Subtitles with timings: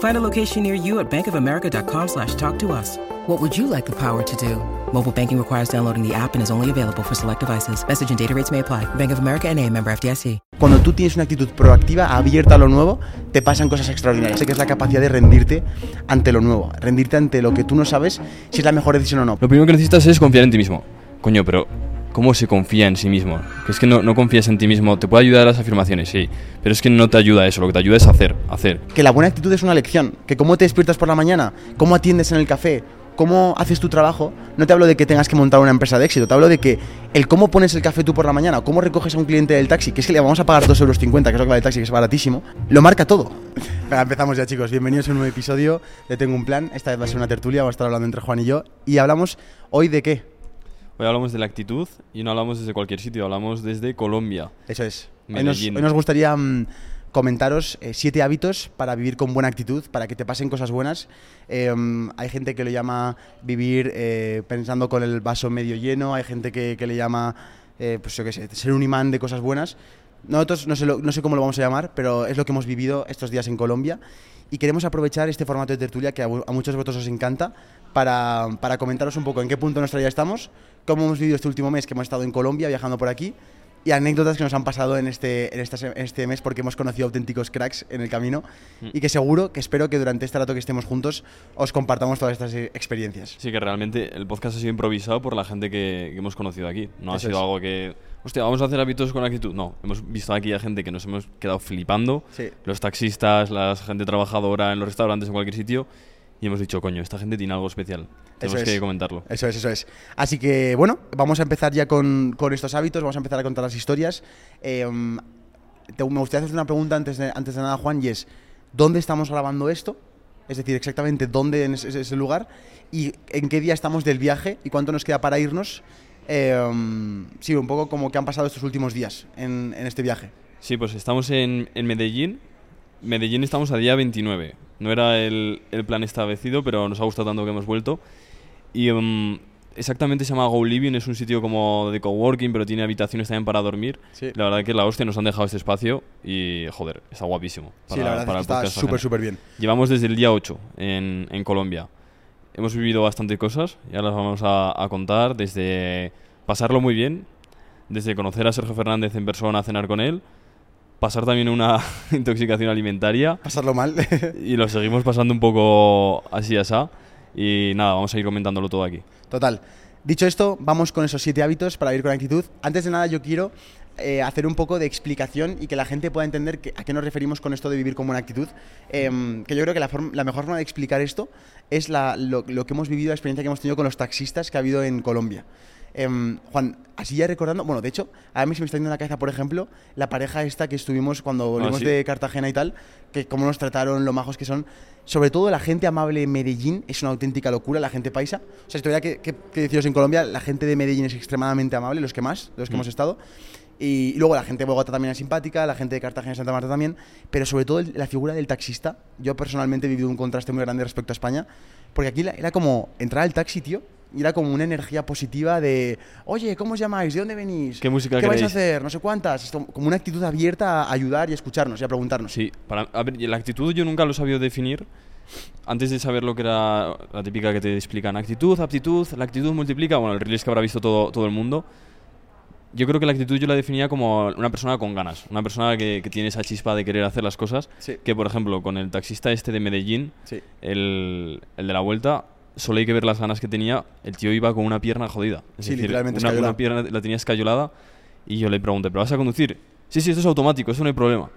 [0.00, 2.98] Find a location near you at bankofamerica.com slash talk to us.
[3.26, 4.56] What would you like the power to do?
[4.92, 7.84] Mobile banking requires downloading the app and is only available for select devices.
[7.86, 8.86] Message and data rates may apply.
[8.96, 10.38] Bank of America and a member FDIC.
[10.58, 12.98] Cuando tú tienes una actitud proactiva, abierta a lo nuevo,
[13.32, 14.38] te pasan cosas extraordinarias.
[14.38, 15.62] Sé que es la capacidad de rendirte
[16.06, 18.20] ante lo nuevo, rendirte ante lo que tú no sabes
[18.50, 19.38] si es la mejor decisión o no.
[19.38, 20.82] Lo primero que necesitas es confiar en ti mismo.
[21.20, 21.66] Coño, pero
[22.12, 23.40] ¿cómo se confía en sí mismo?
[23.66, 24.98] Que es que no, no confías en ti mismo.
[24.98, 26.28] Te puede ayudar las afirmaciones, sí.
[26.62, 27.60] Pero es que no te ayuda eso.
[27.60, 28.80] Lo que te ayuda es hacer, hacer.
[28.94, 30.14] Que la buena actitud es una lección.
[30.26, 32.82] Que cómo te despiertas por la mañana, cómo atiendes en el café,
[33.20, 36.06] cómo haces tu trabajo, no te hablo de que tengas que montar una empresa de
[36.06, 36.78] éxito, te hablo de que
[37.12, 39.52] el cómo pones el café tú por la mañana, o cómo recoges a un cliente
[39.52, 41.36] del taxi, que es que le vamos a pagar 2,50 euros, que es lo que
[41.36, 43.30] vale el taxi, que es baratísimo, lo marca todo.
[43.90, 47.00] Venga, empezamos ya chicos, bienvenidos a un nuevo episodio de Tengo un Plan, esta vez
[47.00, 49.36] va a ser una tertulia, vamos a estar hablando entre Juan y yo, y hablamos
[49.68, 50.39] hoy de qué.
[51.00, 54.50] Hoy hablamos de la actitud y no hablamos desde cualquier sitio, hablamos desde Colombia.
[54.68, 55.08] Eso es.
[55.30, 56.66] Hoy nos, hoy nos gustaría mm,
[57.10, 61.08] comentaros eh, siete hábitos para vivir con buena actitud, para que te pasen cosas buenas.
[61.48, 61.74] Eh,
[62.18, 66.52] hay gente que lo llama vivir eh, pensando con el vaso medio lleno, hay gente
[66.52, 67.34] que, que le llama,
[67.78, 69.78] eh, pues yo qué sé, ser un imán de cosas buenas.
[70.28, 72.52] Nosotros no sé, lo- no sé cómo lo vamos a llamar, pero es lo que
[72.52, 73.98] hemos vivido estos días en Colombia
[74.50, 77.54] y queremos aprovechar este formato de tertulia que a, a muchos de vosotros os encanta
[77.94, 80.50] para, para comentaros un poco en qué punto de nuestra vida estamos,
[80.90, 83.34] cómo hemos vivido este último mes que hemos estado en Colombia viajando por aquí
[83.82, 86.60] y anécdotas que nos han pasado en este, en esta se- en este mes porque
[86.60, 88.42] hemos conocido auténticos cracks en el camino
[88.82, 91.24] y que seguro, que espero que durante este rato que estemos juntos
[91.54, 93.36] os compartamos todas estas eh, experiencias.
[93.38, 96.68] Sí, que realmente el podcast ha sido improvisado por la gente que, que hemos conocido
[96.68, 96.90] aquí.
[97.00, 97.42] No ha Eso sido es.
[97.42, 99.54] algo que, hostia, vamos a hacer hábitos con actitud.
[99.54, 102.22] No, hemos visto aquí a gente que nos hemos quedado flipando.
[102.32, 102.50] Sí.
[102.66, 105.86] Los taxistas, la gente trabajadora en los restaurantes, en cualquier sitio.
[106.40, 108.08] Y hemos dicho, coño, esta gente tiene algo especial.
[108.38, 108.80] Tenemos Eso que es.
[108.80, 109.24] comentarlo.
[109.28, 109.86] Eso es, eso es.
[110.16, 113.42] Así que, bueno, vamos a empezar ya con, con estos hábitos, vamos a empezar a
[113.42, 114.22] contar las historias.
[114.62, 115.18] Eh, mm,
[115.96, 118.26] te- me gustaría hacerte una pregunta antes de, antes de nada, Juan, y es,
[118.72, 119.98] ¿dónde estamos grabando esto?
[120.48, 122.48] Es decir, exactamente dónde en ese, lugar
[122.90, 125.82] y en qué día estamos del viaje y cuánto nos queda para irnos.
[126.26, 130.02] Eh, mm, sí, un poco como que han pasado estos últimos días en, en este
[130.02, 130.30] viaje.
[130.60, 132.40] Sí, pues estamos en, en Medellín.
[133.02, 134.54] Medellín estamos a día 29.
[134.78, 138.00] No era el, el plan establecido, pero nos ha gustado tanto que hemos vuelto.
[138.72, 139.38] Y mm,
[139.76, 143.44] exactamente se llama Go Living, es un sitio como de coworking, pero tiene habitaciones también
[143.44, 143.98] para dormir.
[144.12, 144.30] Sí.
[144.34, 147.72] La verdad que la hostia nos han dejado este espacio y, joder, está guapísimo.
[147.86, 149.38] sí, la verdad es que está súper, súper bien.
[149.58, 151.88] Llevamos desde el día 8 en, en Colombia.
[152.54, 156.12] Hemos vivido bastante cosas, ya las vamos a, a contar, desde
[156.46, 157.26] pasarlo muy bien,
[157.88, 160.20] desde conocer a Sergio Fernández en persona, cenar con él,
[161.00, 161.78] pasar también una
[162.12, 163.94] intoxicación alimentaria Pasarlo mal.
[164.44, 166.90] y lo seguimos pasando un poco así asá.
[167.34, 169.00] Y nada, vamos a ir comentándolo todo aquí.
[169.28, 169.60] Total.
[170.02, 172.44] Dicho esto, vamos con esos siete hábitos para vivir con actitud.
[172.62, 173.52] Antes de nada, yo quiero
[173.98, 176.92] eh, hacer un poco de explicación y que la gente pueda entender que- a qué
[176.94, 178.48] nos referimos con esto de vivir con buena actitud.
[178.88, 181.28] Em, que yo creo que la, la mejor forma de explicar esto
[181.70, 184.50] es la- lo, lo que hemos vivido, la experiencia que hemos tenido con los taxistas
[184.50, 185.44] que ha habido en Colombia.
[185.94, 188.92] Em, Juan, así ya recordando, bueno, de hecho, a mí se me está yendo en
[188.92, 191.84] la cabeza, por ejemplo, la pareja esta que estuvimos cuando volvimos ¿sí?
[191.84, 192.74] de Cartagena y tal,
[193.12, 194.66] que cómo nos trataron, lo majos que son.
[195.04, 198.40] Sobre todo la gente amable en Medellín es una auténtica locura, la gente paisa.
[198.66, 201.14] O sea, si tuviera que, que- que deciros en Colombia, la gente de Medellín es
[201.14, 202.76] extremadamente amable, los que más, los que Mm.
[202.76, 203.18] hemos estado.
[203.80, 206.36] Y, y luego la gente de Bogotá también es simpática, la gente de Cartagena y
[206.36, 206.96] Santa Marta también,
[207.30, 208.98] pero sobre todo el- la figura del taxista.
[209.18, 211.46] Yo personalmente he vivido un contraste muy grande respecto a España,
[211.94, 213.82] porque aquí la- era como entrar al taxi, tío,
[214.14, 217.14] y era como una energía positiva de, oye, ¿cómo os llamáis?
[217.14, 217.78] ¿De dónde venís?
[217.80, 218.82] ¿Qué música vais a queréis?" hacer?
[218.82, 219.50] No sé cuántas.
[219.72, 222.32] Como una actitud abierta a ayudar y a escucharnos y a preguntarnos.
[222.32, 224.86] Sí, para, a ver, la actitud yo nunca lo sabido definir.
[225.64, 229.52] Antes de saber lo que era la típica que te explican actitud, aptitud, la actitud
[229.52, 231.64] multiplica, bueno, el release que habrá visto todo, todo el mundo.
[232.72, 235.76] Yo creo que la actitud yo la definía como una persona con ganas, una persona
[235.76, 237.68] que, que tiene esa chispa de querer hacer las cosas.
[237.78, 237.96] Sí.
[238.04, 240.40] Que, por ejemplo, con el taxista este de Medellín, Sí.
[240.62, 242.24] el, el de la vuelta,
[242.60, 243.84] solo hay que ver las ganas que tenía.
[244.04, 245.42] El tío iba con una pierna jodida.
[245.58, 247.72] Es Sí, decir, literalmente una, una pierna la tenía escayolada.
[248.26, 249.58] Y yo le pregunté, ¿pero vas a conducir?
[249.88, 251.30] Sí, sí, esto es automático, eso no hay problema.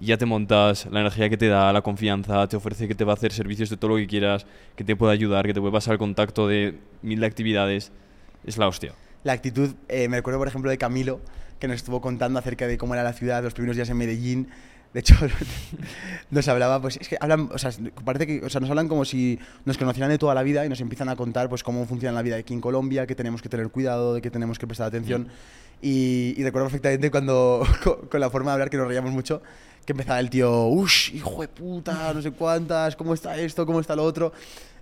[0.00, 3.04] Y ya te montas, la energía que te da, la confianza, te ofrece que te
[3.04, 4.46] va a hacer servicios de todo lo que quieras,
[4.76, 7.92] que te puede ayudar, que te puede pasar el contacto de mil actividades.
[8.44, 8.92] Es la hostia.
[9.24, 11.20] La actitud, eh, me recuerdo por ejemplo de Camilo,
[11.58, 14.48] que nos estuvo contando acerca de cómo era la ciudad los primeros días en Medellín.
[14.92, 15.14] De hecho,
[16.30, 17.70] nos hablaba, pues es que hablan, o sea,
[18.04, 20.68] parece que, o sea, nos hablan como si nos conocieran de toda la vida y
[20.68, 23.48] nos empiezan a contar, pues, cómo funciona la vida aquí en Colombia, que tenemos que
[23.48, 25.28] tener cuidado, de que tenemos que prestar atención.
[25.82, 29.42] Y, y, recuerdo perfectamente cuando, con, con, la forma de hablar, que nos reíamos mucho,
[29.84, 33.80] que empezaba el tío, uff, hijo de puta, no sé cuántas, cómo está esto, cómo
[33.80, 34.32] está lo otro.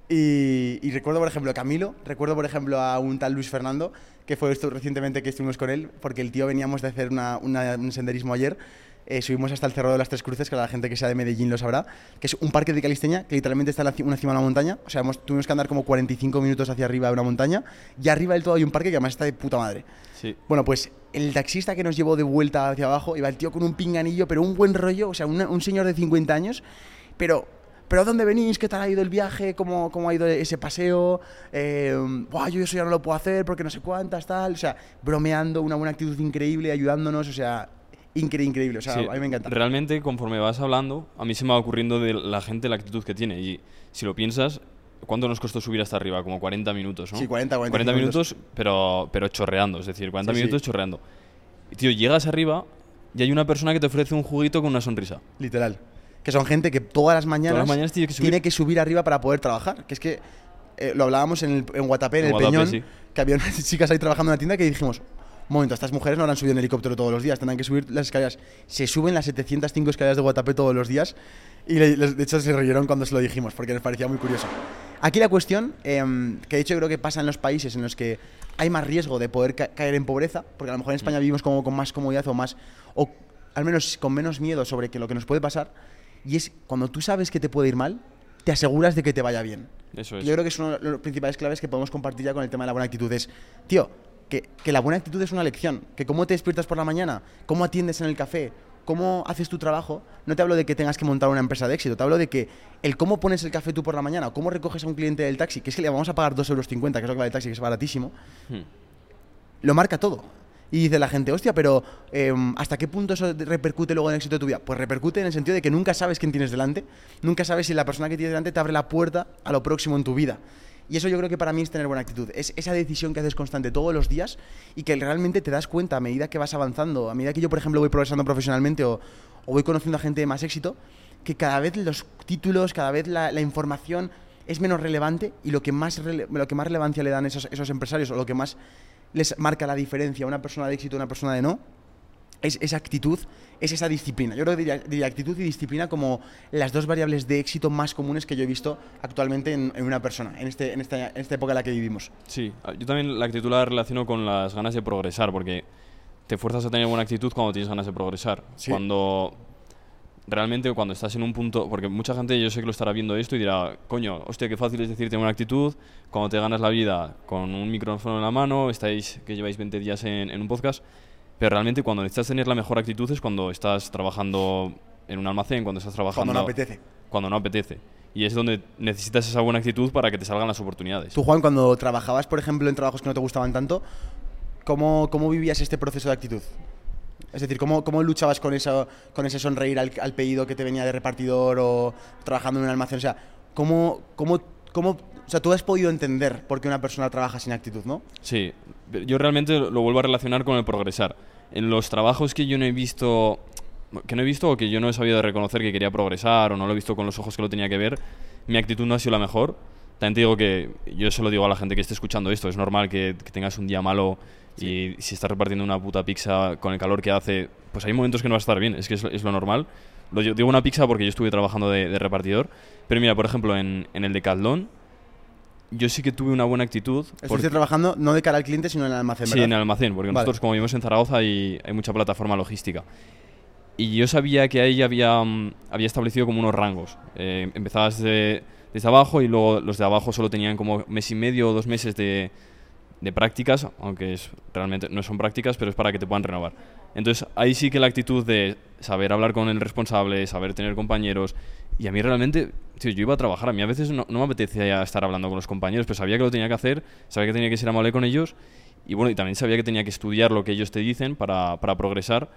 [0.09, 3.93] Y, y, recuerdo, por ejemplo, a Camilo, recuerdo, por ejemplo, a un tal Luis Fernando,
[4.27, 7.39] que fue esto recientemente que estuvimos con él, porque el tío veníamos de hacer una,
[7.39, 8.57] una, un senderismo ayer.
[9.07, 11.15] Eh, subimos hasta el Cerro de las Tres Cruces, que la gente que sea de
[11.15, 11.87] Medellín lo sabrá,
[12.21, 14.79] que es un parque de calistenia que literalmente está en una cima de una montaña.
[14.87, 17.65] O sea, hemos, tuvimos que andar como 45 minutos hacia arriba de una montaña
[18.03, 19.85] y arriba del todo hay un parque que además está de puta madre.
[20.21, 20.35] Sí.
[20.49, 23.63] Bueno, pues el taxista que nos llevó de vuelta hacia abajo iba el tío con
[23.63, 26.63] un pinganillo, pero un buen rollo, o sea, una, un señor de 50 años,
[27.17, 27.47] pero
[27.89, 28.59] ¿pero a dónde venís?
[28.59, 29.55] ¿Qué tal ha ido el viaje?
[29.55, 31.21] ¿Cómo, cómo ha ido ese paseo?
[31.53, 31.95] Eh,
[32.31, 34.55] Buah, yo eso ya no lo puedo hacer porque no sé cuántas, tal.
[34.55, 37.69] O sea, bromeando, una buena actitud increíble, ayudándonos, o sea,
[38.15, 38.79] increíble, increíble.
[38.79, 39.49] O sea, Sí, a mí me encanta.
[39.51, 43.03] Realmente, conforme vas hablando, a mí se me va ocurriendo de la gente la actitud
[43.05, 43.41] que tiene.
[43.41, 43.61] Y
[43.93, 44.61] si lo piensas,
[45.07, 46.23] ¿cuánto nos costó subir hasta arriba?
[46.23, 47.19] Como 40 minutos, ¿no?
[47.19, 50.43] Sí, 40, 40, 40 minutos, pero, pero chorreando, es decir, 40 Sí, sí.
[50.45, 51.01] minutos chorreando.
[51.71, 52.65] Y, tío, llegas arriba
[53.17, 55.21] y hay una persona que te ofrece un juguito con una sonrisa.
[55.39, 55.79] Literal.
[56.23, 58.31] Que son gente que todas las mañanas, Todas las mañanas tiene que subir.
[58.31, 59.85] tiene que subir arriba para poder trabajar.
[59.87, 60.21] Que es que
[60.79, 62.83] eh, lo hablábamos en, el, en Guatapé, en, En el Guatapé, Peñón, sí.
[63.13, 65.03] que había unas chicas ahí trabajando en la tienda que dijimos,
[65.49, 67.91] un momento, estas mujeres no habrán subido en helicóptero todos los días, tendrán que subir
[67.91, 68.39] las escaleras.
[68.67, 71.17] Se suben las 705 escaleras de Guatapé todos los días
[71.67, 74.47] y de hecho se rieron cuando se lo dijimos porque nos parecía muy curioso.
[75.01, 77.95] Aquí la cuestión, em, que de hecho creo que pasa en los países en los
[77.95, 78.19] que
[78.57, 81.03] hay más riesgo de poder ca- caer en pobreza, porque a lo mejor en Mm.
[81.03, 82.57] España vivimos como con más comodidad o más,
[82.95, 83.11] o
[83.55, 85.73] al menos con menos miedo sobre que lo que nos puede pasar,
[86.25, 88.01] y es cuando tú sabes que te puede ir mal,
[88.45, 89.69] te aseguras de que te vaya bien.
[89.95, 90.25] Eso es.
[90.25, 92.49] Yo creo que es una de las principales claves que podemos compartir ya con el
[92.51, 93.13] tema de la buena actitud.
[93.13, 93.29] Es,
[93.67, 93.91] tío,
[94.41, 95.83] que, que la buena actitud es una lección.
[95.97, 98.53] Que cómo te despiertas por la mañana, cómo atiendes en el café,
[98.85, 100.03] cómo haces tu trabajo.
[100.27, 102.29] No te hablo de que tengas que montar una empresa de éxito, te hablo de
[102.29, 102.49] que
[102.83, 105.23] el cómo pones el café tú por la mañana, o cómo recoges a un cliente
[105.23, 107.19] del taxi, que es que le vamos a pagar 2,50 euros, que es lo que
[107.19, 108.13] vale el taxi, que es baratísimo,
[108.49, 108.63] Hmm.
[109.63, 110.25] lo marca todo.
[110.71, 114.17] Y dice la gente, hostia, pero em, ¿hasta qué punto eso repercute luego en el
[114.17, 114.59] éxito de tu vida?
[114.59, 116.85] Pues repercute en el sentido de que nunca sabes quién tienes delante,
[117.23, 119.97] nunca sabes si la persona que tienes delante te abre la puerta a lo próximo
[119.97, 120.39] en tu vida.
[120.89, 122.31] Y eso yo creo que para mí es tener buena actitud.
[122.35, 124.39] Es esa decisión que haces constante todos los días
[124.75, 127.49] y que realmente te das cuenta a medida que vas avanzando, a medida que yo,
[127.49, 129.01] por ejemplo, voy progresando profesionalmente o,
[129.47, 130.77] voy conociendo a gente de más éxito,
[131.23, 134.11] que cada vez los títulos, cada vez la, información
[134.47, 137.71] es menos relevante y lo que más, lo que más relevancia le dan esos, esos
[137.71, 138.59] empresarios o lo que más
[139.15, 141.59] les marca la diferencia a una persona de éxito y una persona de no,
[142.45, 143.19] es esa actitud,
[143.61, 144.37] es esa disciplina.
[144.37, 146.21] Yo creo que diría, diría actitud y disciplina como
[146.53, 150.01] las dos variables de éxito más comunes que yo he visto actualmente en, en una
[150.01, 152.13] persona, en, este, en, esta, en esta época en la que vivimos.
[152.29, 155.65] Sí, a- yo también la actitud la relaciono con las ganas de progresar, porque
[156.27, 158.45] te fuerzas a tener buena actitud cuando tienes ganas de progresar.
[158.57, 158.71] Sí.
[158.71, 159.35] Cuando
[160.27, 163.15] realmente cuando estás en un punto, porque mucha gente yo sé que lo estará viendo
[163.17, 165.75] esto y dirá, coño, hostia, qué fácil es decir tener buena actitud
[166.11, 169.79] cuando te ganas la vida con un micrófono en la mano, estáis que lleváis 20
[169.81, 170.83] días en, en un podcast,
[171.39, 174.73] pero realmente cuando necesitas tener la mejor actitud es cuando estás trabajando
[175.09, 176.81] en un almacén, cuando estás trabajando Cuando no apetece.
[177.09, 177.79] cuando no apetece.
[178.15, 181.13] Y es donde necesitas esa buena actitud para que te salgan las oportunidades.
[181.13, 183.83] Tú, Juan, cuando trabajabas, por ejemplo, en trabajos que no te gustaban tanto,
[184.65, 186.43] ¿cómo, cómo vivías este proceso de actitud?
[187.33, 190.63] Es decir, ¿cómo, cómo luchabas con, eso, con ese sonreír al, al pedido que te
[190.63, 191.93] venía de repartidor o
[192.23, 192.99] trabajando en un almacén?
[192.99, 193.17] O sea,
[193.53, 194.41] ¿cómo, cómo,
[194.73, 198.03] cómo, o sea, tú has podido entender por qué una persona trabaja sin actitud, ¿no?
[198.21, 198.53] Sí,
[199.07, 201.17] yo realmente lo vuelvo a relacionar con el progresar.
[201.55, 203.39] En los trabajos que yo no he visto,
[204.07, 206.57] que no he visto o que yo no he sabido reconocer que quería progresar o
[206.57, 207.97] no lo he visto con los ojos que lo tenía que ver,
[208.49, 209.57] mi actitud no ha sido la mejor.
[210.01, 212.49] También te digo que yo se lo digo a la gente que esté escuchando esto,
[212.49, 214.19] es normal que, que tengas un día malo
[214.59, 218.21] y si estás repartiendo una puta pizza con el calor que hace, pues hay momentos
[218.21, 219.67] que no vas a estar bien, es que es, es lo normal.
[220.11, 222.49] Lo yo digo una pizza porque yo estuve trabajando de, de repartidor,
[222.89, 224.69] pero mira, por ejemplo, en, en el Decathlon,
[225.71, 227.01] yo sí que tuve una buena actitud.
[227.01, 229.45] Estuviste porque- trabajando no de cara al cliente, sino en el almacén, Sí, ¿verdad?
[229.47, 230.15] en el almacén, porque Vale.
[230.15, 232.85] nosotros como vivimos en Zaragoza hay, hay mucha plataforma logística.
[233.77, 236.97] Y yo sabía que ahí había, mm, había establecido como unos rangos.
[237.17, 238.43] Eh, empezabas de-
[238.73, 241.67] desde abajo y luego los de abajo solo tenían como mes y medio o dos
[241.67, 242.31] meses de,
[243.01, 246.53] de prácticas, aunque es, realmente no son prácticas, pero es para que te puedan renovar.
[246.95, 251.35] Entonces ahí sí que la actitud de saber hablar con el responsable, saber tener compañeros,
[251.79, 254.19] y a mí realmente, tío, yo iba a trabajar, a mí a veces no, no
[254.21, 257.29] me apetecía estar hablando con los compañeros, pero sabía que lo tenía que hacer, sabía
[257.29, 258.35] que tenía que ser amable con ellos,
[258.87, 261.59] y bueno, y también sabía que tenía que estudiar lo que ellos te dicen para,
[261.61, 262.31] para progresar.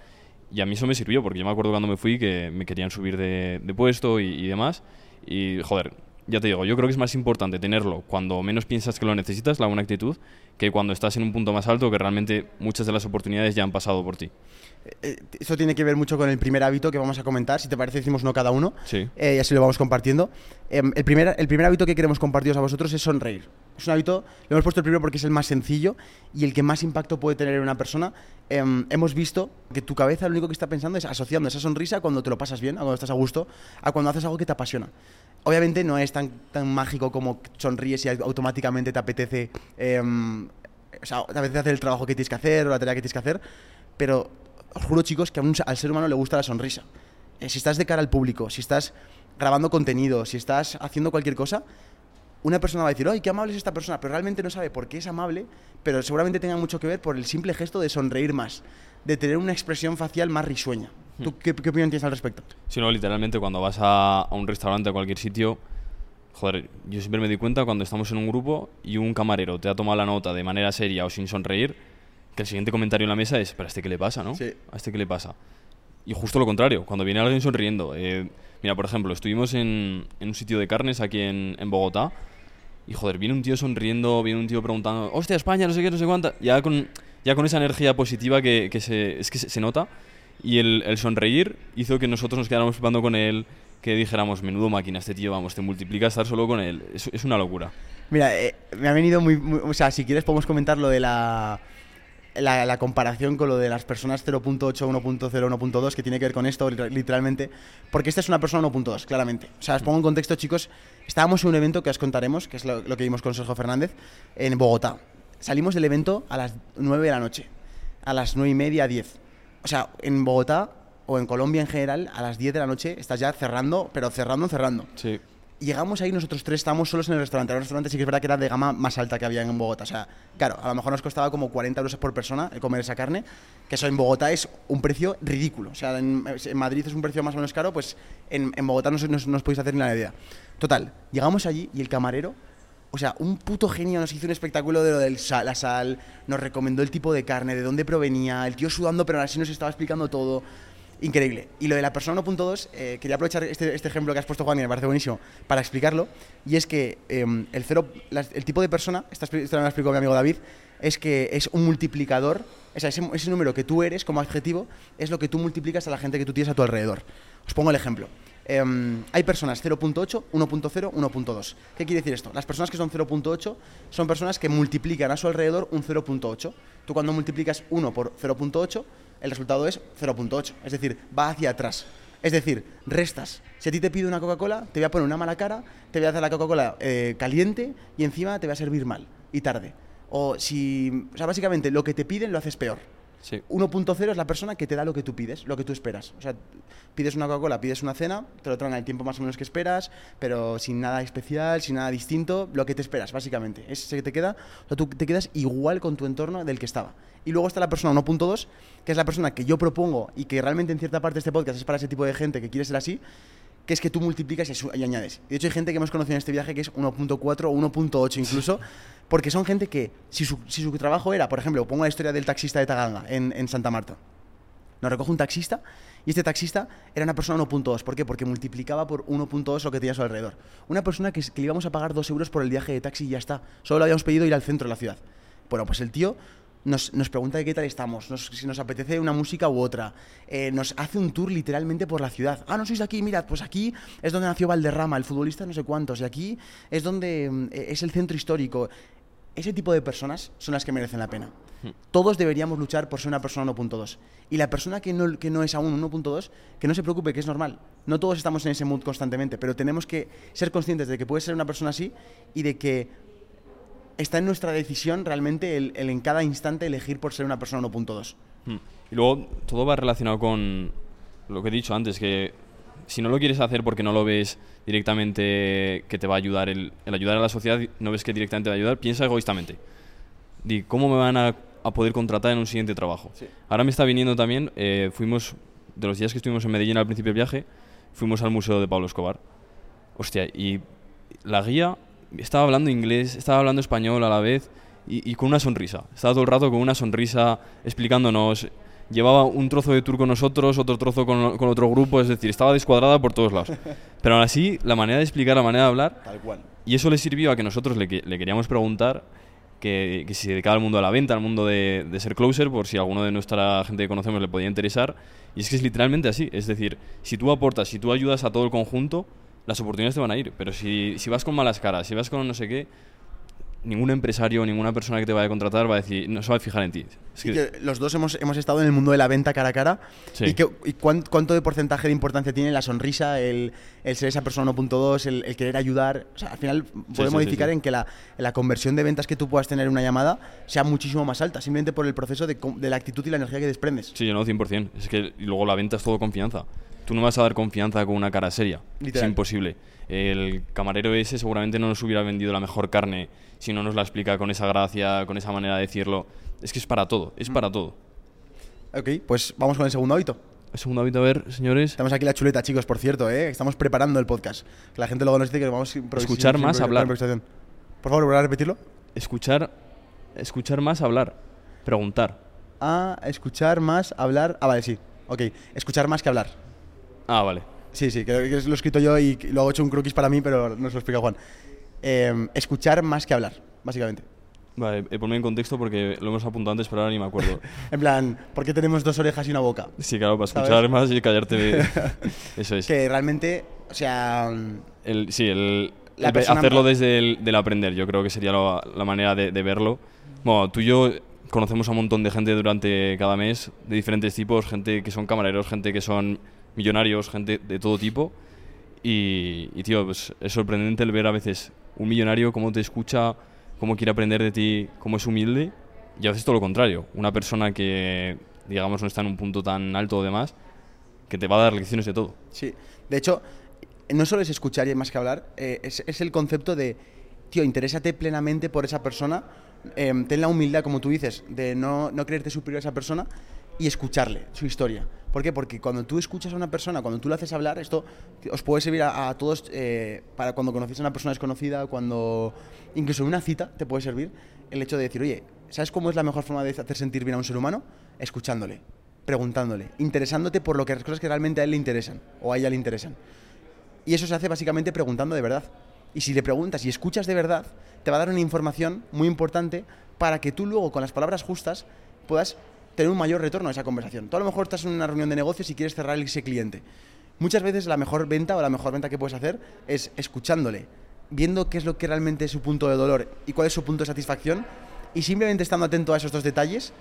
[0.50, 2.64] Y a mí eso me sirvió, porque yo me acuerdo cuando me fui que me
[2.64, 4.82] querían subir de, puesto y, demás.
[5.26, 5.92] Y, joder,
[6.26, 9.14] ya te digo, yo creo que es más importante tenerlo cuando menos piensas que lo
[9.14, 10.16] necesitas, la buena actitud,
[10.58, 13.62] que cuando estás en un punto más alto que realmente muchas de las oportunidades ya
[13.62, 14.30] han pasado por ti.
[15.02, 17.60] Eh, eso tiene que ver mucho con el primer hábito que vamos a comentar.
[17.60, 18.74] Si te parece, decimos uno cada uno.
[18.84, 19.08] Sí.
[19.16, 20.30] Eh, y así lo vamos compartiendo.
[20.68, 23.48] Em, el, primer, el primer hábito que queremos compartiros a vosotros es sonreír.
[23.78, 25.96] Es un hábito, lo hemos puesto el primero porque es el más sencillo
[26.34, 28.12] y el que más impacto puede tener en una persona.
[28.50, 32.00] Em, hemos visto que tu cabeza lo único que está pensando es asociando esa sonrisa
[32.00, 33.46] cuando te lo pasas bien, a cuando estás a gusto,
[33.80, 34.88] a cuando haces algo que te apasiona.
[35.44, 41.24] Obviamente no es tan, tan mágico como sonríes y automáticamente te apetece, em, o sea,
[41.24, 43.18] te apetece hacer el trabajo que tienes que hacer o la tarea que tienes que
[43.18, 43.40] hacer,
[43.96, 44.30] pero
[44.74, 46.82] os juro chicos que al ser humano le gusta la sonrisa.
[47.40, 48.92] Eh, si estás de cara al público, si estás
[49.38, 51.62] grabando contenido, si estás haciendo cualquier cosa,
[52.42, 54.00] una persona va a decir, ¡ay, qué amable es esta persona!
[54.00, 55.46] Pero realmente no sabe por qué es amable,
[55.82, 58.62] pero seguramente tenga mucho que ver por el simple gesto de sonreír más,
[59.04, 60.90] de tener una expresión facial más risueña.
[61.22, 62.42] ¿Tú qué, opinión tienes al respecto?
[62.68, 65.58] Sí, no, literalmente cuando vas a, a un restaurante o cualquier sitio,
[66.32, 69.68] joder, yo siempre me di cuenta cuando estamos en un grupo y un camarero te
[69.68, 71.74] ha tomado la nota de manera seria o sin sonreír,
[72.34, 74.34] que el siguiente comentario en la mesa es, ¿pero a este qué le pasa, no?
[74.34, 74.52] Sí.
[74.70, 75.34] ¿A este qué le pasa?
[76.06, 77.94] Y justo lo contrario, cuando viene alguien sonriendo.
[77.96, 78.30] Eh,
[78.62, 82.12] mira, por ejemplo, estuvimos en, en, un sitio de carnes aquí en, en, Bogotá
[82.86, 85.90] y, joder, viene un tío sonriendo, viene un tío preguntando, hostia, España, no sé qué,
[85.90, 86.34] no sé cuánta.
[86.40, 86.88] Ya con,
[87.24, 89.88] ya con esa energía positiva que, que se, es que se, nota.
[90.42, 93.46] Y el, el, sonreír hizo que nosotros nos quedáramos flipando con él,
[93.82, 96.82] que dijéramos, menudo máquina, este tío, vamos, te multiplica estar solo con él.
[96.94, 97.70] Es, es una locura.
[98.10, 101.00] Mira, eh, me ha venido muy, muy, O sea, si quieres podemos comentar lo de
[101.00, 101.60] la
[102.40, 106.46] la, comparación con lo de las personas 0.8, 1.0, 1.2, que tiene que ver con
[106.46, 107.50] esto, literalmente,
[107.90, 109.48] porque esta es una persona 1.2, claramente.
[109.58, 110.70] O sea, os pongo en contexto, chicos,
[111.06, 113.92] estábamos en un evento que os contaremos, que es lo, que vimos con Sergio Fernández,
[114.36, 114.98] en Bogotá.
[115.40, 117.46] Salimos del evento a las 9 de la noche,
[118.04, 119.20] a las 9 y media, 10.
[119.62, 120.70] O sea, en Bogotá
[121.06, 124.10] o en Colombia en general, a las 10 de la noche estás ya cerrando, pero
[124.10, 124.86] cerrando, cerrando.
[124.94, 125.20] Sí
[125.60, 127.52] llegamos ahí, nosotros tres estábamos solos en el restaurante.
[127.52, 129.58] El restaurante sí que es verdad que era de gama más alta que había en
[129.58, 129.84] Bogotá.
[129.84, 132.80] O sea, claro, a lo mejor nos costaba como 40 euros por persona el comer
[132.80, 133.24] esa carne,
[133.68, 135.70] que eso en Bogotá es un precio ridículo.
[135.70, 136.24] O sea, en,
[136.54, 137.96] Madrid es un precio más o menos caro, pues
[138.30, 140.14] en, Bogotá no, os podéis hacer ni la idea.
[140.58, 142.34] Total, llegamos allí y el camarero,
[142.90, 145.10] o sea, un puto genio nos hizo un espectáculo de lo de
[145.44, 149.20] la sal, nos recomendó el tipo de carne, de dónde provenía, el tío sudando, pero
[149.20, 150.42] así nos estaba explicando todo
[151.00, 151.48] increíble.
[151.60, 154.44] Y lo de la persona 1.2, eh, quería aprovechar este, este, ejemplo que has puesto,
[154.44, 156.08] Juan, y me parece buenísimo, para explicarlo.
[156.46, 159.98] Y es que em, el, cero, el tipo de persona, esta me lo explicó mi
[159.98, 160.36] amigo David,
[160.80, 162.42] es que es un multiplicador.
[162.76, 164.66] O sea, ese, ese, número que tú eres como adjetivo
[164.98, 167.02] es lo que tú multiplicas a la gente que tú tienes a tu alrededor.
[167.46, 168.08] Os pongo el ejemplo.
[168.48, 171.54] Em, hay personas 0.8, 1.0, 1.2.
[171.76, 172.30] ¿Qué quiere decir esto?
[172.32, 173.56] Las personas que son 0.8
[173.90, 176.54] son personas que multiplican a su alrededor un 0.8.
[176.86, 178.84] Tú cuando multiplicas 1 por 0.8
[179.20, 180.52] el resultado es 0.8.
[180.64, 181.84] Es decir, va hacia atrás.
[182.22, 183.42] Es decir, restas.
[183.58, 185.98] Si a ti te pido una Coca-Cola, te voy a poner una mala cara, te
[185.98, 189.42] voy a hacer la Coca-Cola eh, caliente y encima te va a servir mal y
[189.42, 189.74] tarde.
[190.10, 191.08] O si.
[191.12, 192.78] O sea, básicamente lo que te piden lo haces peor.
[193.20, 196.14] 1.0 es la persona que te da lo que tú pides, lo que tú esperas.
[196.18, 196.34] O sea,
[196.94, 199.44] pides una Coca-Cola, pides una cena, te lo traen al tiempo más o menos que
[199.44, 203.64] esperas, pero sin nada especial, sin nada distinto, lo que te esperas, básicamente.
[203.68, 206.66] Es que te queda, o sea, tú te quedas igual con tu entorno del que
[206.66, 206.94] estaba.
[207.24, 208.46] Y luego está la persona 1.2,
[208.84, 211.32] que es la persona que yo propongo y que realmente en cierta parte de este
[211.32, 213.00] podcast es para ese tipo de gente que quiere ser así,
[213.68, 215.20] que es que tú multiplicas y, añades.
[215.28, 218.16] De hecho, hay gente que hemos conocido en este viaje que es 1.4 o 1.8
[218.16, 218.58] incluso,
[219.08, 220.38] porque son gente que, si su,
[220.78, 223.98] trabajo era, por ejemplo, pongo la historia del taxista de Taganga en, Santa Marta.
[224.80, 225.60] Nos recoge un taxista
[226.06, 227.82] y este taxista era una persona 1.2.
[227.82, 228.06] ¿Por qué?
[228.06, 230.38] Porque multiplicaba por 1.2 lo que tenía a su alrededor.
[230.68, 233.04] Una persona que, que le íbamos a pagar 2 euros por el viaje de taxi
[233.04, 233.42] y ya está.
[233.64, 234.96] Solo le habíamos pedido ir al centro de la ciudad.
[235.50, 236.16] Bueno, pues el tío
[236.68, 239.94] nos, nos, pregunta de qué tal estamos, si nos apetece una música u otra,
[240.26, 242.44] eh, nos hace un tour literalmente por la ciudad.
[242.46, 243.72] Ah, no sois de aquí, mirad, pues aquí
[244.02, 246.38] es donde nació Valderrama, el futbolista no sé cuántos, y aquí
[246.70, 248.68] es donde mm, es el centro histórico.
[249.34, 251.30] Ese tipo de personas son las que merecen la pena.
[251.62, 251.70] Hmm.
[251.90, 253.98] Todos deberíamos luchar por ser una persona 1.2.
[254.30, 257.20] Y la persona que no, que no es aún 1.2, que no se preocupe, que
[257.20, 257.60] es normal.
[257.86, 261.20] No todos estamos en ese mood constantemente, pero tenemos que ser conscientes de que puede
[261.20, 261.92] ser una persona así
[262.34, 262.88] y de que
[263.98, 268.14] está en nuestra decisión realmente el, en cada instante elegir por ser una persona 1.2.
[268.46, 268.56] Hmm.
[268.90, 270.72] Y luego todo va relacionado con
[271.28, 272.32] lo que he dicho antes, que
[272.86, 276.48] si no lo quieres hacer porque no lo ves directamente que te va a ayudar,
[276.48, 279.58] el, ayudar a la sociedad, no ves que directamente va a ayudar, piensa egoístamente.
[280.44, 281.36] Di, ¿cómo me van a,
[281.74, 283.12] poder contratar en un siguiente trabajo?
[283.50, 285.34] Ahora me está viniendo también, eh, fuimos,
[285.76, 287.44] de los días que estuvimos en Medellín al principio del viaje,
[287.92, 289.20] fuimos al Museo de Pablo Escobar.
[289.98, 290.60] Hostia, y
[291.24, 291.76] la guía
[292.16, 294.50] estaba hablando inglés, estaba hablando español a la vez
[294.86, 295.84] y, con una sonrisa.
[295.94, 298.48] Estaba todo el rato con una sonrisa explicándonos
[298.90, 302.30] llevaba un trozo de tour con nosotros, otro trozo con, con otro grupo, es decir,
[302.30, 303.52] estaba descuadrada por todos lados.
[304.00, 306.40] Pero aún así, la manera de explicar, la manera de hablar, Tal cual.
[306.64, 309.04] y eso le sirvió a que nosotros le, que- le queríamos preguntar
[309.60, 312.14] que, que si se dedicaba al mundo de la venta, al mundo de, de ser
[312.14, 314.96] closer, por si alguno de nuestra gente que conocemos le podía interesar.
[315.36, 316.30] Y es que es literalmente así.
[316.32, 319.04] Es decir, si tú aportas, si tú ayudas a todo el conjunto,
[319.48, 320.32] las oportunidades te van a ir.
[320.38, 322.66] Pero si, si vas con malas caras, si vas con no sé qué,
[323.64, 326.36] ningún empresario, ninguna persona que te vaya a contratar va a decir, no se va
[326.36, 326.86] a fijar en ti.
[327.16, 329.48] Es que- que los dos hemos, hemos estado en el mundo de la venta cara
[329.48, 329.80] a cara.
[330.12, 330.26] Sí.
[330.26, 333.52] ¿Y, qué- y cuán- cuánto de porcentaje de importancia tiene la sonrisa, el,
[333.82, 336.06] el ser esa persona 1.2, el, el querer ayudar?
[336.14, 336.64] O sea, al final
[336.94, 337.86] puede sí, modificar sí, en que la,
[338.16, 341.40] la conversión de ventas que tú puedas tener en una llamada sea muchísimo más alta,
[341.40, 343.90] simplemente por el proceso de, de la actitud y la energía que desprendes.
[343.92, 344.68] Sí, no, 100%.
[344.78, 346.44] Es que luego la venta es todo confianza.
[346.88, 348.62] Tú no vas a dar confianza con una cara seria.
[348.80, 349.04] Literal.
[349.04, 349.56] Es imposible.
[349.88, 353.82] El camarero ese seguramente no nos hubiera vendido la mejor carne si no nos la
[353.82, 356.06] explica con esa gracia, con esa manera de decirlo.
[356.40, 357.20] Es que es para todo, Mm.
[357.20, 357.76] es para todo.
[358.74, 360.16] Ok, pues vamos con el segundo hábito.
[360.50, 361.76] El segundo hábito, a ver, señores.
[361.76, 363.28] Tenemos aquí la chuleta, chicos, por cierto, ¿eh?
[363.28, 364.46] Estamos preparando el podcast.
[364.74, 366.86] Que la gente luego nos dice que vamos a improvis- Escuchar más, hablar.
[366.86, 366.96] Por
[367.92, 368.56] favor, ¿volver a repetirlo?
[368.94, 369.50] Escuchar,
[370.16, 371.14] escuchar más, hablar,
[371.66, 372.18] preguntar.
[372.60, 374.38] A escuchar más, hablar.
[374.40, 374.78] Ah, vale, sí.
[375.06, 375.20] Ok,
[375.54, 376.28] escuchar más que hablar.
[377.08, 377.42] Ah, vale.
[377.72, 380.08] Sí, sí, que que lo he escrito yo y luego he hecho un croquis para
[380.08, 381.16] mí, pero no se lo explica Juan.
[381.82, 383.32] Eh, escuchar más que hablar,
[383.64, 384.02] básicamente.
[384.56, 387.40] Vale, eh, ponme en contexto porque lo hemos apuntado antes, pero ahora ni me acuerdo.
[387.70, 389.68] En plan, ¿por qué tenemos dos orejas y una boca?
[389.78, 390.48] Sí, claro, para ¿Sabes?
[390.50, 391.60] escuchar más y callarte.
[392.36, 392.66] Eso es.
[392.66, 394.30] Que realmente, o sea,
[394.84, 398.60] El, sí, el, La el hacerlo desde el del aprender, yo creo que sería lo-
[398.74, 399.78] la manera de, de verlo.
[400.24, 400.90] Bueno, tú y yo
[401.30, 405.06] conocemos a un montón de gente durante cada mes, de diferentes tipos, gente que son
[405.06, 406.18] camareros, gente que son
[406.56, 408.12] millonarios, gente de todo tipo.
[408.82, 413.14] Y, tío, pues es sorprendente el ver a veces un millonario cómo te escucha,
[413.58, 415.52] cómo quiere aprender de ti, cómo es humilde.
[416.00, 418.16] Y a veces todo lo contrario, una persona que,
[418.48, 420.34] digamos, no está en un punto tan alto o demás,
[421.08, 422.14] que te va a dar lecciones de todo.
[422.30, 422.54] sí.
[422.88, 423.20] De hecho,
[423.90, 426.74] no solo es escuchar y más que hablar, eh, es, es el concepto de,
[427.28, 429.24] tío, interésate plenamente por esa persona,
[429.76, 433.06] eh, ten la humildad, como tú dices, de no, no creerte superior a esa persona
[433.58, 434.86] y escucharle su historia.
[435.12, 435.32] ¿Por qué?
[435.32, 437.84] Porque cuando tú escuchas a una persona, cuando tú le haces hablar, esto
[438.30, 442.34] os puede servir a, todos eh, para cuando conocéis a una persona desconocida, cuando
[442.74, 444.10] incluso en una cita te puede servir
[444.50, 447.14] el hecho de decir, oye, ¿sabes cómo es la mejor forma de hacer sentir bien
[447.14, 447.62] a un ser humano?
[447.98, 448.60] Escuchándole,
[449.04, 452.38] preguntándole, interesándote por lo que las cosas que realmente a él le interesan o a
[452.38, 452.94] ella le interesan.
[453.86, 455.44] Y eso se hace básicamente preguntando de verdad.
[455.94, 457.46] Y si le preguntas y escuchas de verdad,
[457.82, 459.64] te va a dar una información muy importante
[459.96, 461.64] para que tú luego, con las palabras justas,
[462.06, 462.36] puedas
[462.78, 464.08] tener un mayor retorno a esa conversación.
[464.08, 466.62] Tú a lo mejor estás en una reunión de negocios y quieres cerrar ese cliente.
[467.18, 470.66] Muchas veces la mejor venta o la mejor venta que puedes hacer es escuchándole,
[471.10, 473.64] viendo qué es lo que realmente es su punto de dolor y cuál es su
[473.64, 474.46] punto de satisfacción
[474.94, 476.72] y simplemente estando atento a esos dos detalles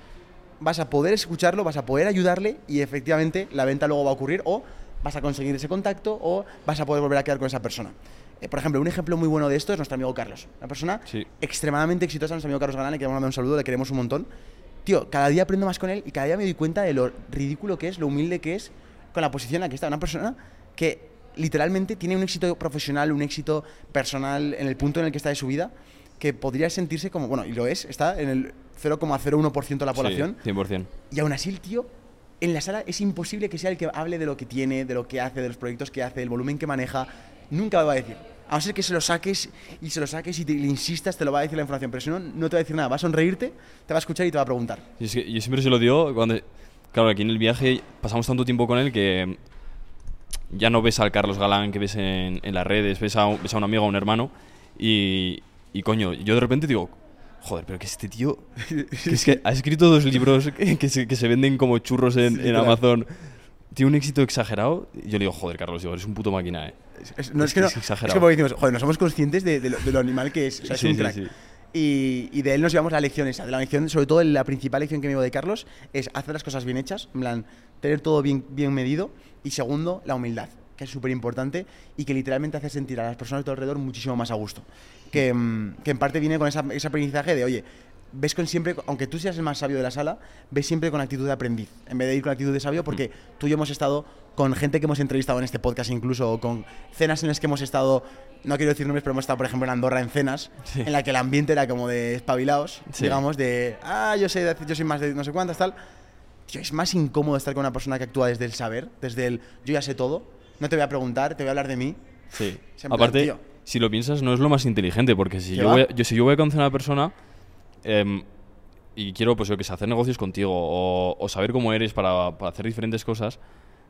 [0.59, 4.13] vas a poder escucharlo, vas a poder ayudarle y efectivamente la venta luego va a
[4.13, 4.61] ocurrir o
[5.03, 7.89] vas a conseguir ese contacto o vas a poder volver a quedar con esa persona.
[8.39, 11.01] Eh, por ejemplo, un ejemplo muy bueno de esto es nuestro amigo Carlos, una persona
[11.05, 11.25] Sí.
[11.41, 14.27] extremadamente exitosa, nuestro amigo Carlos Galán, le queremos mandar un saludo, le queremos un montón.
[14.87, 17.11] Tío, cada día aprendo más con él y cada día me doy cuenta de lo
[17.29, 18.71] ridículo que es, lo humilde que es
[19.13, 19.89] con la posición en la que está.
[19.89, 20.33] Una persona
[20.77, 25.17] que literalmente tiene un éxito profesional, un éxito personal en el punto en el que
[25.17, 25.73] está de su vida,
[26.19, 30.37] que podría sentirse como, bueno, y lo es, está en el 0,01% de la población.
[30.41, 30.85] Sí, 100%.
[31.11, 31.85] Y aún así el tío,
[32.39, 34.93] en la sala es imposible que sea el que hable de lo que tiene, de
[34.93, 37.09] lo que hace, de los proyectos que hace, del volumen que maneja.
[37.51, 38.15] Nunca va a decir.
[38.49, 39.49] A no ser que se lo saques
[39.81, 41.91] y se lo saques y te, le insistas, te lo va a decir la información.
[41.91, 42.87] Pero si no, no te va a decir nada.
[42.87, 43.53] Va a sonreírte,
[43.85, 44.79] te va a escuchar y te va a preguntar.
[44.99, 46.39] Y es que yo siempre se lo digo cuando...
[46.93, 49.37] Claro, aquí en el viaje pasamos tanto tiempo con él que
[50.51, 53.41] ya no ves al Carlos Galán que ves en, en las redes, ves a, un-
[53.43, 54.31] ves a un amigo, a un hermano
[54.79, 56.89] y, y coño, yo de repente digo,
[57.41, 61.07] joder, pero que este tío, que es que ha escrito dos libros que, que se,
[61.07, 62.39] que se venden como churros en.
[62.55, 63.05] Amazon,
[63.73, 66.67] tiene un éxito exagerado y yo le digo, joder, Carlos, digo, eres un puto máquina,
[66.69, 66.73] eh.
[67.17, 68.13] Es, no, es, que no, es es exagerado.
[68.13, 70.61] que como decimos, joder, no somos conscientes de, de lo, de lo animal que es.
[70.61, 71.13] O sea, es Sí, un crack.
[71.15, 71.27] sí.
[71.73, 73.45] Y, y de él nos llevamos la lección esa.
[73.45, 76.33] De la lección, sobre todo la principal lección que me llevo de Carlos es hacer
[76.33, 77.45] las cosas bien hechas, en plan,
[77.81, 79.11] tener todo bien, bien medido.
[79.43, 81.65] Y segundo, la humildad, que es súper importante
[81.97, 84.63] y que literalmente hace sentir a las personas de tu alrededor muchísimo más a gusto.
[85.11, 87.63] Que, mm, que en parte viene con esa, ese aprendizaje de, oye,
[88.13, 91.01] ves con siempre, aunque tú seas el más sabio de la sala, ves siempre con
[91.01, 93.55] actitud de aprendiz, en vez de ir con actitud de sabio, porque tú y yo
[93.55, 94.05] hemos estado
[94.37, 97.47] con gente que hemos entrevistado en este podcast incluso, o con cenas en las que
[97.47, 98.03] hemos estado,
[98.43, 100.81] no quiero decir nombres, pero hemos estado, por ejemplo, en Andorra en cenas, Sí.
[100.81, 103.05] en la que el ambiente era como de espabilados, Sí.
[103.05, 105.73] digamos, de, ah, yo sé, yo soy más de no sé cuántas, tal.
[106.45, 109.41] Tío, es más incómodo estar con una persona que actúa desde el saber, desde el,
[109.65, 110.23] yo ya sé todo,
[110.59, 111.95] no te voy a preguntar, te voy a hablar de mí.
[112.29, 112.59] Sí.
[112.79, 113.39] Plan, Aparte, tío.
[113.63, 116.05] si lo piensas, no es lo más inteligente, porque si ¿Qué yo, voy a, yo,
[116.05, 117.11] si yo voy a conocer a una persona,
[117.83, 118.21] em,
[118.95, 122.49] y quiero, pues yo que sé, hacer negocios contigo o, saber cómo eres para, para,
[122.49, 123.39] hacer diferentes cosas,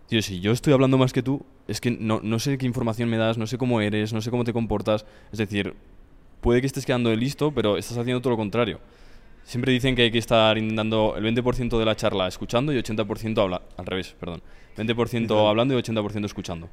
[0.08, 3.10] tío, si yo estoy hablando más que tú, es que no, no sé qué información
[3.10, 5.06] me das, no sé cómo eres, no sé cómo te comportas.
[5.32, 5.76] Es decir,
[6.42, 8.80] puede que estés quedando listo, pero estás haciendo todo lo contrario.
[9.44, 13.42] Siempre dicen que hay que estar dando el 20% de la charla escuchando y 80%
[13.42, 14.42] habla al revés, perdón.
[14.76, 16.70] 20% hablando y 80% escuchando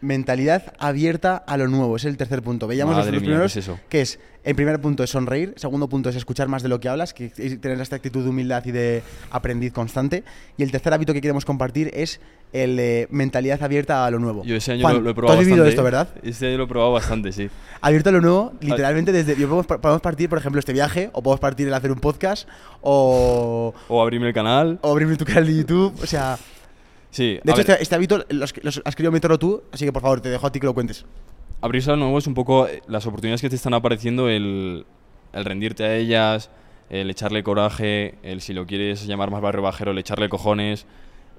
[0.00, 1.96] mentalidad abierta a lo nuevo.
[1.96, 2.66] Es el tercer punto.
[2.66, 3.80] Veíamos los, primeros, ¿qué es eso?
[3.88, 6.88] que es, el primer punto es sonreír, segundo punto es escuchar más de lo que
[6.88, 10.24] hablas, que es tener esta actitud de humildad y de aprendiz constante.
[10.56, 12.20] Y el tercer hábito que queremos compartir es
[12.52, 14.44] el mentalidad abierta a lo nuevo.
[14.44, 16.08] Yo ese año lo, he probado ¿tú has vivido esto, ¿verdad?
[16.22, 17.50] Este año lo he probado bastante, sí.
[17.80, 19.34] Abierto a lo nuevo, literalmente desde...
[19.34, 22.48] Podemos, podemos partir, por ejemplo, este viaje, o podemos partir el hacer un podcast,
[22.80, 23.74] o...
[23.88, 24.78] O abrirme el canal.
[24.82, 26.38] O abrirme tu canal de YouTube, o sea...
[27.18, 27.40] Sí.
[27.42, 28.54] De hecho, este, este, hábito los,
[28.84, 31.04] has querido meterlo tú, así que por favor, te dejo a ti que lo cuentes.
[31.60, 34.86] Abrirse a nuevo es un poco eh, las oportunidades que te están apareciendo, el,
[35.32, 36.48] el rendirte a ellas,
[36.90, 40.86] el echarle coraje, el si lo quieres llamar más barrio bajero, el echarle cojones.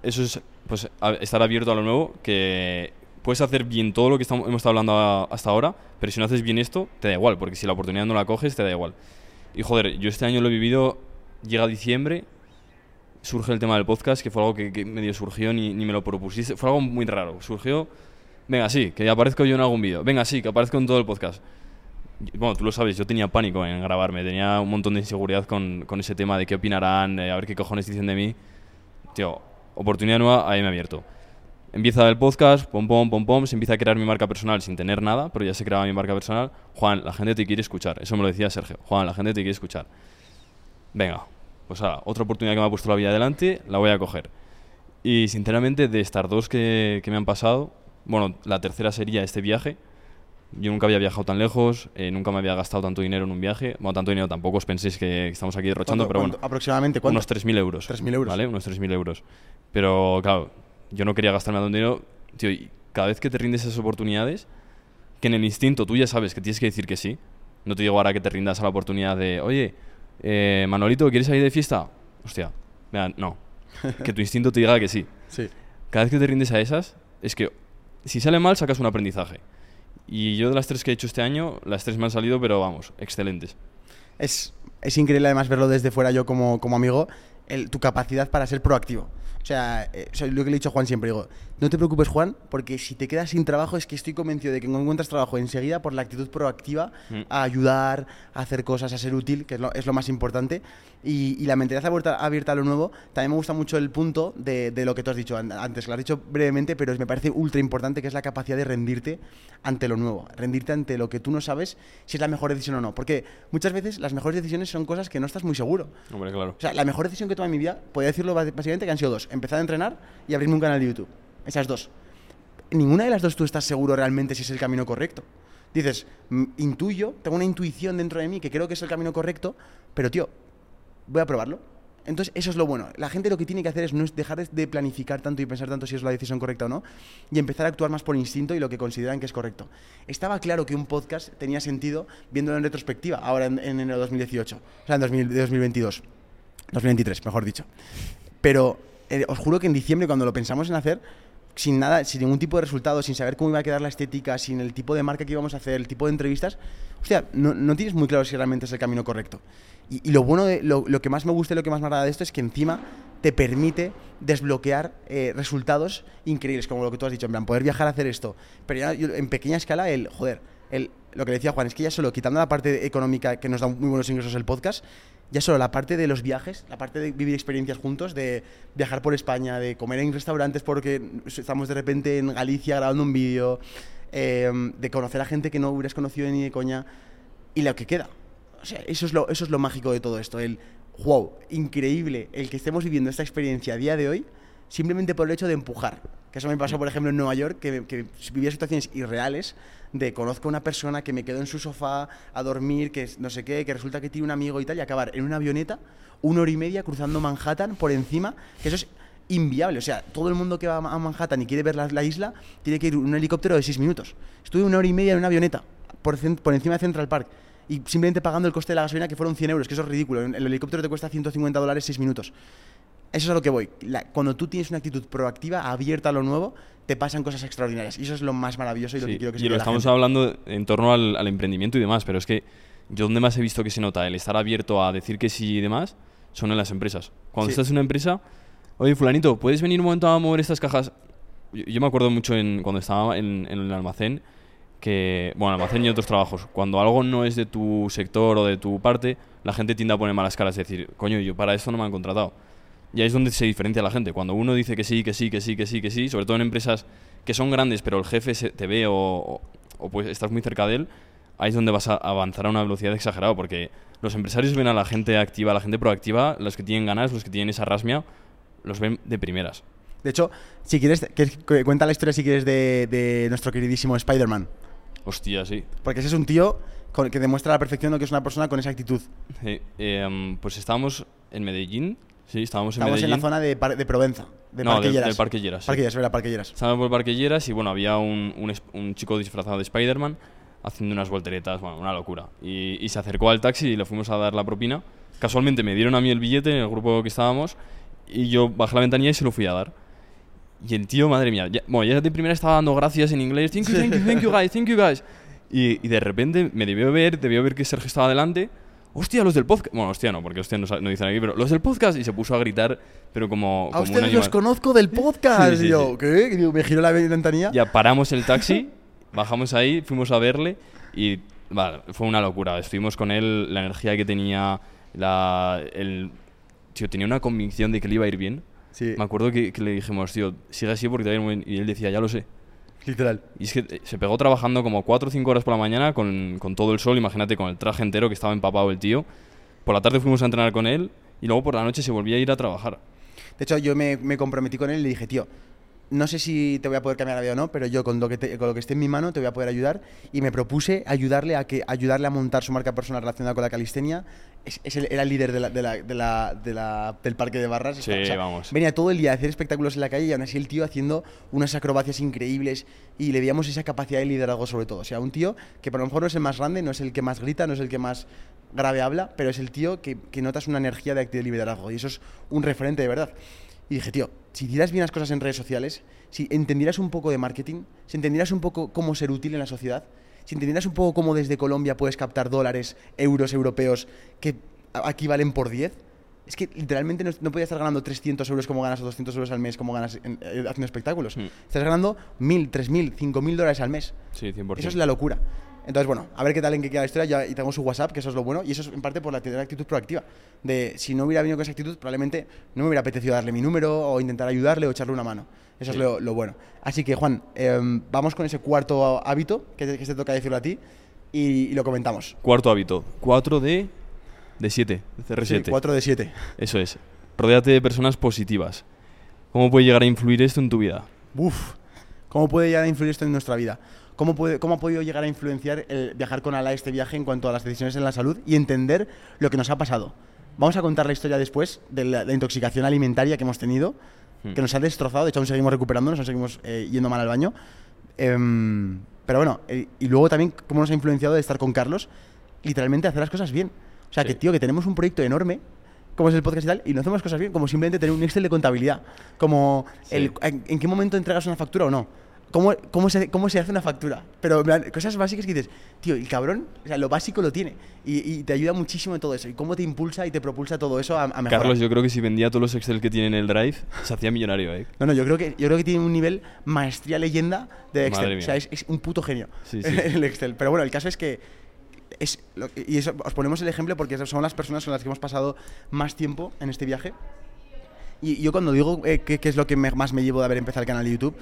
[0.03, 0.89] Eso es pues
[1.21, 4.71] estar abierto a lo nuevo, que puedes hacer bien todo lo que estamos, hemos estado
[4.71, 7.71] hablando hasta ahora, pero si no haces bien esto, te da igual, porque si la
[7.71, 8.95] oportunidad no la coges, te da igual.
[9.55, 10.97] Y joder, yo este año lo he vivido,
[11.47, 12.25] llega diciembre,
[13.21, 16.03] surge el tema del podcast, que fue algo que, medio surgió, ni, ni, me lo
[16.03, 16.55] propusiste.
[16.55, 17.41] Fue algo muy raro.
[17.41, 17.87] Surgió,
[18.47, 20.03] venga, sí, que aparezco yo en algún vídeo.
[20.03, 21.41] Venga, sí, que aparezco en todo el podcast.
[22.33, 25.85] Bueno, tú lo sabes, yo tenía pánico en grabarme, tenía un montón de inseguridad con,
[25.85, 28.35] con ese tema de qué opinarán, a ver qué cojones dicen de mí.
[29.15, 29.41] Tío,
[29.75, 31.03] oportunidad nueva, ahí me abierto.
[31.71, 34.75] Empieza el podcast, pom pom, pom pom, se empieza a crear mi marca personal sin
[34.75, 36.51] tener nada, pero ya se creaba mi marca personal.
[36.73, 38.01] Juan, la gente te quiere escuchar.
[38.01, 38.77] Eso me lo decía Sergio.
[38.85, 39.85] Juan, la gente te quiere escuchar.
[40.93, 41.25] Venga,
[41.69, 44.31] pues ahora, otra oportunidad que me ha puesto la vida adelante, la voy a coger.
[45.03, 47.71] Y sinceramente, de estas dos que, que me han pasado,
[48.05, 49.77] bueno, la tercera sería este viaje.
[50.53, 53.39] Yo nunca había viajado tan lejos, eh, nunca me había gastado tanto dinero en un
[53.39, 53.75] viaje.
[53.79, 56.39] Bueno, tanto dinero tampoco os penséis que estamos aquí derrochando, pero bueno.
[56.41, 57.19] ¿Aproximadamente cuánto?
[57.19, 57.87] Unos 3.000 euros.
[57.87, 58.31] 3.000 euros.
[58.31, 58.47] ¿Vale?
[58.47, 59.23] Unos 3.000 euros.
[59.71, 60.49] Pero claro,
[60.89, 62.01] yo no quería gastarme tanto dinero.
[62.35, 64.47] Tío, y cada vez que te rindes esas oportunidades,
[65.21, 67.19] que en el instinto tú ya sabes que tienes que decir que sí.
[67.65, 69.75] No te digo ahora que te rindas a la oportunidad de, oye,
[70.21, 71.89] eh, Manolito, ¿quieres salir de fiesta?
[72.23, 72.51] Hostia,
[73.17, 73.37] no.
[74.03, 75.05] que tu instinto te diga que sí.
[75.27, 75.49] sí.
[75.89, 77.51] Cada vez que te rindes a esas, es que
[78.05, 79.39] si sale mal, sacas un aprendizaje.
[80.07, 82.41] Y yo de las tres que he hecho este año, las tres me han salido,
[82.41, 83.55] pero vamos, excelentes.
[84.17, 87.07] Es, es increíble además verlo desde fuera yo como, como amigo,
[87.47, 89.09] el, tu capacidad para ser proactivo.
[89.41, 91.27] O sea, eh, lo que le he dicho a Juan siempre, digo,
[91.59, 94.61] no te preocupes Juan, porque si te quedas sin trabajo es que estoy convencido de
[94.61, 97.21] que no encuentras trabajo enseguida por la actitud proactiva mm.
[97.29, 100.61] a ayudar, a hacer cosas, a ser útil, que es lo, es lo más importante.
[101.01, 104.71] Y, la mentalidad abierta, abierta, a lo nuevo, también me gusta mucho el punto de,
[104.71, 107.29] de, lo que tú has dicho antes, que lo has dicho brevemente, pero me parece
[107.29, 109.19] ultra importante, que es la capacidad de rendirte
[109.63, 112.75] ante lo nuevo, rendirte ante lo que tú no sabes si es la mejor decisión
[112.75, 112.93] o no.
[112.93, 115.89] Porque muchas veces las mejores decisiones son cosas que no estás muy seguro.
[116.13, 116.55] Hombre, claro.
[116.57, 118.91] O sea, la mejor decisión que he tomado en mi vida, podría decirlo básicamente que
[118.91, 119.18] han sido dos.
[119.31, 121.07] Empezar a entrenar y abrirme un canal de YouTube.
[121.45, 121.89] Esas dos.
[122.71, 125.23] Ninguna de las dos tú estás seguro realmente si es el camino correcto.
[125.73, 126.07] Dices,
[126.57, 129.55] intuyo, tengo una intuición dentro de mí que creo que es el camino correcto,
[129.93, 130.29] pero tío,
[131.07, 131.59] voy a probarlo.
[132.05, 132.87] Entonces, eso es lo bueno.
[132.95, 135.69] La gente lo que tiene que hacer es no dejar de planificar tanto y pensar
[135.69, 136.83] tanto si es la decisión correcta o no,
[137.29, 139.67] y empezar a actuar más por instinto y lo que consideran que es correcto.
[140.07, 144.55] Estaba claro que un podcast tenía sentido viéndolo en retrospectiva, ahora en, enero de 2018,
[144.55, 146.01] o sea, en 2022,
[146.71, 147.65] 2023, mejor dicho.
[148.41, 148.79] Pero
[149.09, 151.01] eh, os juro que en diciembre, cuando lo pensamos en hacer,
[151.55, 154.37] sin nada, sin ningún tipo de resultado, sin saber cómo iba a quedar la estética,
[154.37, 156.57] sin el tipo de marca que íbamos a hacer, el tipo de entrevistas,
[157.01, 159.41] hostia, no, no tienes muy claro si realmente es el camino correcto.
[159.89, 162.03] Y, lo bueno, de, lo, que más me gusta y lo que más me agrada
[162.03, 162.79] de esto es que encima
[163.21, 167.63] te permite desbloquear eh, resultados increíbles, como lo que tú has dicho, en plan, poder
[167.63, 168.35] viajar a hacer esto.
[168.67, 171.91] Pero ya en pequeña escala, el, joder, el, lo que decía Juan, es que ya
[171.91, 174.85] solo quitando la parte económica que nos da muy buenos ingresos el podcast,
[175.31, 178.43] ya solo la parte de los viajes, la parte de vivir experiencias juntos, de
[178.75, 183.13] viajar por España, de comer en restaurantes porque estamos de repente en Galicia grabando un
[183.13, 183.59] vídeo,
[184.11, 186.85] em, de conocer a gente que no hubieras conocido ni de coña,
[187.53, 188.09] y lo que queda.
[188.61, 190.59] O sea, eso es lo, eso es lo mágico de todo esto, el
[191.03, 194.25] wow, increíble el que estemos viviendo esta experiencia a día de hoy,
[194.67, 196.01] simplemente por el hecho de empujar.
[196.31, 199.55] Que eso me pasó, por ejemplo, en Nueva York, que, que vivía situaciones irreales
[199.93, 203.29] de conozco a una persona que me quedo en su sofá a dormir, que no
[203.29, 205.79] sé qué, que resulta que tiene un amigo y tal, y acabar en una avioneta
[206.21, 208.87] una hora y media cruzando Manhattan por encima, que eso es
[209.29, 209.79] inviable.
[209.79, 212.79] O sea, todo el mundo que va a Manhattan y quiere ver la, isla tiene
[212.79, 214.15] que ir un helicóptero de seis minutos.
[214.43, 215.63] Estuve una hora y media en una avioneta
[216.01, 216.15] por,
[216.53, 217.27] encima de Central Park
[217.67, 219.87] y simplemente pagando el coste de la gasolina que fueron 100 euros, que eso es
[219.87, 220.21] ridículo.
[220.21, 222.33] El helicóptero te cuesta 150 dólares seis minutos.
[223.11, 223.69] Eso es a lo que voy.
[224.11, 226.53] cuando tú tienes una actitud proactiva, abierta a lo nuevo,
[226.89, 227.99] te pasan cosas extraordinarias.
[227.99, 229.85] Y eso es lo más maravilloso y lo que quiero que se Y lo estamos
[229.85, 232.43] hablando en torno al, emprendimiento y demás, pero es que
[232.89, 235.57] yo donde más he visto que se nota el estar abierto a decir que sí
[235.57, 235.95] y demás
[236.33, 237.11] son en las empresas.
[237.31, 238.21] Cuando estás en una empresa,
[238.79, 240.91] oye, fulanito, ¿puedes venir un momento a mover estas cajas?
[241.53, 244.23] Yo, me acuerdo mucho en, cuando estaba en, en el almacén,
[244.79, 248.57] que, bueno, almacén y otros trabajos, cuando algo no es de tu sector o de
[248.57, 251.71] tu parte, la gente tiende a poner malas caras, es decir, coño, yo para esto
[251.71, 252.33] no me han contratado.
[252.93, 254.13] Y ahí es donde se diferencia la gente.
[254.13, 256.35] Cuando uno dice que sí, que sí, que sí, que sí, que sí, sobre todo
[256.35, 256.85] en empresas
[257.25, 259.41] que son grandes, pero el jefe se, te ve o,
[259.77, 260.87] o, pues estás muy cerca de él,
[261.37, 263.69] ahí es donde vas a avanzar a una velocidad exagerada, porque
[264.01, 267.11] los empresarios ven a la gente activa, a la gente proactiva, los que tienen ganas,
[267.11, 268.03] los que tienen esa rasmia,
[268.63, 269.63] los ven de primeras.
[270.03, 270.31] De hecho,
[270.63, 274.47] si quieres, que, cuenta la historia si quieres de, de nuestro queridísimo Spider-Man.
[275.03, 275.63] Hostia, sí.
[275.83, 276.59] Porque ese es un tío
[277.11, 279.01] que demuestra a la perfección lo que es una persona con esa actitud.
[279.41, 281.97] Sí, em, pues estábamos en Medellín.
[282.29, 284.27] Sí, estábamos en estábamos en la zona de, de Provenza.
[284.51, 285.65] De no, del, Parque Lleras.
[285.65, 286.51] Parque Lleras, era Parque Lleras.
[286.51, 290.15] Estábamos por Parque Lleras y bueno, había un, un, un chico disfrazado de Spider-Man
[290.61, 292.27] haciendo unas volteretas, bueno, una locura.
[292.39, 294.83] Y, y, se acercó al taxi y le fuimos a dar la propina.
[295.17, 297.57] Casualmente me dieron a mí el billete en el grupo que estábamos
[298.07, 299.73] y yo bajé la ventanilla y se lo fui a dar.
[300.67, 303.49] Y el tío, madre mía, ya, bueno, ya de primera estaba dando gracias en inglés.
[303.51, 305.03] Thank you, thank you, thank you guys, thank you guys.
[305.49, 308.49] Y, y, de repente me debió ver, debió ver que Sergio estaba delante.
[308.93, 309.73] Hostia, los del podcast.
[309.73, 311.97] Bueno, hostia no, porque hostia no, no, dicen aquí, pero los del podcast.
[311.97, 312.79] Y se puso a gritar,
[313.13, 313.69] pero como.
[313.73, 315.51] A ustedes los conozco del podcast.
[315.51, 316.29] Sí, sí, y yo, ¿qué?
[316.33, 317.51] Y me giró la ventanilla.
[317.51, 318.69] Ya paramos el taxi,
[319.13, 320.57] bajamos ahí, fuimos a verle.
[320.93, 322.57] Y vale, fue una locura.
[322.57, 324.59] Estuvimos con él, la energía que tenía,
[324.93, 326.11] la, el.
[326.73, 328.43] Tío, tenía una convicción de que le iba a ir bien.
[328.71, 328.95] Sí.
[328.97, 331.35] Me acuerdo que, que le dijimos, tío, sigue así porque te va a ir muy
[331.35, 331.47] bien.
[331.47, 332.25] Y él decía, ya lo sé.
[332.89, 333.21] Literal.
[333.37, 336.37] Y es que se pegó trabajando como 4 o 5 horas por la mañana con,
[336.39, 339.05] con, todo el sol, imagínate, con el traje entero que estaba empapado el tío.
[339.63, 340.89] Por la tarde fuimos a entrenar con él
[341.21, 342.79] y luego por la noche se volvía a ir a trabajar.
[343.37, 345.27] De hecho, yo me, me comprometí con él y le dije, tío,
[345.91, 347.99] no sé si te voy a poder cambiar la vida o no, pero yo con
[347.99, 349.81] lo, que te, con lo que esté en mi mano te voy a poder ayudar.
[350.11, 353.49] Y me propuse ayudarle a, que, ayudarle a montar su marca personal relacionada con la
[353.49, 354.05] calistenia.
[354.45, 357.15] Es, es el, era el líder de la, de la, de la, de la, del
[357.15, 357.77] parque de barras.
[357.77, 358.51] Sí, o sea, vamos.
[358.53, 360.63] Venía todo el día a hacer espectáculos en la calle y aún así el tío
[360.63, 362.65] haciendo unas acrobacias increíbles
[362.97, 364.79] y le veíamos esa capacidad de liderazgo sobre todo.
[364.79, 366.81] O sea, un tío que por lo mejor no es el más grande, no es
[366.81, 368.05] el que más grita, no es el que más
[368.53, 371.75] grave habla, pero es el tío que, que notas una energía de, de liderazgo y
[371.75, 373.13] eso es un referente de verdad.
[373.69, 377.11] Y dije, tío, si hicieras bien las cosas en redes sociales, si entendieras un poco
[377.11, 379.85] de marketing, si entendieras un poco cómo ser útil en la sociedad,
[380.25, 383.87] si entendieras un poco cómo desde Colombia puedes captar dólares, euros europeos
[384.19, 384.35] que
[384.73, 385.73] aquí valen por 10,
[386.27, 389.31] es que literalmente no, no podías estar ganando 300 euros como ganas o 200 euros
[389.31, 391.17] al mes como ganas en, eh, haciendo espectáculos.
[391.17, 391.25] Mm.
[391.47, 393.95] Estás ganando 1.000, 3.000, 5.000 dólares al mes.
[394.11, 394.59] Sí, 100%.
[394.59, 395.19] Eso es la locura.
[395.67, 397.05] Entonces, bueno, a ver qué tal en qué queda la historia.
[397.05, 398.41] Ya, y tengo su WhatsApp, que eso es lo bueno.
[398.43, 400.03] Y eso es en parte por la, la actitud proactiva.
[400.43, 403.41] De si no hubiera venido con esa actitud, probablemente no me hubiera apetecido darle mi
[403.41, 405.25] número o intentar ayudarle o echarle una mano.
[405.59, 405.77] Eso Sí.
[405.77, 406.35] es lo, lo bueno.
[406.63, 407.59] Así que, Juan, eh,
[407.91, 410.57] vamos con ese cuarto hábito que te, que te toca decirlo a ti
[411.11, 412.15] y, y lo comentamos.
[412.21, 412.83] Cuarto hábito.
[413.01, 413.67] 4 de,
[414.39, 415.45] de 7, de CR7.
[415.45, 416.13] Sí, 4 de 7.
[416.37, 416.77] Eso es.
[417.17, 418.63] Rodéate de personas positivas.
[419.33, 420.85] ¿Cómo puede llegar a influir esto en tu vida?
[421.15, 421.53] Uf,
[422.07, 423.59] ¿cómo puede llegar a influir esto en nuestra vida?
[423.99, 427.03] ¿Cómo, puede, ¿Cómo ha podido llegar a influenciar el viajar con Ala este viaje en
[427.03, 428.87] cuanto a las decisiones en la salud y entender
[429.19, 429.93] lo que nos ha pasado?
[430.37, 433.75] Vamos a contar la historia después de la, la intoxicación alimentaria que hemos tenido,
[434.23, 434.33] Hmm.
[434.35, 437.07] que nos ha destrozado, de hecho aún seguimos recuperándonos, aún seguimos eh, yendo mal al
[437.09, 437.33] baño.
[437.97, 441.89] Em, pero bueno, eh, y luego también cómo nos ha influenciado de estar con Carlos,
[442.43, 443.51] literalmente hacer las cosas bien.
[443.89, 444.07] O sea, Sí.
[444.07, 445.41] que tío, que tenemos un proyecto enorme,
[445.95, 448.01] como es el podcast y tal, y no hacemos cosas bien, como simplemente tener un
[448.03, 448.81] Excel de contabilidad,
[449.17, 449.95] como Sí.
[449.97, 451.87] el, en, en qué momento entregas una factura o no.
[452.31, 454.03] ¿Cómo, cómo, se, ¿Cómo se hace una factura?
[454.21, 455.49] Pero en plan, cosas básicas que dices,
[455.81, 457.55] tío, el cabrón, o sea, lo básico lo tiene.
[457.83, 459.27] Y, y te ayuda muchísimo en todo eso.
[459.29, 461.39] Y cómo te impulsa y te propulsa todo eso a, a mejorar.
[461.41, 463.93] Carlos, yo creo que si vendía todos los Excel que tiene en el Drive, se
[463.95, 464.67] hacía millonario, ¿eh?
[464.79, 468.19] No, no, yo creo que, yo creo que tiene un nivel maestría leyenda de Excel.
[468.19, 469.69] O sea, es, es un puto genio Sí, sí.
[469.83, 470.35] el Excel.
[470.35, 471.19] Pero bueno, el caso es que.
[471.99, 474.87] Es lo- y eso, os ponemos el ejemplo porque son las personas con las que
[474.87, 475.35] hemos pasado
[475.71, 476.93] más tiempo en este viaje.
[478.01, 480.37] Y yo cuando digo eh, qué es lo que me- más me llevo de haber
[480.37, 481.15] empezado el canal de YouTube,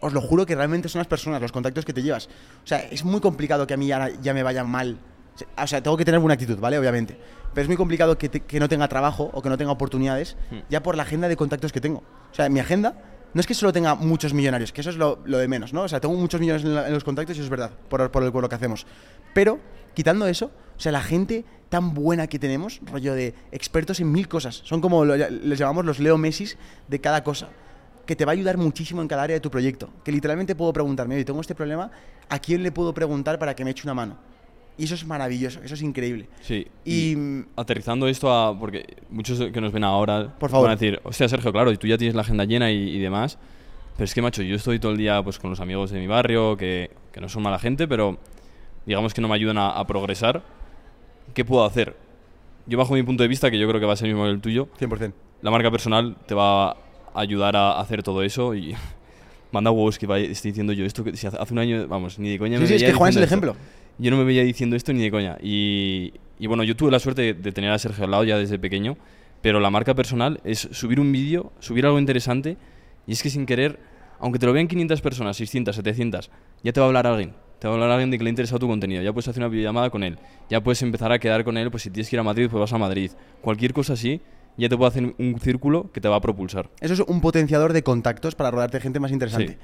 [0.00, 2.26] os- lo juro que realmente son las personas, los contactos que te llevas.
[2.64, 4.98] O sea, es muy complicado que a mí ya, ya me vaya mal.
[5.56, 6.78] O sea, tengo que tener buena actitud, ¿vale?
[6.78, 7.18] Obviamente.
[7.54, 10.36] Pero es muy complicado que, te- que no tenga trabajo o que no tenga oportunidades
[10.50, 10.58] Hmm.
[10.68, 12.02] ya por la agenda de contactos que tengo.
[12.30, 12.94] O sea, mi agenda
[13.32, 15.82] no es que solo tenga muchos millonarios, que eso es lo, lo de menos, ¿no?
[15.82, 18.10] O sea, tengo muchos millones en, la- en los contactos y eso es verdad, por,
[18.10, 18.86] por, el, por lo que hacemos.
[19.32, 19.58] Pero,
[19.94, 24.26] quitando eso, o sea, la gente tan buena que tenemos, rollo de expertos en mil
[24.28, 27.48] cosas, son como, lo- les llamamos los Leo Messis de cada cosa,
[28.10, 29.88] que te va a ayudar muchísimo en cada área de tu proyecto.
[30.02, 31.92] Que literalmente puedo preguntarme, oye, tengo este problema,
[32.28, 34.18] ¿a quién le puedo preguntar para que me eche una mano?
[34.76, 36.26] Y eso es maravilloso, eso es increíble.
[36.40, 36.66] Sí.
[36.84, 37.16] Y,
[37.54, 38.58] aterrizando esto a.
[38.58, 40.66] Porque muchos que nos ven ahora Por favor.
[40.66, 42.98] van a decir, hostia, Sergio, claro, y tú ya tienes la agenda llena y, y
[42.98, 43.38] demás.
[43.94, 46.08] Pero es que, macho, yo estoy todo el día pues, con los amigos de mi
[46.08, 48.18] barrio, que, que no son mala gente, pero
[48.86, 50.42] digamos que no me ayudan a, a progresar.
[51.32, 51.94] ¿qué puedo hacer?
[52.66, 54.24] Yo bajo mi punto de vista, que yo creo que va a ser el mismo
[54.24, 55.12] que el tuyo, 100%.
[55.42, 56.76] la marca personal te va a
[57.14, 58.74] ayudar a hacer todo eso y
[59.52, 62.30] manda huevos que vaya, estoy diciendo yo esto que si hace un año, vamos, ni
[62.30, 63.50] de coña Sí, me sí, es veía que Juan es el diciendo ejemplo.
[63.62, 63.80] esto.
[63.98, 65.36] Yo no me veía diciendo esto ni de coña.
[65.42, 68.38] Y, y bueno, yo tuve la suerte de, de tener a Sergio al lado ya
[68.38, 68.96] desde pequeño,
[69.42, 72.56] pero la marca personal es subir un vídeo, subir algo interesante
[73.06, 73.78] y es que sin querer,
[74.20, 76.30] aunque te lo vean 500 personas, 600, 700,
[76.62, 77.34] ya te va a hablar alguien.
[77.58, 79.02] Te va a hablar alguien de que le ha interesado tu contenido.
[79.02, 80.18] Ya puedes hacer una videollamada con él.
[80.48, 81.70] Ya puedes empezar a quedar con él.
[81.70, 83.10] Pues si tienes que ir a Madrid, pues vas a Madrid.
[83.42, 84.22] Cualquier cosa así,
[84.60, 86.68] ya te puede hacer un círculo que te va a propulsar.
[86.80, 89.52] Eso es un potenciador de contactos para rodearte de gente más interesante.
[89.52, 89.58] Sí.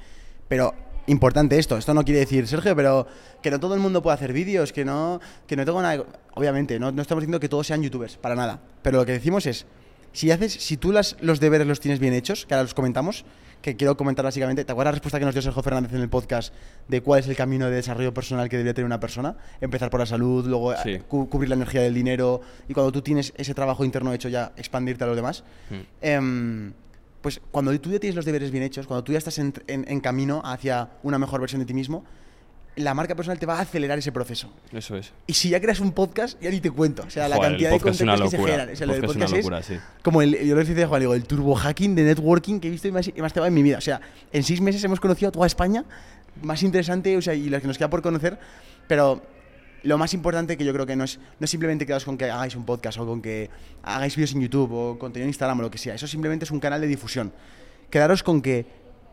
[0.47, 0.73] Pero
[1.05, 3.07] importante esto, esto no quiere decir, Sergio, pero
[3.41, 6.03] que no todo el mundo puede hacer vídeos, que no, que no tengo nada.
[6.33, 8.59] Obviamente, no, no estamos diciendo que todos sean youtubers, para nada.
[8.81, 9.65] Pero lo que decimos es,
[10.13, 13.23] si haces, si tú las, los deberes los tienes bien hechos, que ahora los comentamos,
[13.61, 16.09] que quiero comentar básicamente, ¿te acuerdas la respuesta que nos dio Sergio Fernández en el
[16.09, 16.53] podcast
[16.87, 19.35] de cuál es el camino de desarrollo personal que debería tener una persona?
[19.61, 20.91] Empezar por la salud, luego Sí.
[20.91, 24.29] eh, cu- cubrir la energía del dinero y cuando tú tienes ese trabajo interno hecho
[24.29, 25.43] ya expandirte a los demás.
[26.01, 26.73] Em,
[27.21, 29.85] pues cuando tú ya tienes los deberes bien hechos, cuando tú ya estás en, en-
[29.87, 32.05] en camino hacia una mejor versión de ti mismo,
[32.77, 34.49] la marca personal te va a acelerar ese proceso.
[34.71, 35.11] Eso es.
[35.25, 37.03] Y si ya creas un podcast, ya ni te cuento.
[37.05, 38.69] O sea, la Joder, el cantidad de podcast es contenidos que se generan.
[38.69, 39.77] O sea, El del podcast es una podcast locura, sí.
[40.03, 42.87] como el, yo lo decía Juan, digo, el turbo hacking de networking que he visto
[42.87, 43.77] y más, y más tema en mi vida.
[43.77, 43.99] O sea,
[44.31, 45.85] en seis meses hemos conocido a toda España,
[46.41, 48.37] más interesante, o sea, y lo que nos queda por conocer,
[48.87, 49.23] pero
[49.83, 52.25] lo más importante que yo creo que no es, no es simplemente quedaros con que
[52.25, 53.49] hagáis un podcast o con que
[53.83, 55.95] hagáis vídeos en YouTube o contenido en Instagram o lo que sea.
[55.95, 57.31] Eso simplemente es un canal de difusión.
[57.89, 58.65] Quedaros con que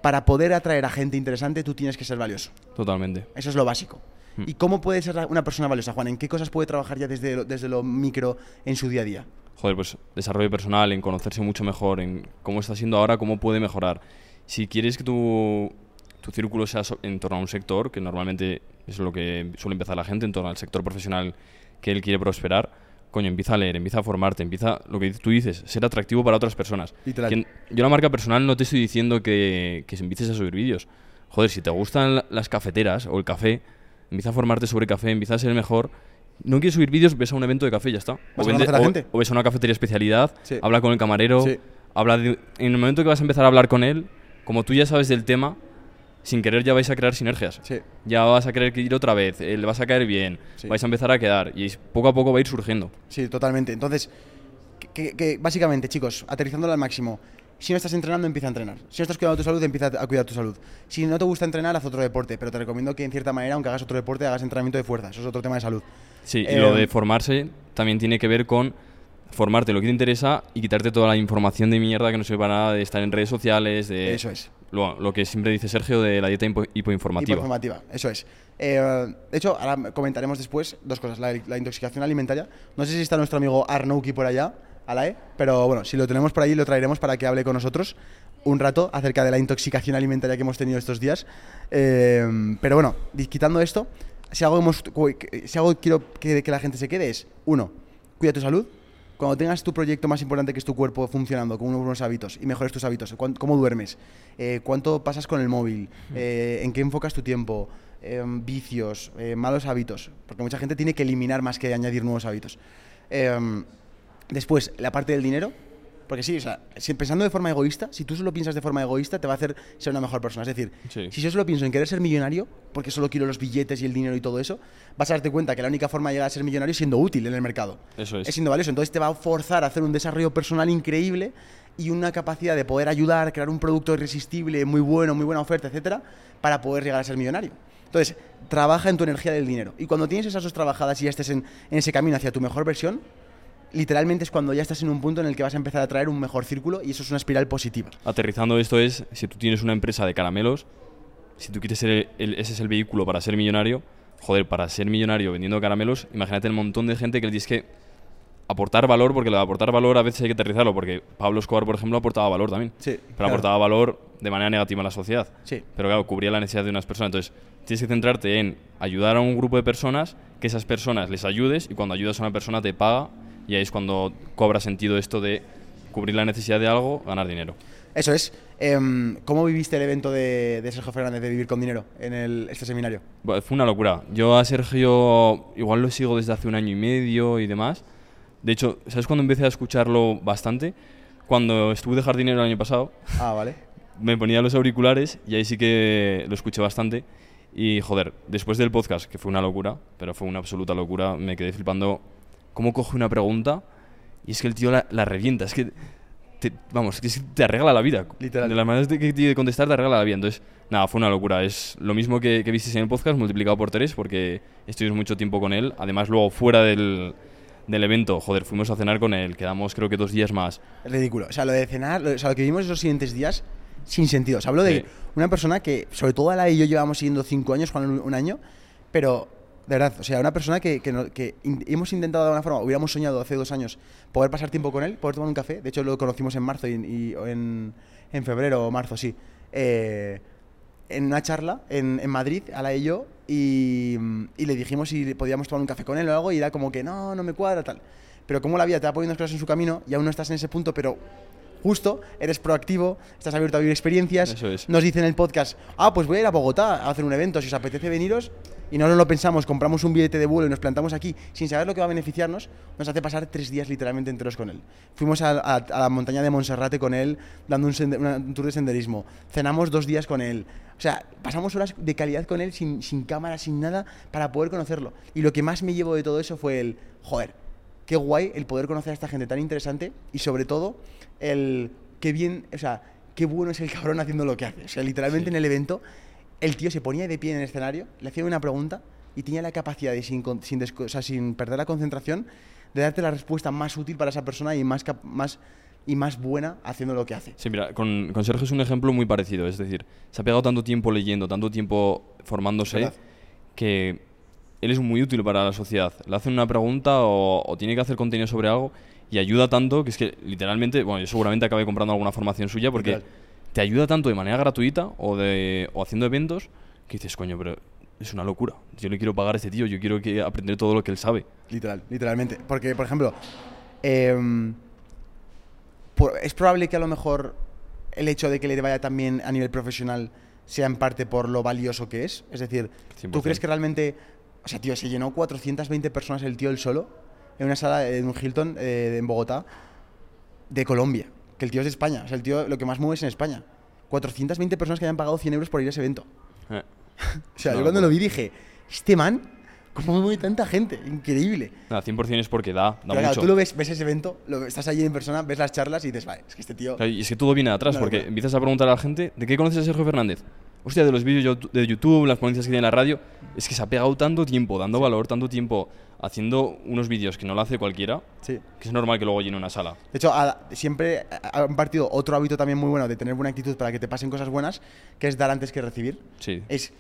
[0.04, 2.50] para poder atraer a gente interesante tú tienes que ser valioso.
[2.76, 3.26] Totalmente.
[3.34, 4.02] Eso es lo básico.
[4.36, 4.44] Hmm.
[4.46, 6.08] ¿Y cómo puede ser una persona valiosa, Juan?
[6.08, 8.36] ¿En qué cosas puede trabajar ya desde lo, desde lo micro
[8.66, 9.24] en su día a día?
[9.56, 13.60] joder, pues desarrollo personal, en conocerse mucho mejor, en cómo está siendo ahora, cómo puede
[13.60, 14.02] mejorar.
[14.44, 15.72] Si quieres que tu,
[16.20, 19.96] tu círculo sea en torno a un sector, que normalmente es lo que suele empezar
[19.96, 21.34] la gente, en torno al sector profesional
[21.80, 22.70] que él quiere prosperar,
[23.14, 26.36] coño, empieza a leer, empieza a formarte, empieza, lo que tú dices, ser atractivo para
[26.36, 26.94] otras personas.
[27.06, 27.30] Literal.
[27.30, 30.86] Que- yo la marca personal no te estoy diciendo que, que empieces a subir vídeos.
[31.30, 33.62] Joder, si te gustan la- las cafeteras o el café,
[34.10, 35.90] empieza a formarte sobre café, empieza a ser mejor.
[36.42, 38.12] No quieres subir vídeos, ves a un evento de café y ya está.
[38.36, 39.06] O, conocer a o- gente.
[39.12, 40.58] o ves a una cafetería especialidad, Sí.
[40.60, 41.58] habla con el camarero, Sí.
[41.94, 44.06] habla de- en el momento que vas a empezar a hablar con él,
[44.44, 45.56] como tú ya sabes del tema,
[46.24, 47.60] sin querer ya vais a crear sinergias.
[47.62, 47.76] Sí.
[48.04, 50.66] Ya vas a querer que ir otra vez, eh, le vas a caer bien, Sí.
[50.66, 52.90] vais a empezar a quedar y poco a poco va a ir surgiendo.
[53.08, 53.72] Sí, totalmente.
[53.72, 54.10] Entonces,
[54.92, 57.20] que, básicamente, chicos, aterrizándolo al máximo,
[57.58, 58.76] si no estás entrenando, empieza a entrenar.
[58.90, 60.56] Si no estás cuidando tu salud, empieza a cuidar tu salud.
[60.88, 63.54] Si no te gusta entrenar, haz otro deporte, pero te recomiendo que en cierta manera,
[63.54, 65.10] aunque hagas otro deporte, hagas entrenamiento de fuerza.
[65.10, 65.82] Eso es otro tema de salud.
[66.24, 68.74] Sí, y lo de formarse también tiene que ver con
[69.30, 72.38] formarte lo que te interesa y quitarte toda la información de mierda que no sirve
[72.38, 74.50] para nada de estar en redes sociales, de Eso es.
[74.74, 77.34] Lo, que siempre dice Sergio de la dieta hipo- hipoinformativa.
[77.34, 78.26] Hipoinformativa, eso es.
[78.58, 78.80] Eh,
[79.30, 81.18] de hecho, ahora comentaremos después dos cosas.
[81.18, 82.48] La, intoxicación alimentaria.
[82.76, 84.54] No sé si está nuestro amigo Arnouki por allá,
[84.86, 87.96] Alae, pero bueno, si lo tenemos por ahí, lo traeremos para que hable con nosotros
[88.44, 91.26] un rato acerca de la intoxicación alimentaria que hemos tenido estos días.
[91.70, 92.94] Eh, pero bueno,
[93.28, 93.86] quitando esto,
[94.30, 94.82] si algo, hemos,
[95.46, 97.72] si algo quiero que, que la gente se quede es, uno,
[98.18, 98.66] cuida tu salud.
[99.16, 102.38] Cuando tengas tu proyecto más importante que es tu cuerpo funcionando con unos buenos hábitos
[102.40, 103.96] y mejores tus hábitos, cómo duermes,
[104.38, 107.68] eh, cuánto pasas con el móvil, eh, en qué enfocas tu tiempo,
[108.02, 112.58] eh, vicios, malos hábitos, porque mucha gente tiene que eliminar más que añadir nuevos hábitos.
[113.10, 113.64] Eh,
[114.28, 115.52] después, la parte del dinero,
[116.06, 118.82] porque sí, o sea, si pensando de forma egoísta, si tú solo piensas de forma
[118.82, 120.42] egoísta, te va a hacer ser una mejor persona.
[120.42, 121.08] Es decir, Sí.
[121.10, 123.92] si yo solo pienso en querer ser millonario, porque solo quiero los billetes y el
[123.92, 124.58] dinero y todo eso,
[124.96, 126.98] vas a darte cuenta que la única forma de llegar a ser millonario es siendo
[126.98, 128.28] útil en el mercado Eso es.
[128.28, 128.70] es siendo valioso.
[128.70, 131.32] Entonces te va a forzar a hacer un desarrollo personal increíble
[131.76, 135.68] y una capacidad de poder ayudar, crear un producto irresistible, muy bueno, muy buena oferta,
[135.68, 136.02] etcétera,
[136.40, 137.50] para poder llegar a ser millonario.
[137.86, 138.16] Entonces,
[138.48, 139.72] trabaja en tu energía del dinero.
[139.78, 142.40] Y cuando tienes esas dos trabajadas y ya estés en, en ese camino hacia tu
[142.40, 143.00] mejor versión,
[143.74, 145.86] literalmente es cuando ya estás en un punto en el que vas a empezar a
[145.88, 147.90] traer un mejor círculo y eso es una espiral positiva.
[148.04, 150.66] Aterrizando esto es, si tú tienes una empresa de caramelos,
[151.36, 153.82] si tú quieres ser el- el- ese es el vehículo para ser millonario,
[154.20, 157.64] joder, para ser millonario vendiendo caramelos, imagínate el montón de gente que le tienes que
[158.46, 161.64] aportar valor, porque lo de aportar valor a veces hay que aterrizarlo, porque Pablo Escobar,
[161.64, 162.72] por ejemplo, aportaba valor también.
[162.78, 163.32] Sí, Pero claro.
[163.32, 165.28] aportaba valor de manera negativa a la sociedad.
[165.44, 165.62] Sí.
[165.76, 167.08] Pero claro, cubría la necesidad de unas personas.
[167.08, 167.32] Entonces,
[167.64, 171.68] tienes que centrarte en ayudar a un grupo de personas, que esas personas les ayudes,
[171.70, 173.08] y cuando ayudas a una persona te paga,
[173.48, 175.42] y ahí es cuando cobra sentido esto de
[175.92, 177.54] cubrir la necesidad de algo, ganar dinero.
[177.94, 178.32] Eso es.
[178.58, 182.48] Em, ¿Cómo viviste el evento de, de Sergio Fernández de Vivir con Dinero en el-
[182.50, 183.00] este seminario?
[183.22, 184.02] Bueno, Fue una locura.
[184.12, 187.84] Yo a Sergio igual lo sigo desde hace un año y medio y demás.
[188.42, 190.74] De hecho, ¿sabes cuándo empecé a escucharlo bastante?
[191.26, 193.54] Cuando estuve de jardinero el año pasado, Ah, vale.
[194.00, 197.04] me ponía los auriculares y ahí sí que lo escuché bastante.
[197.54, 201.36] Y joder, después del podcast, que fue una locura, pero fue una absoluta locura, me
[201.36, 202.00] quedé flipando
[202.54, 203.62] cómo coge una pregunta
[204.26, 205.44] y es que el tío la, la revienta.
[205.44, 205.70] Es que,
[206.40, 208.06] te, vamos, es que te arregla la vida.
[208.18, 208.48] Literal.
[208.48, 210.14] De las maneras de, de contestar te arregla la vida.
[210.14, 210.40] Entonces,
[210.70, 211.44] nada, fue una locura.
[211.44, 215.16] Es lo mismo que, que visteis en el podcast, multiplicado por tres, porque estuvimos mucho
[215.16, 215.74] tiempo con él.
[215.78, 217.14] Además, luego fuera del,
[217.66, 220.60] del evento, joder, fuimos a cenar con él, quedamos creo que dos días más.
[220.84, 221.26] Ridículo.
[221.28, 223.44] O sea, lo de cenar, lo, o sea, lo que vimos esos siguientes días,
[223.84, 224.38] sin sentido.
[224.38, 224.84] O sea, hablo de Sí.
[225.16, 228.14] una persona que, sobre todo a la y yo llevamos siguiendo cinco años, Juan un
[228.14, 228.38] año,
[228.90, 229.28] pero
[229.66, 232.92] de verdad, o sea, una persona que, que, que hemos intentado de alguna forma, hubiéramos
[232.92, 233.78] soñado hace dos años
[234.12, 235.62] poder pasar tiempo con él, poder tomar un café.
[235.62, 237.72] De hecho, lo conocimos en marzo y, en,
[238.12, 239.14] en febrero o marzo, sí.
[239.52, 240.20] Eh,
[240.88, 243.96] en una charla en, en Madrid, a la y yo, y,
[244.36, 246.70] y le dijimos si podíamos tomar un café con él o algo, y era como
[246.70, 247.80] que no, no me cuadra, tal.
[248.26, 250.28] Pero como la vida te va poniendo cosas en su camino y aún no estás
[250.30, 250.96] en ese punto, pero
[251.64, 254.34] justo, eres proactivo, estás abierto a vivir experiencias.
[254.34, 254.68] Eso es.
[254.68, 257.12] Nos dice en el podcast, ah, pues voy a ir a Bogotá a hacer un
[257.12, 258.30] evento, si os apetece veniros,
[258.70, 261.48] y no nos lo pensamos, compramos un billete de vuelo y nos plantamos aquí sin
[261.48, 262.48] saber lo que va a beneficiarnos,
[262.78, 264.60] nos hace pasar tres días literalmente enteros con él.
[264.94, 268.52] Fuimos a, a- a la montaña de Monserrate con él, dando un, un tour de
[268.52, 269.04] senderismo.
[269.32, 270.44] Cenamos dos días con él.
[270.76, 274.50] O sea, pasamos horas de calidad con él sin, sin cámara, sin nada, para poder
[274.50, 274.92] conocerlo.
[275.14, 277.32] Y lo que más me llevo de todo eso fue el, joder,
[277.86, 280.76] qué guay el poder conocer a esta gente tan interesante y sobre todo
[281.20, 281.70] el
[282.00, 282.82] qué bien, o sea,
[283.14, 284.64] qué bueno es el cabrón haciendo lo que hace.
[284.64, 285.30] O sea, literalmente Sí.
[285.30, 285.80] en el evento
[286.40, 288.82] el tío se ponía de pie en el escenario, le hacía una pregunta
[289.16, 292.26] y tenía la capacidad de sin, sin, desco- o sea, sin perder la concentración
[292.74, 295.38] de darte la respuesta más útil para esa persona y más, más,
[295.86, 297.32] y más buena haciendo lo que hace.
[297.36, 299.46] Sí, mira, con, con Sergio es un ejemplo muy parecido.
[299.46, 302.90] Es decir, se ha pegado tanto tiempo leyendo, tanto tiempo formándose,
[303.54, 304.00] que
[304.64, 305.92] él es muy útil para la sociedad.
[306.06, 308.72] Le hacen una pregunta o, o tiene que hacer contenido sobre algo
[309.10, 312.70] y ayuda tanto que es que literalmente, bueno, yo seguramente acabé comprando alguna formación suya
[312.70, 313.02] porque
[313.52, 316.48] te ayuda tanto de manera gratuita o, de, o haciendo eventos
[316.88, 317.56] que dices, coño, pero
[318.00, 318.54] es una locura.
[318.78, 320.96] Yo le quiero pagar a este tío, yo quiero que aprender todo lo que él
[320.98, 321.24] sabe.
[321.50, 322.38] Literal, literalmente.
[322.48, 323.14] Porque, por ejemplo,
[323.82, 324.54] em,
[325.94, 327.34] por- es probable que a lo mejor
[327.92, 330.10] el hecho de que le vaya tan bien a nivel profesional
[330.46, 332.24] sea en parte por lo valioso que es.
[332.32, 332.68] Es decir,
[333.00, 333.22] ¿tú 100%.
[333.22, 333.94] crees que realmente...
[334.44, 336.88] O sea, tío, se llenó 420 personas el tío él solo
[337.38, 339.44] en una sala de un Hilton eh, en Bogotá
[340.50, 341.06] de Colombia.
[341.38, 342.02] Que el tío es de España.
[342.04, 343.42] O sea, el tío lo que más mueve es en España.
[343.88, 346.04] 420 personas que hayan pagado 100 euros por ir a ese evento.
[346.50, 346.62] Eh.
[347.36, 347.80] O sea, yo cuando locura.
[347.80, 348.32] lo vi dije,
[348.70, 349.22] este man,
[349.72, 350.80] ¿cómo mueve tanta gente?
[350.86, 351.50] Increíble.
[351.68, 353.20] Nada, 100% es porque da, da Pero claro, mucho.
[353.20, 355.88] tú lo ves, ves ese evento, lo, estás allí en persona, ves las charlas y
[355.88, 356.76] dices, vale, es que este tío...
[356.76, 359.12] Claro, Y es que todo viene de atrás, porque empiezas a preguntar a la gente,
[359.16, 360.22] ¿de qué conoces a Sergio Fernández?
[360.66, 362.98] Hostia, de los vídeos de YouTube, las ponencias que tiene en la radio.
[363.36, 365.68] Es que se ha pegado tanto tiempo, dando valor, tanto tiempo
[366.00, 368.38] haciendo unos vídeos que no lo hace cualquiera, Sí.
[368.60, 369.72] que es normal que luego llene una sala.
[369.92, 373.30] De hecho, ha- siempre ha- han partido otro hábito también muy bueno de tener buena
[373.30, 374.60] actitud para que te pasen cosas buenas,
[374.98, 375.98] que es dar antes que recibir.
[376.18, 376.42] Sí.
[376.48, 376.72] Es,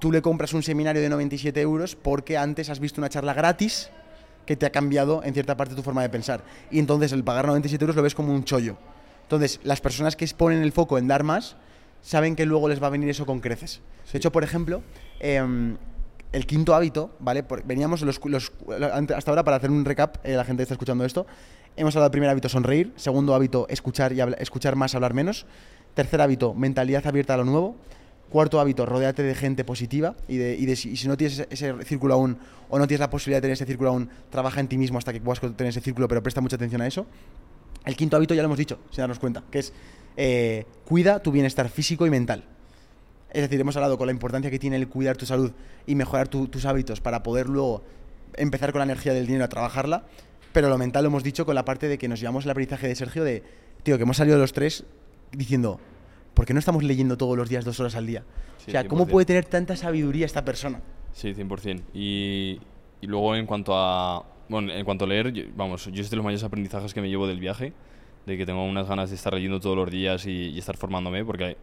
[0.00, 3.90] tú le compras un seminario de 97 euros porque antes has visto una charla gratis
[4.46, 6.44] que te ha cambiado en cierta parte tu forma de pensar.
[6.70, 8.76] Y entonces el pagar 97 euros lo ves como un chollo.
[9.22, 11.56] Entonces, las personas que ponen el foco en dar más,
[12.04, 13.80] saben que luego les va a venir eso con creces.
[14.12, 14.82] De hecho, por ejemplo,
[15.20, 15.76] em,
[16.32, 17.42] el quinto hábito, ¿vale?
[17.42, 18.20] Por- veníamos los,
[19.16, 21.26] hasta ahora para hacer un recap, eh, la gente está escuchando esto.
[21.76, 22.92] Hemos hablado del primer hábito, sonreír.
[22.96, 25.46] Segundo hábito, escuchar, y habla- escuchar más, hablar menos.
[25.94, 27.76] Tercer hábito, mentalidad abierta a lo nuevo.
[28.28, 31.38] Cuarto hábito, rodéate de gente positiva y, de, y, de si, y si no tienes
[31.38, 32.36] ese, ese círculo aún
[32.68, 35.12] o no tienes la posibilidad de tener ese círculo aún, trabaja en ti mismo hasta
[35.12, 37.06] que puedas tener ese círculo, pero presta mucha atención a eso.
[37.84, 39.72] El quinto hábito ya lo hemos dicho, sin darnos cuenta, que es
[40.16, 42.44] eh, cuida tu bienestar físico y mental.
[43.30, 45.52] Es decir, hemos hablado con la importancia que tiene el cuidar tu salud
[45.86, 47.82] y mejorar tu- tus hábitos para poder luego
[48.36, 50.04] empezar con la energía del dinero a trabajarla,
[50.52, 52.86] pero lo mental lo hemos dicho con la parte de que nos llevamos el aprendizaje
[52.86, 53.42] de Sergio de,
[53.82, 54.84] tío, que hemos salido los tres
[55.32, 55.80] diciendo,
[56.34, 58.22] ¿por qué no estamos leyendo todos los días dos horas al día?
[58.58, 59.10] Sí, o sea, ¿cómo 100%.
[59.10, 60.80] puede tener tanta sabiduría esta persona?
[61.12, 61.82] Sí, 100%.
[61.92, 62.60] Y,
[63.00, 64.24] y luego en cuanto a...
[64.48, 67.08] Bueno, en cuanto a leer, yo- vamos, yo es de los mayores aprendizajes que me
[67.08, 67.72] llevo del viaje,
[68.26, 71.24] de que tengo unas ganas de estar leyendo todos los días y, y estar formándome,
[71.24, 71.56] porque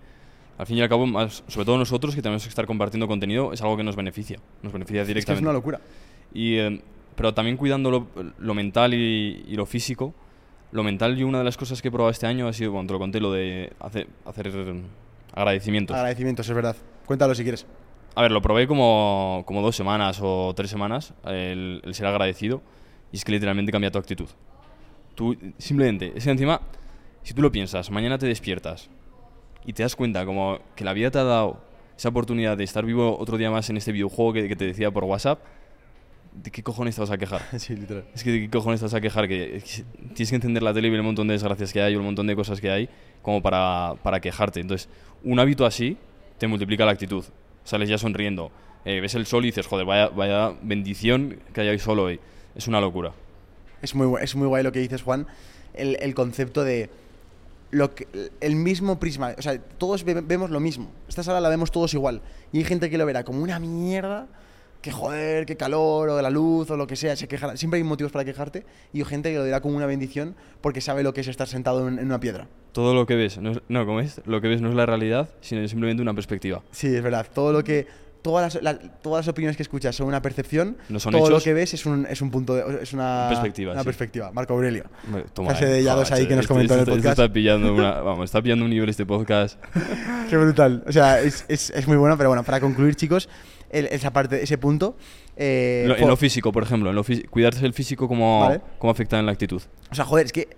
[0.58, 3.52] al fin y al cabo, más, sobre todo nosotros que tenemos que estar compartiendo contenido,
[3.54, 5.44] es algo que nos beneficia, nos beneficia Es que es directamente.
[5.44, 5.82] una locura.
[6.34, 6.82] Y, eh,
[7.16, 8.08] pero también cuidando lo,
[8.38, 10.14] lo mental y, y lo físico.
[10.72, 12.88] Lo mental, yo una de las cosas que he probado este año ha sido, bueno,
[12.88, 14.50] te lo conté, lo de hacer, hacer
[15.34, 15.96] agradecimientos.
[15.96, 16.76] Agradecimientos, es verdad.
[17.06, 17.66] Cuéntalo si quieres.
[18.16, 22.62] A ver, lo probé como, como dos semanas o tres semanas, el, el ser agradecido,
[23.12, 24.28] y es que literalmente cambia tu actitud.
[25.22, 26.60] Tú, simplemente, es que encima,
[27.22, 28.90] si tú lo piensas, mañana te despiertas
[29.64, 31.62] y te das cuenta como que la vida te ha dado
[31.96, 34.90] esa oportunidad de estar vivo otro día más en este videojuego que, que te decía
[34.90, 35.44] por WhatsApp,
[36.34, 37.44] ¿de qué cojones te vas a quejar?
[37.60, 38.06] sí, literal.
[38.16, 39.84] Es que de qué cojones te vas a quejar, que, que
[40.16, 42.04] tienes que entender la tele y ver el montón de desgracias que hay, o el
[42.04, 42.90] montón de cosas que hay,
[43.22, 44.60] como para, para quejarte.
[44.60, 44.90] Entonces,
[45.24, 45.98] un hábito así
[46.40, 47.24] te multiplica la actitud.
[47.64, 48.50] Sales ya sonriendo,
[48.86, 52.20] eh, ves el sol y dices, joder, vaya, vaya bendición que hay hoy solo hoy.
[52.56, 53.14] Es una locura.
[53.82, 55.28] Es muy, es muy guay lo que dices, Juan.
[55.74, 56.90] El, el concepto de
[57.72, 58.08] lo que,
[58.42, 59.34] el mismo prisma.
[59.38, 60.92] O sea, todos vemos lo mismo.
[61.08, 62.22] Esta sala la vemos todos igual.
[62.52, 64.28] Y hay gente que lo verá como una mierda
[64.82, 67.56] que joder, que calor, o de la luz, o lo que sea, se quejará.
[67.56, 70.82] Siempre hay motivos para quejarte y hay gente que lo dirá como una bendición porque
[70.82, 72.48] sabe lo que es estar sentado en, una piedra.
[72.72, 75.30] Todo lo que ves, no, no, como es, lo que ves no es la realidad,
[75.42, 76.64] sino simplemente una perspectiva.
[76.72, 77.28] Sí, es verdad.
[77.34, 77.86] Todo lo que
[78.22, 80.78] todas las, todas las opiniones que escuchas son una percepción,
[81.12, 83.74] todo lo que ves es un, es un punto, de, es una perspectiva.
[83.74, 84.32] Una perspectiva.
[84.32, 84.86] Marco Aurelio.
[85.34, 87.20] Toma, de Yados ahí que nos este comentó en el podcast.
[87.20, 89.60] Está pillando, una, vamos, está pillando un nivel este podcast.
[90.30, 90.84] Qué brutal.
[90.88, 93.30] O sea, es, es, es, muy bueno, pero bueno, para concluir, chicos,
[93.70, 94.96] esa parte, ese punto.
[95.36, 99.26] Eh, en lo físico, por ejemplo, en lo cuidarse el físico, ¿cómo, ¿cómo afecta en
[99.26, 99.62] la actitud?
[99.92, 100.50] O sea, joder, es que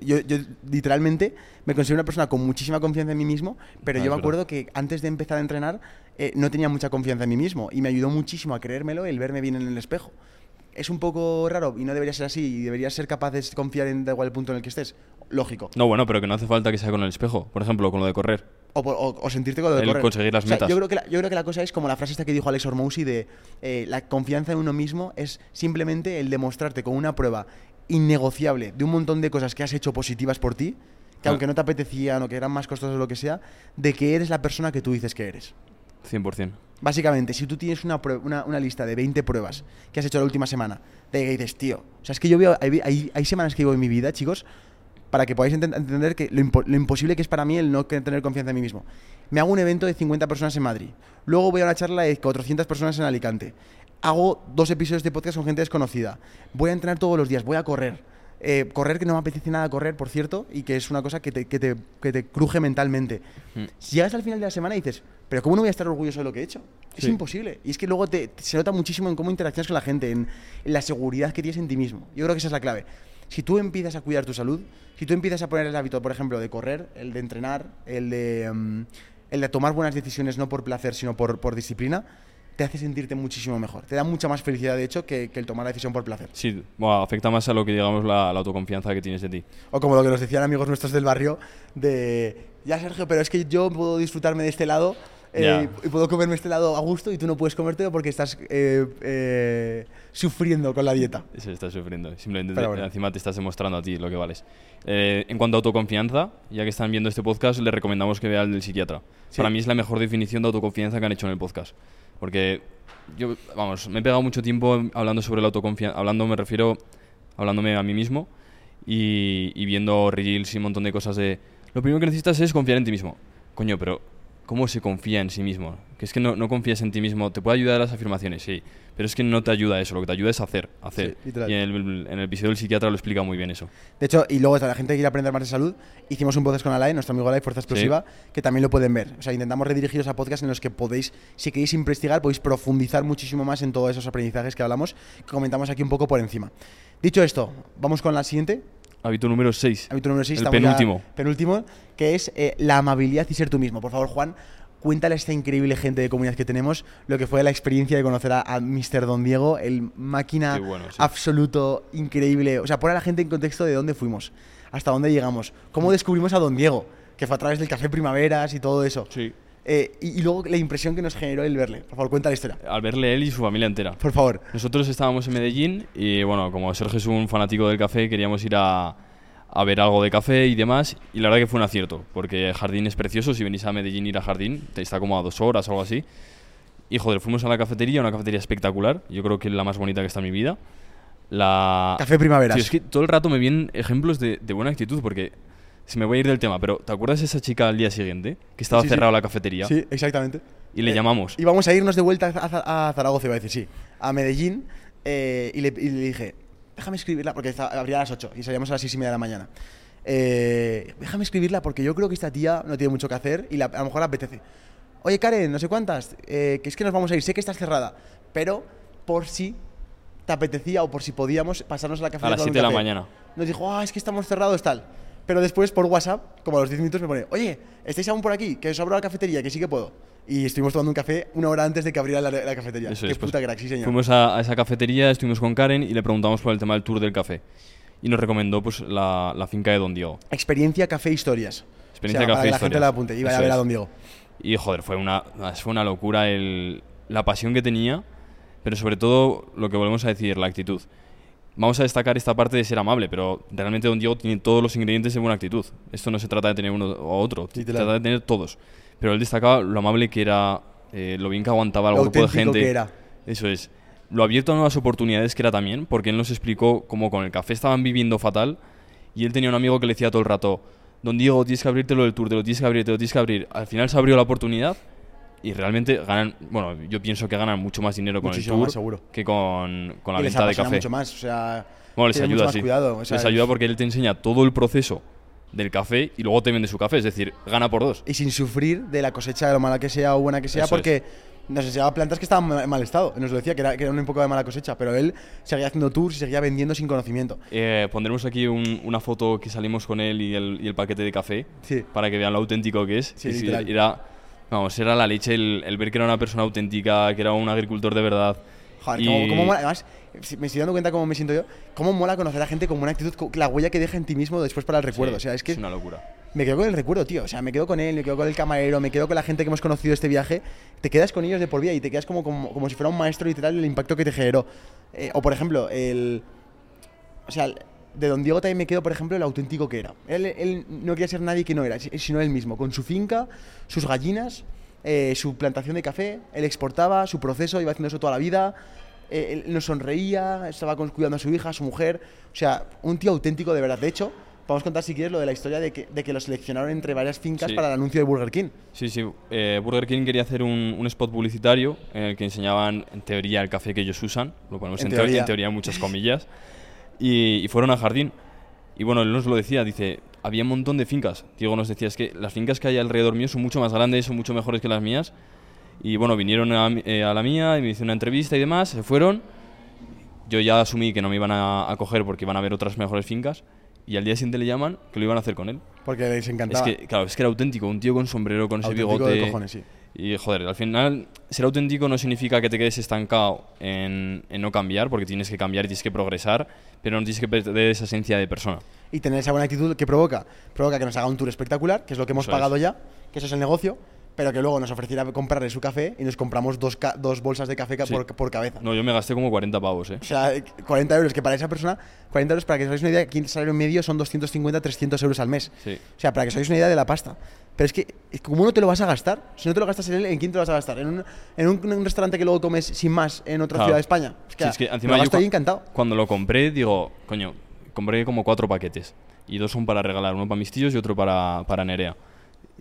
[0.00, 0.38] yo, yo,
[0.70, 4.18] literalmente me considero una persona con muchísima confianza en mí mismo, pero ah, yo me
[4.18, 5.80] acuerdo que antes de empezar a entrenar
[6.18, 9.18] eh, no tenía mucha confianza en mí mismo y me ayudó muchísimo a creérmelo el
[9.18, 10.12] verme bien en el espejo.
[10.74, 13.86] Es un poco raro y no debería ser así y deberías ser capaz de confiar
[13.86, 14.94] en da igual el punto en el que estés.
[15.30, 15.70] Lógico.
[15.76, 18.00] No, bueno, pero que no hace falta que sea con el espejo, por ejemplo, con
[18.00, 18.46] lo de correr.
[18.74, 20.68] O, sentirte con lo de el conseguir las metas.
[20.68, 22.32] Yo creo, que la, yo creo que la cosa es como la frase esta que
[22.32, 23.26] dijo Alex Hormousi de
[23.60, 27.46] eh, la confianza en uno mismo es simplemente el demostrarte con una prueba
[27.88, 30.76] innegociable de un montón de cosas que has hecho positivas por ti,
[31.22, 31.30] que ah.
[31.30, 33.40] aunque no te apetecían o que eran más costosas o lo que sea,
[33.76, 35.54] de que eres la persona que tú dices que eres.
[36.10, 36.52] 100%.
[36.80, 40.46] Básicamente, si tú tienes una, una, lista de 20 pruebas que has hecho la última
[40.46, 40.80] semana,
[41.10, 43.74] de que dices, tío, o sea, es que yo veo, hay, hay, semanas que vivo
[43.74, 44.46] en mi vida, chicos,
[45.10, 48.22] para que podáis entender que lo, lo, imposible que es para mí el no tener
[48.22, 48.84] confianza en mí mismo.
[49.30, 50.90] Me hago un evento de 50 personas en Madrid,
[51.26, 53.54] luego voy a una charla de 400 personas en Alicante,
[54.00, 56.20] hago dos episodios de podcast con gente desconocida,
[56.52, 58.06] voy a entrenar todos los días, voy a correr.
[58.40, 61.20] Eh, correr que no me apetece nada correr, por cierto, y que es una cosa
[61.20, 63.20] que te, que te, que te cruje mentalmente.
[63.56, 63.64] Mm.
[63.80, 65.86] Si llegas al final de la semana y dices, pero ¿cómo no voy a estar
[65.86, 66.62] orgulloso de lo que he hecho?
[66.96, 67.60] Es imposible.
[67.64, 70.26] Y es que luego te, se nota muchísimo en cómo interaccionas con la gente, en,
[70.64, 72.08] la seguridad que tienes en ti mismo.
[72.16, 72.84] Yo creo que esa es la clave.
[73.28, 74.60] Si tú empiezas a cuidar tu salud,
[74.96, 78.10] si tú empiezas a poner el hábito, por ejemplo, de correr, el de entrenar, el
[78.10, 78.82] de, mm,
[79.30, 82.06] el de tomar buenas decisiones no por placer, sino por, por disciplina,
[82.58, 83.84] te hace sentirte muchísimo mejor.
[83.84, 86.28] Te da mucha más felicidad, de hecho, que, el tomar la decisión por placer.
[86.32, 89.44] Sí, afecta más a lo que, digamos, la, autoconfianza que tienes de ti.
[89.70, 91.38] O como lo que nos decían amigos nuestros del barrio,
[91.76, 94.96] de, ya Sergio, pero es que yo puedo disfrutarme de este lado
[95.32, 98.38] eh, y puedo comerme este lado a gusto y tú no puedes comértelo porque estás
[98.48, 101.24] eh, eh, sufriendo con la dieta.
[101.36, 102.16] Sí, estás sufriendo.
[102.16, 104.44] Simplemente encima te estás demostrando a ti lo que vales.
[104.84, 108.52] en cuanto a autoconfianza, ya que están viendo este podcast, les recomendamos que vean el
[108.52, 109.02] del psiquiatra.
[109.36, 111.74] Para mí es la mejor definición de autoconfianza que han hecho en el podcast.
[112.18, 112.62] Porque
[113.16, 115.98] yo, vamos, me he pegado mucho tiempo hablando sobre la autoconfianza.
[115.98, 116.78] Hablando, me refiero,
[117.36, 118.28] hablándome a mí mismo
[118.86, 121.38] y, y viendo reels y un montón de cosas de.
[121.74, 123.16] Lo primero que necesitas es confiar en ti mismo.
[123.54, 124.00] Coño, pero
[124.48, 125.76] cómo se confía en sí mismo.
[125.98, 127.30] Que es que no, no, confías en ti mismo.
[127.30, 128.62] Te puede ayudar a las afirmaciones, sí.
[128.96, 129.94] Pero es que no te ayuda eso.
[129.94, 130.70] Lo que te ayuda es hacer.
[130.80, 131.18] hacer.
[131.22, 133.68] y en el, en el, episodio del psiquiatra lo explica muy bien eso.
[134.00, 135.74] De hecho, y luego la gente que quiere aprender más de salud,
[136.08, 139.12] hicimos un podcast con Alain, nuestro amigo Alain, Fuerza Explosiva, que también lo pueden ver.
[139.18, 143.04] O sea, intentamos redirigiros a podcasts en los que podéis, si queréis investigar, podéis profundizar
[143.04, 146.50] muchísimo más en todos esos aprendizajes que hablamos, que comentamos aquí un poco por encima.
[147.02, 148.62] Dicho esto, vamos con la siguiente.
[149.02, 149.88] Hábito número 6.
[149.90, 150.40] Hábito número 6.
[150.40, 151.02] El penúltimo.
[151.14, 151.64] penúltimo,
[151.96, 153.80] que es eh, la amabilidad y ser tú mismo.
[153.80, 154.34] Por favor, Juan,
[154.80, 158.02] cuéntale a esta increíble gente de comunidad que tenemos lo que fue la experiencia de
[158.02, 159.06] conocer a, Mr.
[159.06, 160.60] Don Diego, el máquina
[160.98, 162.58] absoluto, increíble.
[162.58, 164.32] O sea, pon a la gente en contexto de dónde fuimos,
[164.70, 166.86] hasta dónde llegamos, cómo descubrimos a Don Diego,
[167.16, 169.06] que fue a través del Café Primaveras y todo eso.
[169.10, 169.32] Sí.
[169.70, 171.80] Eh, y, luego la impresión que nos generó el verle.
[171.82, 172.58] Por favor, cuenta la historia.
[172.66, 173.92] Al verle él y su familia entera.
[173.92, 174.40] Por favor.
[174.54, 178.56] Nosotros estábamos en Medellín y, bueno, como Sergio es un fanático del café, queríamos ir
[178.56, 178.96] a,
[179.50, 180.96] a ver algo de café y demás.
[181.12, 183.34] Y la verdad que fue un acierto, porque Jardín es precioso.
[183.34, 185.82] Si venís a Medellín ir a Jardín, te está como a dos horas o algo
[185.82, 186.02] así.
[186.90, 189.02] Y joder, fuimos a la cafetería, una cafetería espectacular.
[189.10, 190.56] Yo creo que es la más bonita que está en mi vida.
[191.30, 191.96] La...
[191.98, 192.54] Café Primavera.
[192.54, 195.32] Sí, es que todo el rato me vienen ejemplos de, buena actitud, porque
[195.88, 197.90] si me voy a ir del tema, pero ¿te acuerdas de esa chica al día
[197.90, 198.36] siguiente?
[198.56, 199.66] Que estaba cerrada la cafetería.
[199.66, 200.40] Sí, exactamente.
[200.74, 201.34] Y le llamamos.
[201.38, 203.68] Y vamos a irnos de vuelta a, Zaragoza, iba a decir, sí,
[203.98, 204.66] a Medellín.
[205.04, 206.34] Eh, y, le, y le dije,
[206.76, 209.14] déjame escribirla, porque abría a las 8 y salíamos a las 6 y media de
[209.14, 209.48] la mañana.
[210.04, 213.58] Eh, déjame escribirla porque yo creo que esta tía no tiene mucho que hacer y
[213.58, 214.40] a lo mejor le apetece.
[215.04, 217.40] Oye, Karen, no sé cuántas, eh, que es que nos vamos a ir, sé que
[217.40, 217.96] estás cerrada,
[218.34, 218.62] pero
[219.06, 219.56] por si
[220.26, 222.34] te apetecía o por si podíamos pasarnos a la cafetería.
[222.34, 223.06] A las 7 de la mañana.
[223.36, 224.84] Nos dijo, ah, es que estamos cerrados, tal.
[225.28, 228.32] Pero después por WhatsApp, como a los 10 minutos, me pone, oye, ¿estáis aún por
[228.32, 228.56] aquí?
[228.56, 229.92] Que os abro la cafetería, que sí que puedo.
[230.26, 232.94] Y estuvimos tomando un café una hora antes de que abriera la, cafetería.
[232.98, 233.84] Qué puta crack, sí, señor.
[233.84, 236.98] Fuimos a, esa cafetería, estuvimos con Karen y le preguntamos por el tema del tour
[236.98, 237.42] del café
[238.00, 240.18] y nos recomendó pues la, la finca de Don Diego.
[240.30, 241.66] Experiencia Café Historias.
[241.90, 242.52] Experiencia Café Historias.
[242.62, 243.86] la gente la apunte y vaya a ver a Don Diego.
[244.42, 245.24] Y joder, fue una,
[245.56, 248.02] fue una locura el, la pasión que tenía,
[248.64, 250.80] pero sobre todo lo que volvemos a decir, la actitud.
[251.58, 254.74] Vamos a destacar esta parte de ser amable, pero realmente Don Diego tiene todos los
[254.76, 255.66] ingredientes de buena actitud.
[255.92, 258.58] Esto no se trata de tener uno o otro, se trata de tener todos.
[259.00, 262.28] Pero él destacaba lo amable que era, eh, lo bien que aguantaba al grupo de
[262.28, 262.60] gente.
[262.60, 262.90] Que era.
[263.26, 263.70] Eso es.
[264.10, 267.30] Lo abierto a nuevas oportunidades que era también, porque él nos explicó cómo con el
[267.30, 268.58] café estaban viviendo fatal
[269.14, 270.62] y él tenía un amigo que le decía todo el rato,
[271.02, 272.98] Don Diego, tienes que abrirte lo del tour, te lo tienes que abrir, te lo
[272.98, 273.48] tienes que abrir.
[273.50, 274.76] Al final se abrió la oportunidad
[275.42, 279.00] y realmente ganan, bueno, yo pienso que ganan mucho más dinero con el tour seguro.
[279.12, 280.76] que con, con la venta de café.
[280.76, 281.66] mucho más, o sea,
[281.96, 282.62] bueno, les ayuda, sí.
[282.62, 285.02] les ayuda porque él te enseña todo el proceso
[285.52, 288.02] del café y luego te vende su café, es decir, gana por dos.
[288.06, 290.66] Y sin sufrir de la cosecha de lo mala que sea o buena que sea,
[290.66, 291.02] porque
[291.48, 293.14] nos enseñaba plantas que estaban en mal estado.
[293.16, 295.66] Nos lo decía, que era, que era un poco de mala cosecha, pero él seguía
[295.66, 297.38] haciendo tours y seguía vendiendo sin conocimiento.
[297.50, 301.12] Eh, pondremos aquí una foto que salimos con él y el, y el paquete de
[301.12, 301.46] café
[301.92, 303.14] para que vean lo auténtico que es.
[303.16, 304.04] Sí, sí, era
[304.50, 307.94] Vamos, era la leche el, ver que era una persona auténtica, que era un agricultor
[307.94, 308.36] de verdad.
[308.82, 309.58] Joder, cómo, mola.
[309.58, 309.84] Además,
[310.38, 311.44] me estoy dando cuenta cómo me siento yo.
[311.74, 314.40] Cómo mola conocer a gente con una actitud, la huella que deja en ti mismo
[314.40, 315.16] después para el recuerdo.
[315.16, 315.52] o sea, es que.
[315.52, 316.14] Es una locura.
[316.34, 317.24] Me quedo con el recuerdo, tío.
[317.24, 319.22] O sea, me quedo con él, me quedo con el camarero, me quedo con la
[319.22, 320.42] gente que hemos conocido este viaje.
[320.80, 322.88] Te quedas con ellos de por vida y te quedas como, como, como si fuera
[322.88, 324.46] un maestro literal el impacto que te generó.
[324.94, 326.22] Eh, o por ejemplo, el.
[327.26, 327.52] O sea,
[327.98, 329.94] de Don Diego también me quedo, por ejemplo, el auténtico que era.
[330.06, 333.28] Él, él no quería ser nadie que no era, sino él mismo, con su finca,
[333.66, 334.44] sus gallinas
[334.84, 338.54] eh, su plantación de café, él exportaba, su proceso, iba haciendo eso toda la vida,
[339.10, 342.00] eh, él nos sonreía, estaba cuidando a su hija, a su mujer,
[342.32, 343.78] o sea, un tío auténtico de verdad.
[343.78, 344.12] De hecho,
[344.46, 346.70] Vamos a contar si quieres lo de la historia de que, de que lo seleccionaron
[346.70, 348.48] entre varias fincas para el anuncio de Burger King.
[348.72, 349.04] Sí, sí.
[349.30, 353.42] Eh, Burger King quería hacer un, un, spot publicitario en el que enseñaban, en teoría,
[353.42, 354.32] el café que ellos usan.
[354.50, 355.18] Lo ponemos en, teoría.
[355.20, 356.26] en teoría, muchas comillas.
[356.98, 358.12] y, y, fueron al jardín.
[358.76, 361.24] Y bueno, él nos lo decía, dice, había un montón de fincas.
[361.38, 364.06] Diego nos decía, es que las fincas que hay alrededor mío son mucho más grandes,
[364.06, 365.12] son mucho mejores que las mías.
[365.82, 368.82] Y bueno, vinieron a, eh, la mía y me hicieron una entrevista y demás, se
[368.82, 369.22] fueron.
[370.28, 373.06] Yo ya asumí que no me iban a, coger porque iban a ver otras mejores
[373.06, 373.44] fincas.
[373.86, 375.60] Y al día siguiente le llaman que lo iban a hacer con él.
[375.86, 376.68] Porque les encantaba.
[376.68, 379.04] Es que, claro, es que era auténtico, un tío con sombrero, con ese bigote.
[379.04, 379.62] De cojones, sí.
[379.94, 384.52] Y joder, al final, ser auténtico no significa que te quedes estancado en, en, no
[384.52, 386.46] cambiar, porque tienes que cambiar y tienes que progresar,
[386.82, 388.60] pero no tienes que perder esa esencia de persona.
[388.92, 391.94] Y tener esa buena actitud que provoca, provoca que nos haga un tour espectacular, que
[391.94, 392.76] es lo que hemos pagado ya,
[393.12, 393.76] que eso es el negocio,
[394.18, 397.54] pero que luego nos ofreciera comprarle su café y nos compramos dos, dos bolsas de
[397.54, 398.58] café por, por, cabeza.
[398.60, 399.98] No, yo me gasté como 40 pavos, ¿eh?
[400.02, 400.32] O sea,
[400.66, 401.78] 40 euros, que para esa persona,
[402.10, 405.00] 40 euros, para que os hagáis una idea, aquí el salario medio son 250, 300
[405.04, 405.52] euros al mes.
[405.62, 405.78] Sí.
[405.96, 407.16] O sea, para que os hagáis una idea de la pasta.
[407.54, 407.86] Pero es que,
[408.20, 409.22] ¿cómo no te lo vas a gastar?
[409.36, 410.80] Si no te lo gastas en él, ¿en quién te lo vas a gastar?
[410.80, 411.04] ¿En un,
[411.36, 414.16] en un, restaurante que luego comes sin más en otra ciudad de España?
[414.28, 415.62] Es que, es que encima yo estoy encantado.
[415.72, 417.34] Cuando lo compré, digo, coño,
[417.72, 418.96] compré como cuatro paquetes
[419.28, 421.96] y dos son para regalar, uno para mis tíos y otro para, para Nerea.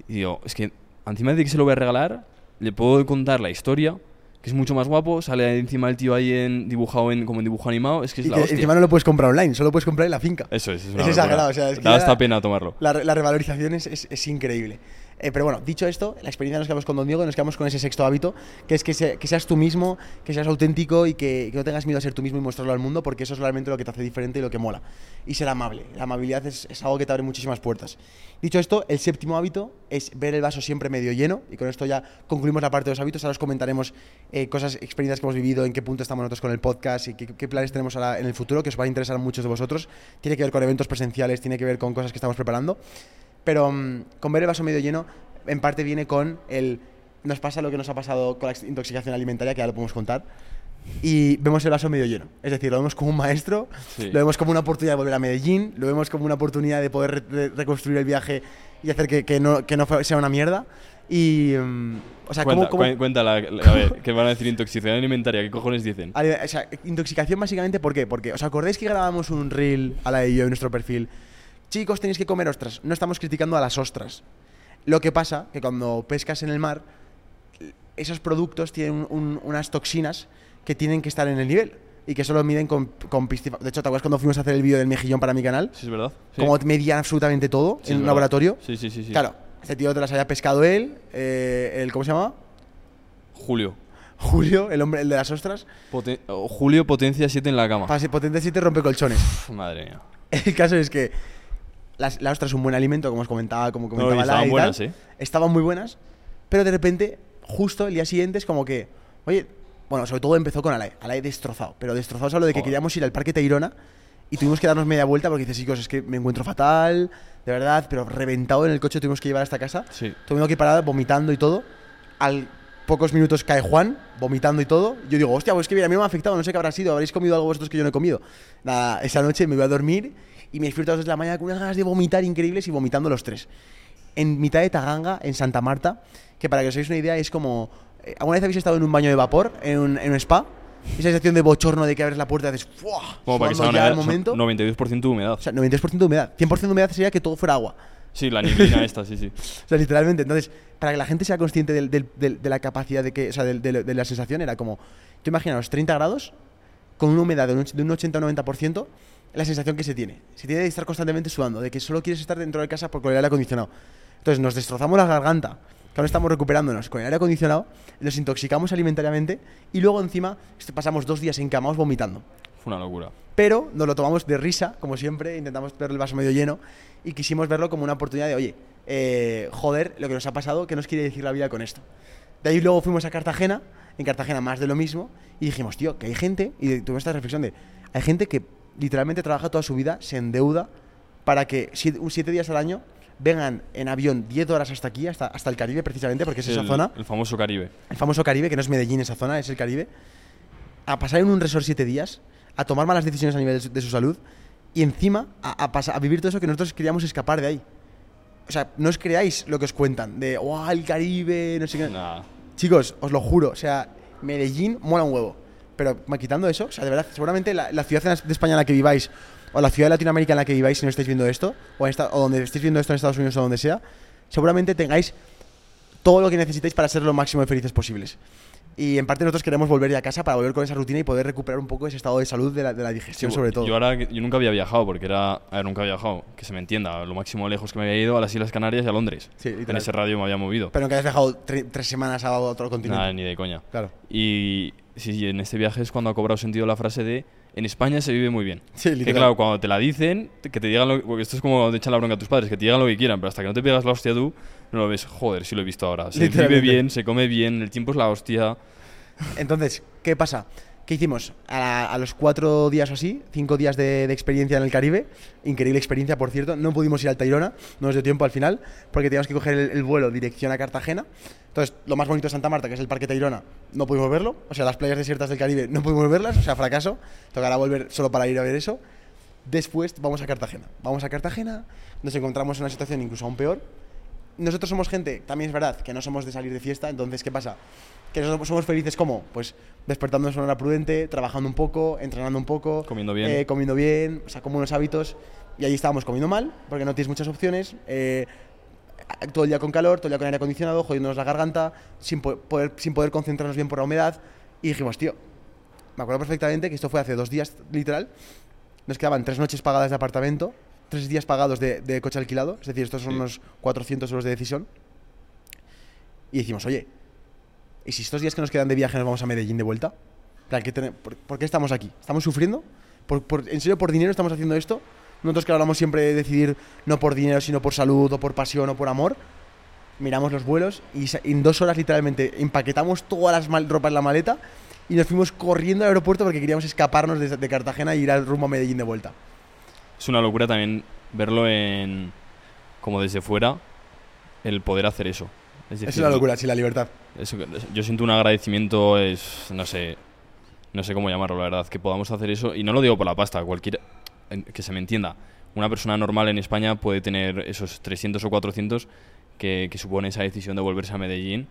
[0.07, 0.71] Y digo, es que
[1.11, 2.25] encima de que se lo voy a regalar,
[2.59, 3.95] le puedo contar la historia,
[4.41, 7.45] que es mucho más guapo, sale encima el tío ahí en, dibujado en, como en
[7.45, 8.55] dibujo animado, es que es y la hostia.
[8.55, 10.47] Encima no lo puedes comprar online, solo puedes comprar en la finca.
[10.51, 12.75] Eso es, es, es exagerado, o sea, es que da hasta pena tomarlo.
[12.79, 14.79] La, la revalorización es, es increíble.
[15.19, 17.57] Eh, pero bueno, dicho esto, la experiencia nos quedamos con Don Diego y nos quedamos
[17.57, 18.35] con ese sexto hábito,
[18.67, 21.97] que es que, que seas tú mismo, que seas auténtico y que, no tengas miedo
[21.97, 23.91] a ser tú mismo y mostrarlo al mundo, porque eso es realmente lo que te
[23.91, 24.81] hace diferente y lo que mola.
[25.25, 25.85] Y ser amable.
[25.95, 27.97] La amabilidad es, es algo que te abre muchísimas puertas.
[28.41, 31.87] Dicho esto, el séptimo hábito es ver el vaso siempre medio lleno, y con esto
[31.87, 33.23] ya concluimos la parte de los hábitos.
[33.23, 33.95] Ahora os comentaremos
[34.31, 37.15] eh, cosas, experiencias que hemos vivido, en qué punto estamos nosotros con el podcast y
[37.15, 39.43] qué, qué planes tenemos ahora en el futuro, que os va a interesar a muchos
[39.43, 39.89] de vosotros.
[40.21, 42.77] Tiene que ver con eventos presenciales, tiene que ver con cosas que estamos preparando.
[43.47, 45.05] Pero um, con ver el vaso medio lleno
[45.45, 46.81] en parte viene con el...
[47.23, 49.93] Nos pasa lo que nos ha pasado con la intoxicación alimentaria, que ya lo podemos
[49.93, 50.25] contar,
[51.01, 52.25] y vemos el vaso medio lleno.
[52.43, 53.69] Es decir, lo vemos como un maestro,
[53.99, 56.89] lo vemos como una oportunidad de volver a Medellín, lo vemos como una oportunidad de
[56.89, 57.23] poder
[57.55, 58.43] reconstruir el viaje
[58.83, 60.65] y hacer que, que, no, que no, sea una mierda.
[61.07, 61.55] Y.
[61.55, 65.41] Um, o sea, Cuenta, ¿cómo, cuéntala, a ver, ¿qué van a decir intoxicación alimentaria?
[65.41, 66.11] ¿Qué cojones dicen?
[66.13, 68.05] O sea, intoxicación básicamente, ¿por qué?
[68.05, 71.07] Porque, ¿os acordáis que grabamos un reel a la de yo en nuestro perfil?
[71.69, 72.79] Chicos, tenéis que comer ostras.
[72.83, 74.23] No estamos criticando a las ostras.
[74.85, 76.81] Lo que pasa que cuando pescas en el mar,
[77.97, 80.27] esos productos tienen unas toxinas
[80.63, 83.83] que tienen que estar en el nivel y que solo miden con, con De hecho,
[83.83, 85.71] ¿te acuerdas cuando fuimos a hacer el vídeo del mejillón para mi canal?
[85.73, 86.13] Sí, es verdad.
[86.37, 88.57] Como medían absolutamente todo en un laboratorio.
[88.65, 89.11] Sí, sí, sí, sí.
[89.11, 92.33] Claro, este tío te las había pescado él, eh, el, ¿cómo se llama?
[93.33, 93.75] Julio.
[94.19, 95.67] Julio, el hombre el de las ostras.
[96.27, 97.87] Julio potencia 7 en la cama.
[98.09, 99.19] potencia 7 rompe colchones.
[99.51, 100.01] madre mía.
[100.31, 101.11] El caso es que
[101.97, 104.79] las, la ostra es un buen alimento, como os comentaba, como comentaba no, estaban buenas,
[104.79, 104.93] ¿eh?
[105.17, 105.97] Estaban muy buenas,
[106.49, 108.87] pero de repente, justo el día siguiente es como que,
[109.25, 109.47] oye,
[109.89, 113.03] bueno, sobre todo empezó con Alae, Alae destrozado, pero destrozado solo de que queríamos ir
[113.03, 113.73] al Parque Teirona
[114.29, 117.09] y tuvimos que darnos media vuelta porque dices, chicos, es que me encuentro fatal,
[117.45, 119.85] de verdad, pero reventado en el coche tuvimos que llevar a esta casa.
[119.89, 120.13] Sí.
[120.27, 121.63] Tuvimos que parar vomitando y todo.
[122.19, 122.47] Al
[122.85, 124.97] pocos minutos cae Juan, vomitando y todo.
[125.09, 126.71] Yo digo, hostia, pues que mira, a mí me ha afectado, no sé qué habrá
[126.71, 128.21] sido, habréis comido algo vosotros que yo no he comido.
[128.63, 130.13] Nada, esa noche me voy a dormir
[130.51, 132.67] y me despierto a las 2 de la mañana con unas ganas de vomitar increíbles
[132.67, 133.47] y vomitando los tres.
[134.15, 136.01] En mitad de Taganga, en Santa Marta,
[136.39, 137.69] que para que os hagáis una idea es como...
[138.03, 140.45] eh, ¿Alguna vez habéis estado en un baño de vapor, en un, en un spa?
[140.93, 143.19] Esa sensación de bochorno de que abres la puerta y haces ¡fuah!
[143.25, 144.31] Como para que se sudando haga ya una al idea, momento.
[144.31, 145.33] son 92% de humedad.
[145.33, 146.33] O sea, 93% de humedad.
[146.37, 147.75] 100% de humedad sería que todo fuera agua.
[148.13, 149.27] Sí, la neblina esta, sí, sí.
[149.27, 150.21] O sea, literalmente.
[150.23, 153.29] Entonces, para que la gente sea consciente del- del- del- de la capacidad de que,
[153.29, 154.77] o sea, de, la sensación, era como,
[155.23, 156.33] tú imaginaos 30 grados
[156.97, 158.87] con una humedad de un, de un 80 o 90%,
[159.33, 160.21] la sensación que se tiene.
[160.35, 163.01] Se tiene de estar constantemente sudando, de que solo quieres estar dentro de casa por
[163.01, 163.69] con el aire acondicionado.
[164.19, 165.59] Entonces, nos destrozamos la garganta,
[165.93, 167.65] que ahora estamos recuperándonos con el aire acondicionado,
[167.99, 169.39] nos intoxicamos alimentariamente
[169.73, 170.37] y luego encima
[170.73, 172.21] pasamos dos días encamados vomitando.
[172.63, 173.11] Fue una locura.
[173.35, 176.59] Pero nos lo tomamos de risa, como siempre, intentamos ver el vaso medio lleno
[177.03, 178.55] y quisimos verlo como una oportunidad de, oye,
[178.87, 181.81] eh, joder, lo que nos ha pasado, ¿qué nos quiere decir la vida con esto?
[182.43, 183.61] De ahí luego fuimos a Cartagena,
[183.97, 185.09] en Cartagena más de lo mismo,
[185.39, 187.53] y dijimos, tío, que hay gente, y tuve esta reflexión de,
[187.93, 188.43] hay gente que
[188.79, 190.69] literalmente trabaja toda su vida, se endeuda
[191.23, 192.81] para que siete, días al año
[193.19, 196.61] vengan en avión 10 horas hasta aquí, hasta, hasta el Caribe precisamente, porque es esa
[196.61, 197.69] el, zona, el famoso Caribe.
[197.89, 199.87] el famoso Caribe, que no es Medellín esa zona, es el Caribe,
[200.85, 202.21] a pasar en un resort siete días,
[202.55, 204.17] a tomar malas decisiones a nivel de su, de su salud
[204.73, 207.61] y encima a, a pasa- a vivir todo eso que nosotros queríamos escapar de ahí.
[208.47, 211.77] O sea, no os creáis lo que os cuentan de, wow, el Caribe, no sé
[211.79, 211.89] qué.
[211.89, 212.23] Nada.
[212.55, 213.89] Chicos, os lo juro, o sea,
[214.21, 215.35] Medellín mola un huevo.
[215.77, 218.65] Pero quitando eso, o sea, de verdad, seguramente la, la ciudad de España en la
[218.65, 219.09] que viváis,
[219.53, 221.87] o la ciudad de Latinoamérica en la que viváis si no estáis viendo esto, o,
[221.87, 223.79] esta- o donde estéis viendo esto en Estados Unidos o donde sea,
[224.27, 225.13] seguramente tengáis
[226.03, 228.17] todo lo que necesitéis para ser lo máximo de felices posibles.
[228.79, 231.03] Y en parte nosotros queremos volver ya a casa para volver con esa rutina y
[231.03, 233.51] poder recuperar un poco ese estado de salud de la, de la digestión, Sí, sobre
[233.51, 233.65] todo.
[233.65, 236.53] Yo ahora, yo nunca había viajado, porque era, a ver, nunca había viajado, que se
[236.53, 238.91] me entienda, lo máximo lejos que me había ido a las Islas Canarias y a
[238.91, 239.31] Londres.
[239.37, 240.69] Sí, en ese radio me había movido.
[240.71, 242.99] Pero que hayas viajado tre- tres semanas a otro continente.
[242.99, 243.63] Nada, ni de coña.
[243.71, 243.89] Claro.
[244.11, 247.25] Y sí, sí, en este viaje es cuando ha cobrado sentido la frase de
[247.55, 248.61] en España se vive muy bien.
[248.75, 251.71] Sí, que claro, cuando te la dicen, que te digan lo porque esto es como
[251.71, 253.41] de echar la bronca a tus padres, que te digan lo que quieran, pero hasta
[253.41, 254.33] que no te pegas la hostia tú,
[254.71, 255.05] no lo ves.
[255.05, 256.11] Joder, sí lo he visto ahora.
[256.11, 258.57] Se vive bien, se come bien, el tiempo es la hostia.
[259.37, 260.45] Entonces, ¿qué pasa?
[260.87, 261.33] ¿Qué hicimos?
[261.49, 265.05] A, a los cuatro días o así, cinco días de, de experiencia en el Caribe,
[265.43, 268.61] increíble experiencia, por cierto, no pudimos ir al Tayrona, no nos dio tiempo al final,
[268.91, 271.05] porque teníamos que coger el, el vuelo dirección a Cartagena.
[271.49, 274.37] Entonces, lo más bonito de Santa Marta, que es el Parque Tayrona, no pudimos verlo,
[274.47, 276.97] o sea, las playas desiertas del Caribe no pudimos verlas, o sea, fracaso,
[277.33, 278.79] tocará volver solo para ir a ver eso.
[279.43, 280.67] Después vamos a Cartagena.
[280.83, 281.65] Vamos a Cartagena,
[282.01, 283.61] nos encontramos en una situación incluso aún peor,
[284.37, 287.31] nosotros somos gente, también es verdad, que no somos de salir de fiesta, entonces, ¿qué
[287.31, 287.57] pasa?
[288.17, 289.53] Que nosotros somos felices como, pues,
[289.85, 293.29] despertándonos a una hora prudente, trabajando un poco, entrenando un poco, Comiendo bien.
[293.29, 295.15] eh, comiendo bien, o sea, como unos hábitos,
[295.59, 298.25] y allí estábamos comiendo mal, porque no tienes muchas opciones, eh,
[299.33, 302.19] todo el día con calor, todo el día con aire acondicionado, jodiéndonos la garganta, sin
[302.21, 304.19] po- poder, sin poder concentrarnos bien por la humedad,
[304.63, 305.13] y dijimos, tío,
[305.95, 308.09] me acuerdo perfectamente que esto fue hace dos días, literal,
[308.87, 310.55] nos quedaban tres noches pagadas de apartamento,
[310.89, 313.17] tres días pagados de, de coche alquilado, es decir, estos son Sí.
[313.19, 314.65] unos 400 euros de decisión.
[316.31, 316.87] Y decimos, oye,
[317.87, 319.93] ¿y si estos días que nos quedan de viaje nos vamos a Medellín de vuelta?
[320.43, 321.89] En plan, ¿qué tene- por, qué estamos aquí?
[321.99, 322.63] ¿Estamos sufriendo?
[323.07, 324.79] ¿Por, por- en serio por dinero estamos haciendo esto?
[325.23, 328.69] Nosotros que hablamos siempre de decidir no por dinero, sino por salud, o por pasión,
[328.69, 329.15] o por amor.
[329.99, 334.37] Miramos los vuelos y en dos horas literalmente empaquetamos todas las ropas en la maleta
[334.89, 338.25] y nos fuimos corriendo al aeropuerto porque queríamos escaparnos de, de Cartagena e ir al
[338.27, 339.11] rumbo a Medellín de vuelta.
[339.99, 340.83] Es una locura también
[341.13, 342.13] verlo en
[342.79, 343.57] como desde fuera,
[344.43, 345.27] el poder hacer eso.
[345.69, 346.87] Es, Es una locura, sí, la libertad.
[347.73, 349.97] yo siento un agradecimiento, es, no sé,
[350.73, 352.55] no sé cómo llamarlo, la verdad, que podamos hacer eso.
[352.55, 353.79] Y no lo digo por la pasta, cualquier,
[354.53, 355.15] que se me entienda.
[355.55, 358.87] Una persona normal en España puede tener esos 300 o 400
[359.37, 361.47] que, que supone esa decisión de volverse a Medellín.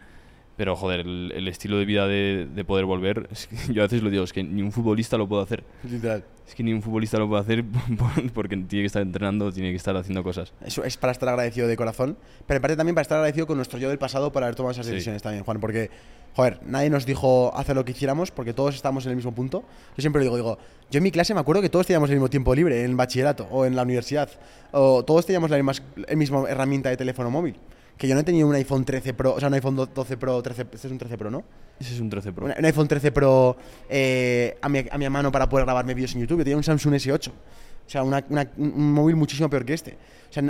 [0.56, 3.86] Pero, joder, el, el estilo de vida de, de poder volver, es que yo a
[3.86, 5.64] veces lo digo, es que ni un futbolista lo puede hacer.
[5.88, 6.24] Literal.
[6.48, 7.64] Es que ni un futbolista lo puede hacer
[7.98, 10.52] por- porque tiene que estar entrenando, tiene que estar haciendo cosas.
[10.64, 13.56] Eso es para estar agradecido de corazón, pero en parte también para estar agradecido con
[13.56, 14.92] nuestro yo del pasado por haber tomado esas Sí.
[14.92, 15.90] decisiones también, Juan, porque,
[16.34, 19.64] joder, nadie nos dijo hacer lo que hiciéramos porque todos estamos en el mismo punto.
[19.96, 20.58] Yo siempre lo digo, digo,
[20.90, 22.96] yo en mi clase me acuerdo que todos teníamos el mismo tiempo libre en el
[22.96, 24.30] bachillerato o en la universidad,
[24.72, 25.58] o todos teníamos la
[26.14, 27.56] misma, herramienta de teléfono móvil.
[27.96, 30.62] Que yo no tenía un iPhone 13 Pro, o sea, un iPhone 12 Pro, 13,
[30.72, 31.44] este es un 13 Pro, ¿no?
[31.80, 32.44] Ese es un 13 Pro.
[32.46, 33.56] Un, un iPhone 13 Pro
[33.88, 36.38] eh, a, mi, a mi mano para poder grabarme vídeos en YouTube.
[36.38, 37.28] Yo tenía un Samsung S8.
[37.28, 39.96] O sea, una- una- un móvil muchísimo peor que este.
[40.28, 40.42] O sea,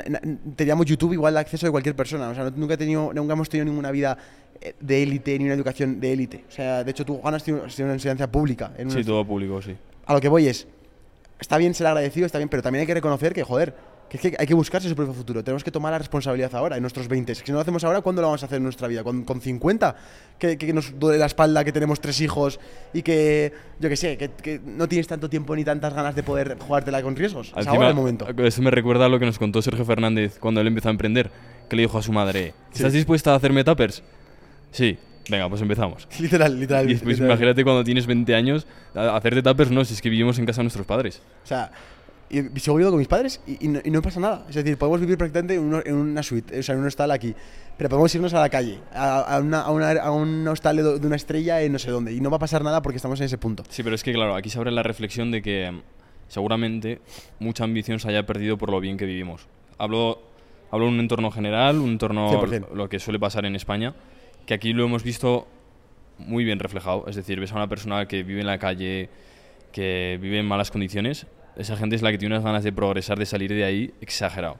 [0.56, 2.30] teníamos YouTube igual de acceso de cualquier persona.
[2.30, 4.16] O sea, nunca, he tenido, nunca hemos tenido ninguna vida
[4.60, 6.44] eh, de élite ni una educación de élite.
[6.48, 8.72] O sea, de hecho, tú, Juan, has tenido, has tenido una enseñanza pública.
[8.78, 9.76] En Sí, una- todo público, sí.
[10.06, 10.66] A lo que voy es,
[11.38, 13.74] está bien ser agradecido, está bien, pero también hay que reconocer que, joder,
[14.08, 15.42] que es que hay que buscarse su propio futuro.
[15.42, 17.34] Tenemos que tomar la responsabilidad ahora, en nuestros 20.
[17.34, 19.02] Si no lo hacemos ahora, ¿cuándo lo vamos a hacer en nuestra vida?
[19.02, 19.96] ¿Con, con 50?
[20.38, 22.60] Que, que nos duele la espalda, que tenemos tres hijos
[22.92, 26.22] y que, yo qué sé, que, que no tienes tanto tiempo ni tantas ganas de
[26.22, 27.52] poder jugártela con riesgos.
[27.56, 28.26] Es ahora el momento.
[28.44, 31.30] Eso me recuerda a lo que nos contó Sergio Fernández cuando él empezó a emprender,
[31.68, 34.02] que le dijo a su madre, ¿estás dispuesta a hacerme tappers?
[34.70, 34.98] Sí.
[35.28, 36.06] Venga, pues empezamos.
[36.20, 36.88] Literal, literal.
[36.88, 40.46] Y después imagínate cuando tienes 20 años, hacerte tappers no, si es que vivimos en
[40.46, 41.20] casa de nuestros padres.
[41.42, 41.72] O sea,
[42.28, 44.44] y sigo viviendo con mis padres y, no, pasa nada.
[44.48, 47.34] Es decir, podemos vivir prácticamente en, una suite, o sea, en un hostal aquí.
[47.76, 51.72] Pero podemos irnos a la calle, a, una, a, un hostal de, una estrella en
[51.72, 52.12] no sé dónde.
[52.12, 53.62] Y no va a pasar nada porque estamos en ese punto.
[53.68, 55.82] Sí, pero es que, claro, aquí se abre la reflexión de que mm,
[56.26, 57.00] seguramente
[57.38, 59.46] mucha ambición se haya perdido por lo bien que vivimos.
[59.78, 60.20] Hablo,
[60.70, 63.94] hablo en un entorno general, un entorno lo que suele pasar en España,
[64.46, 65.46] que aquí lo hemos visto
[66.18, 67.04] muy bien reflejado.
[67.06, 69.10] Es decir, ves a una persona que vive en la calle,
[69.70, 71.26] que vive en malas condiciones
[71.56, 74.58] esa gente es la que tiene unas ganas de progresar, de salir de ahí, exagerado.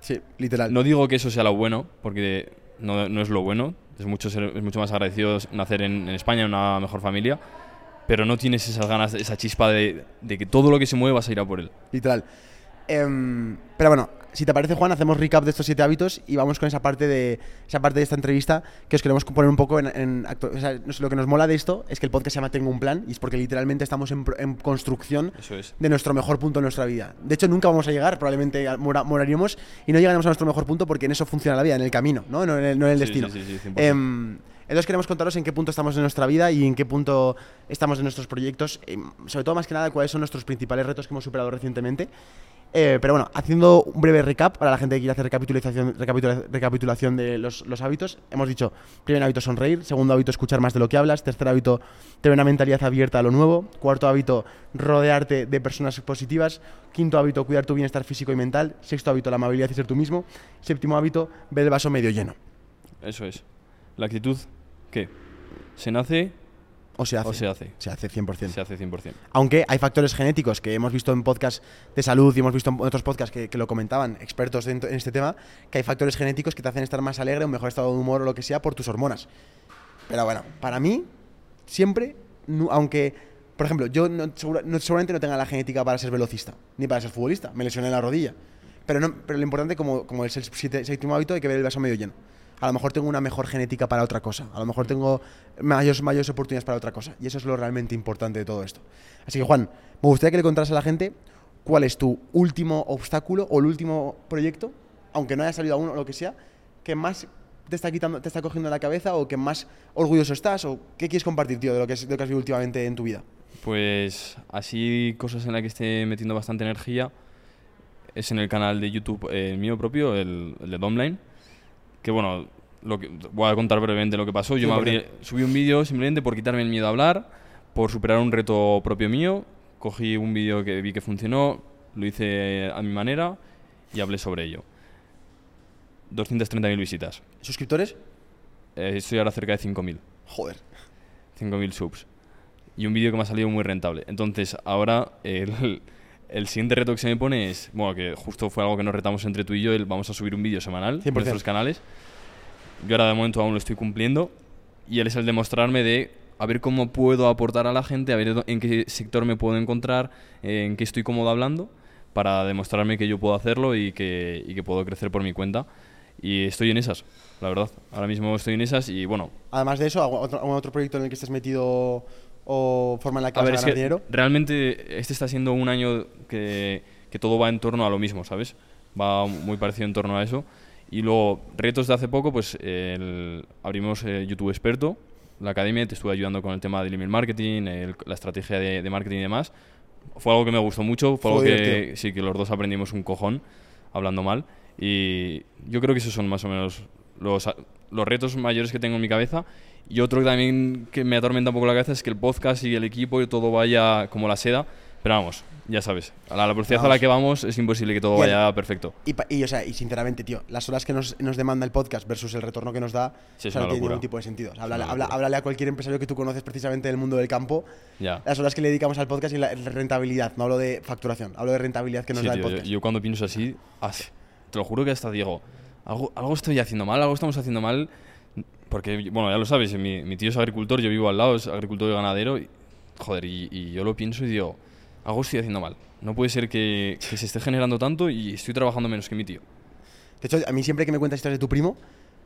[0.00, 0.72] Sí, literal.
[0.72, 3.74] No digo que eso sea lo bueno, porque no, no es lo bueno.
[3.98, 7.38] Es mucho, es mucho más agradecido nacer en, en, España, en una mejor familia.
[8.06, 11.14] Pero no tienes esas ganas, esa chispa de, de que todo lo que se mueve
[11.14, 11.70] vas a ir a por él.
[11.92, 12.24] Literal.
[12.86, 16.58] Em, pero bueno, si te parece, Juan, hacemos recap de estos siete hábitos y vamos
[16.58, 19.78] con esa parte de esa parte de esta entrevista que os queremos poner un poco
[19.78, 20.26] en...
[21.00, 23.04] lo que nos mola de esto es que el podcast se llama Tengo un plan
[23.08, 24.24] y es porque literalmente estamos en,
[24.62, 25.32] construcción
[25.78, 27.14] de nuestro mejor punto en nuestra vida.
[27.22, 30.86] De hecho, nunca vamos a llegar, probablemente moraríamos y no llegaremos a nuestro mejor punto
[30.86, 32.98] porque en eso funciona la vida, en el camino, no, en el, no en el
[32.98, 33.28] destino.
[33.76, 37.36] Em, entonces queremos contaros en qué punto estamos en nuestra vida y en qué punto
[37.68, 41.08] estamos en nuestros proyectos, em, sobre todo más que nada cuáles son nuestros principales retos
[41.08, 42.08] que hemos superado recientemente
[42.74, 45.94] eh, pero bueno, haciendo un breve recap para la gente que quiere hacer recapitulación,
[46.52, 48.72] recapitulación de los, hábitos, hemos dicho,
[49.04, 51.80] primer hábito sonreír, segundo hábito escuchar más de lo que hablas, tercer hábito
[52.20, 54.44] tener una mentalidad abierta a lo nuevo, cuarto hábito
[54.74, 56.60] rodearte de personas positivas,
[56.92, 59.96] quinto hábito cuidar tu bienestar físico y mental, sexto hábito la amabilidad y ser tú
[59.96, 60.24] mismo,
[60.60, 62.34] séptimo hábito ver el vaso medio lleno.
[63.02, 63.42] Eso es.
[63.96, 64.36] La actitud,
[64.90, 65.08] ¿qué?
[65.74, 66.32] Se nace
[67.00, 67.32] ¿O se hace?
[67.32, 67.70] se hace.
[67.78, 68.48] Se hace 100%.
[68.50, 69.12] Se hace 100%.
[69.30, 71.62] Aunque hay factores genéticos que hemos visto en podcasts
[71.94, 75.36] de salud y hemos visto en otros podcasts que, lo comentaban expertos en, este tema,
[75.70, 78.22] que hay factores genéticos que te hacen estar más alegre, un mejor estado de humor
[78.22, 79.28] o lo que sea por tus hormonas.
[80.08, 81.04] Pero bueno, para mí,
[81.66, 82.16] siempre,
[82.68, 83.14] aunque,
[83.56, 87.10] por ejemplo, yo no, seguramente no tenga la genética para ser velocista, ni para ser
[87.10, 88.34] futbolista, me lesioné la rodilla.
[88.86, 91.62] Pero, no, pero lo importante, como, como es el séptimo hábito, hay que ver el
[91.62, 92.12] vaso medio lleno
[92.60, 95.20] a lo mejor tengo una mejor genética para otra cosa, a lo mejor tengo
[95.60, 97.14] mayores, mayores oportunidades para otra cosa.
[97.20, 98.80] Y eso es lo realmente importante de todo esto.
[99.26, 99.68] Así que Juan,
[100.02, 101.12] me gustaría que le contaras a la gente
[101.64, 104.72] cuál es tu último obstáculo o el último proyecto,
[105.12, 106.34] aunque no haya salido aún o lo que sea,
[106.82, 107.28] que más
[107.68, 111.08] te está quitando, te está cogiendo la cabeza o que más orgulloso estás o qué
[111.08, 113.22] quieres compartir, tío, de lo que, has, visto últimamente en tu vida.
[113.62, 117.12] Pues así cosas en las que esté metiendo bastante energía
[118.14, 121.27] es en el canal de YouTube eh, mío propio, el, el de Domline
[122.08, 122.46] que bueno,
[122.82, 124.56] lo que, voy a contar brevemente lo que pasó.
[124.56, 127.28] Yo me abrí, subí un vídeo simplemente por quitarme el miedo a hablar,
[127.74, 129.44] por superar un reto propio mío.
[129.78, 131.62] Cogí un vídeo que vi que funcionó,
[131.94, 133.36] lo hice a mi manera
[133.92, 134.64] y hablé sobre ello.
[136.14, 137.22] 230.000 visitas.
[137.42, 137.94] ¿Suscriptores?
[138.74, 139.98] Eh, estoy ahora cerca de 5.000.
[140.28, 140.56] Joder.
[141.38, 142.06] 5.000 subs.
[142.78, 144.04] Y un vídeo que me ha salido muy rentable.
[144.06, 145.82] Entonces, ahora el,
[146.28, 148.94] el siguiente reto que se me pone es, bueno, que justo fue algo que nos
[148.94, 151.80] retamos entre tú y yo, el vamos a subir un vídeo semanal en nuestros canales.
[152.86, 154.30] Yo ahora de momento aún lo estoy cumpliendo
[154.88, 158.16] y él es el demostrarme de a ver cómo puedo aportar a la gente, a
[158.16, 160.10] ver en qué sector me puedo encontrar,
[160.42, 161.68] en qué estoy cómodo hablando,
[162.12, 165.66] para demostrarme que yo puedo hacerlo y que, y que puedo crecer por mi cuenta.
[166.20, 167.04] Y estoy en esas,
[167.40, 167.70] la verdad.
[167.92, 169.30] Ahora mismo estoy en esas y bueno.
[169.50, 172.04] Además de eso, ¿algún otro proyecto en el que estés metido
[172.50, 174.00] o forma en la que a vas a dinero?
[174.08, 178.24] Realmente este está siendo un año que, que, todo va en torno a lo mismo,
[178.24, 178.56] ¿sabes?
[178.98, 180.44] Va muy parecido en torno a eso.
[180.90, 182.56] Y luego, retos de hace poco, pues
[183.62, 184.96] abrimos eh, YouTube Experto,
[185.40, 187.62] la academia, te estuve ayudando con el tema del email marketing,
[188.06, 189.52] la estrategia de, marketing y demás.
[190.16, 193.02] Fue algo que me gustó mucho, fue algo que sí, que los dos aprendimos un
[193.02, 193.42] cojón,
[193.92, 194.46] hablando mal.
[194.78, 196.82] Y yo creo que esos son más o menos
[197.20, 197.46] los,
[197.90, 199.44] los retos mayores que tengo en mi cabeza
[199.88, 202.74] y otro también que me atormenta un poco la cabeza es que el podcast y
[202.74, 204.66] el equipo y todo vaya como la seda.
[205.02, 208.18] Pero vamos, ya sabes, a la velocidad a la que vamos es imposible que todo
[208.18, 208.94] vaya perfecto.
[209.06, 212.08] Y, y, o sea, y sinceramente, tío, las horas que nos, nos, demanda el podcast
[212.08, 213.12] versus el retorno que nos da,
[213.44, 214.52] no tiene ningún tipo de sentido.
[214.58, 217.64] háblale, a cualquier empresario que tú conoces precisamente del mundo del campo,
[218.00, 218.22] ya.
[218.24, 220.32] las horas que le dedicamos al podcast y la rentabilidad.
[220.36, 222.64] No hablo de facturación, hablo de rentabilidad que nos da el podcast.
[222.64, 223.54] Yo, cuando pienso así,
[224.50, 225.42] te lo juro que hasta digo,
[225.84, 227.88] algo, algo estoy haciendo mal, algo estamos haciendo mal
[228.68, 231.90] porque, bueno, ya lo sabes, mi, tío es agricultor, yo vivo al lado, es agricultor
[231.90, 232.38] y ganadero.
[232.38, 232.48] Y,
[232.98, 234.56] joder, y, yo lo pienso y digo,
[235.04, 235.76] algo estoy haciendo mal.
[236.00, 239.24] No puede ser que, que se esté generando tanto y estoy trabajando menos que mi
[239.24, 239.40] tío.
[240.20, 241.76] De hecho, a mí siempre que me cuentas historias de tu primo,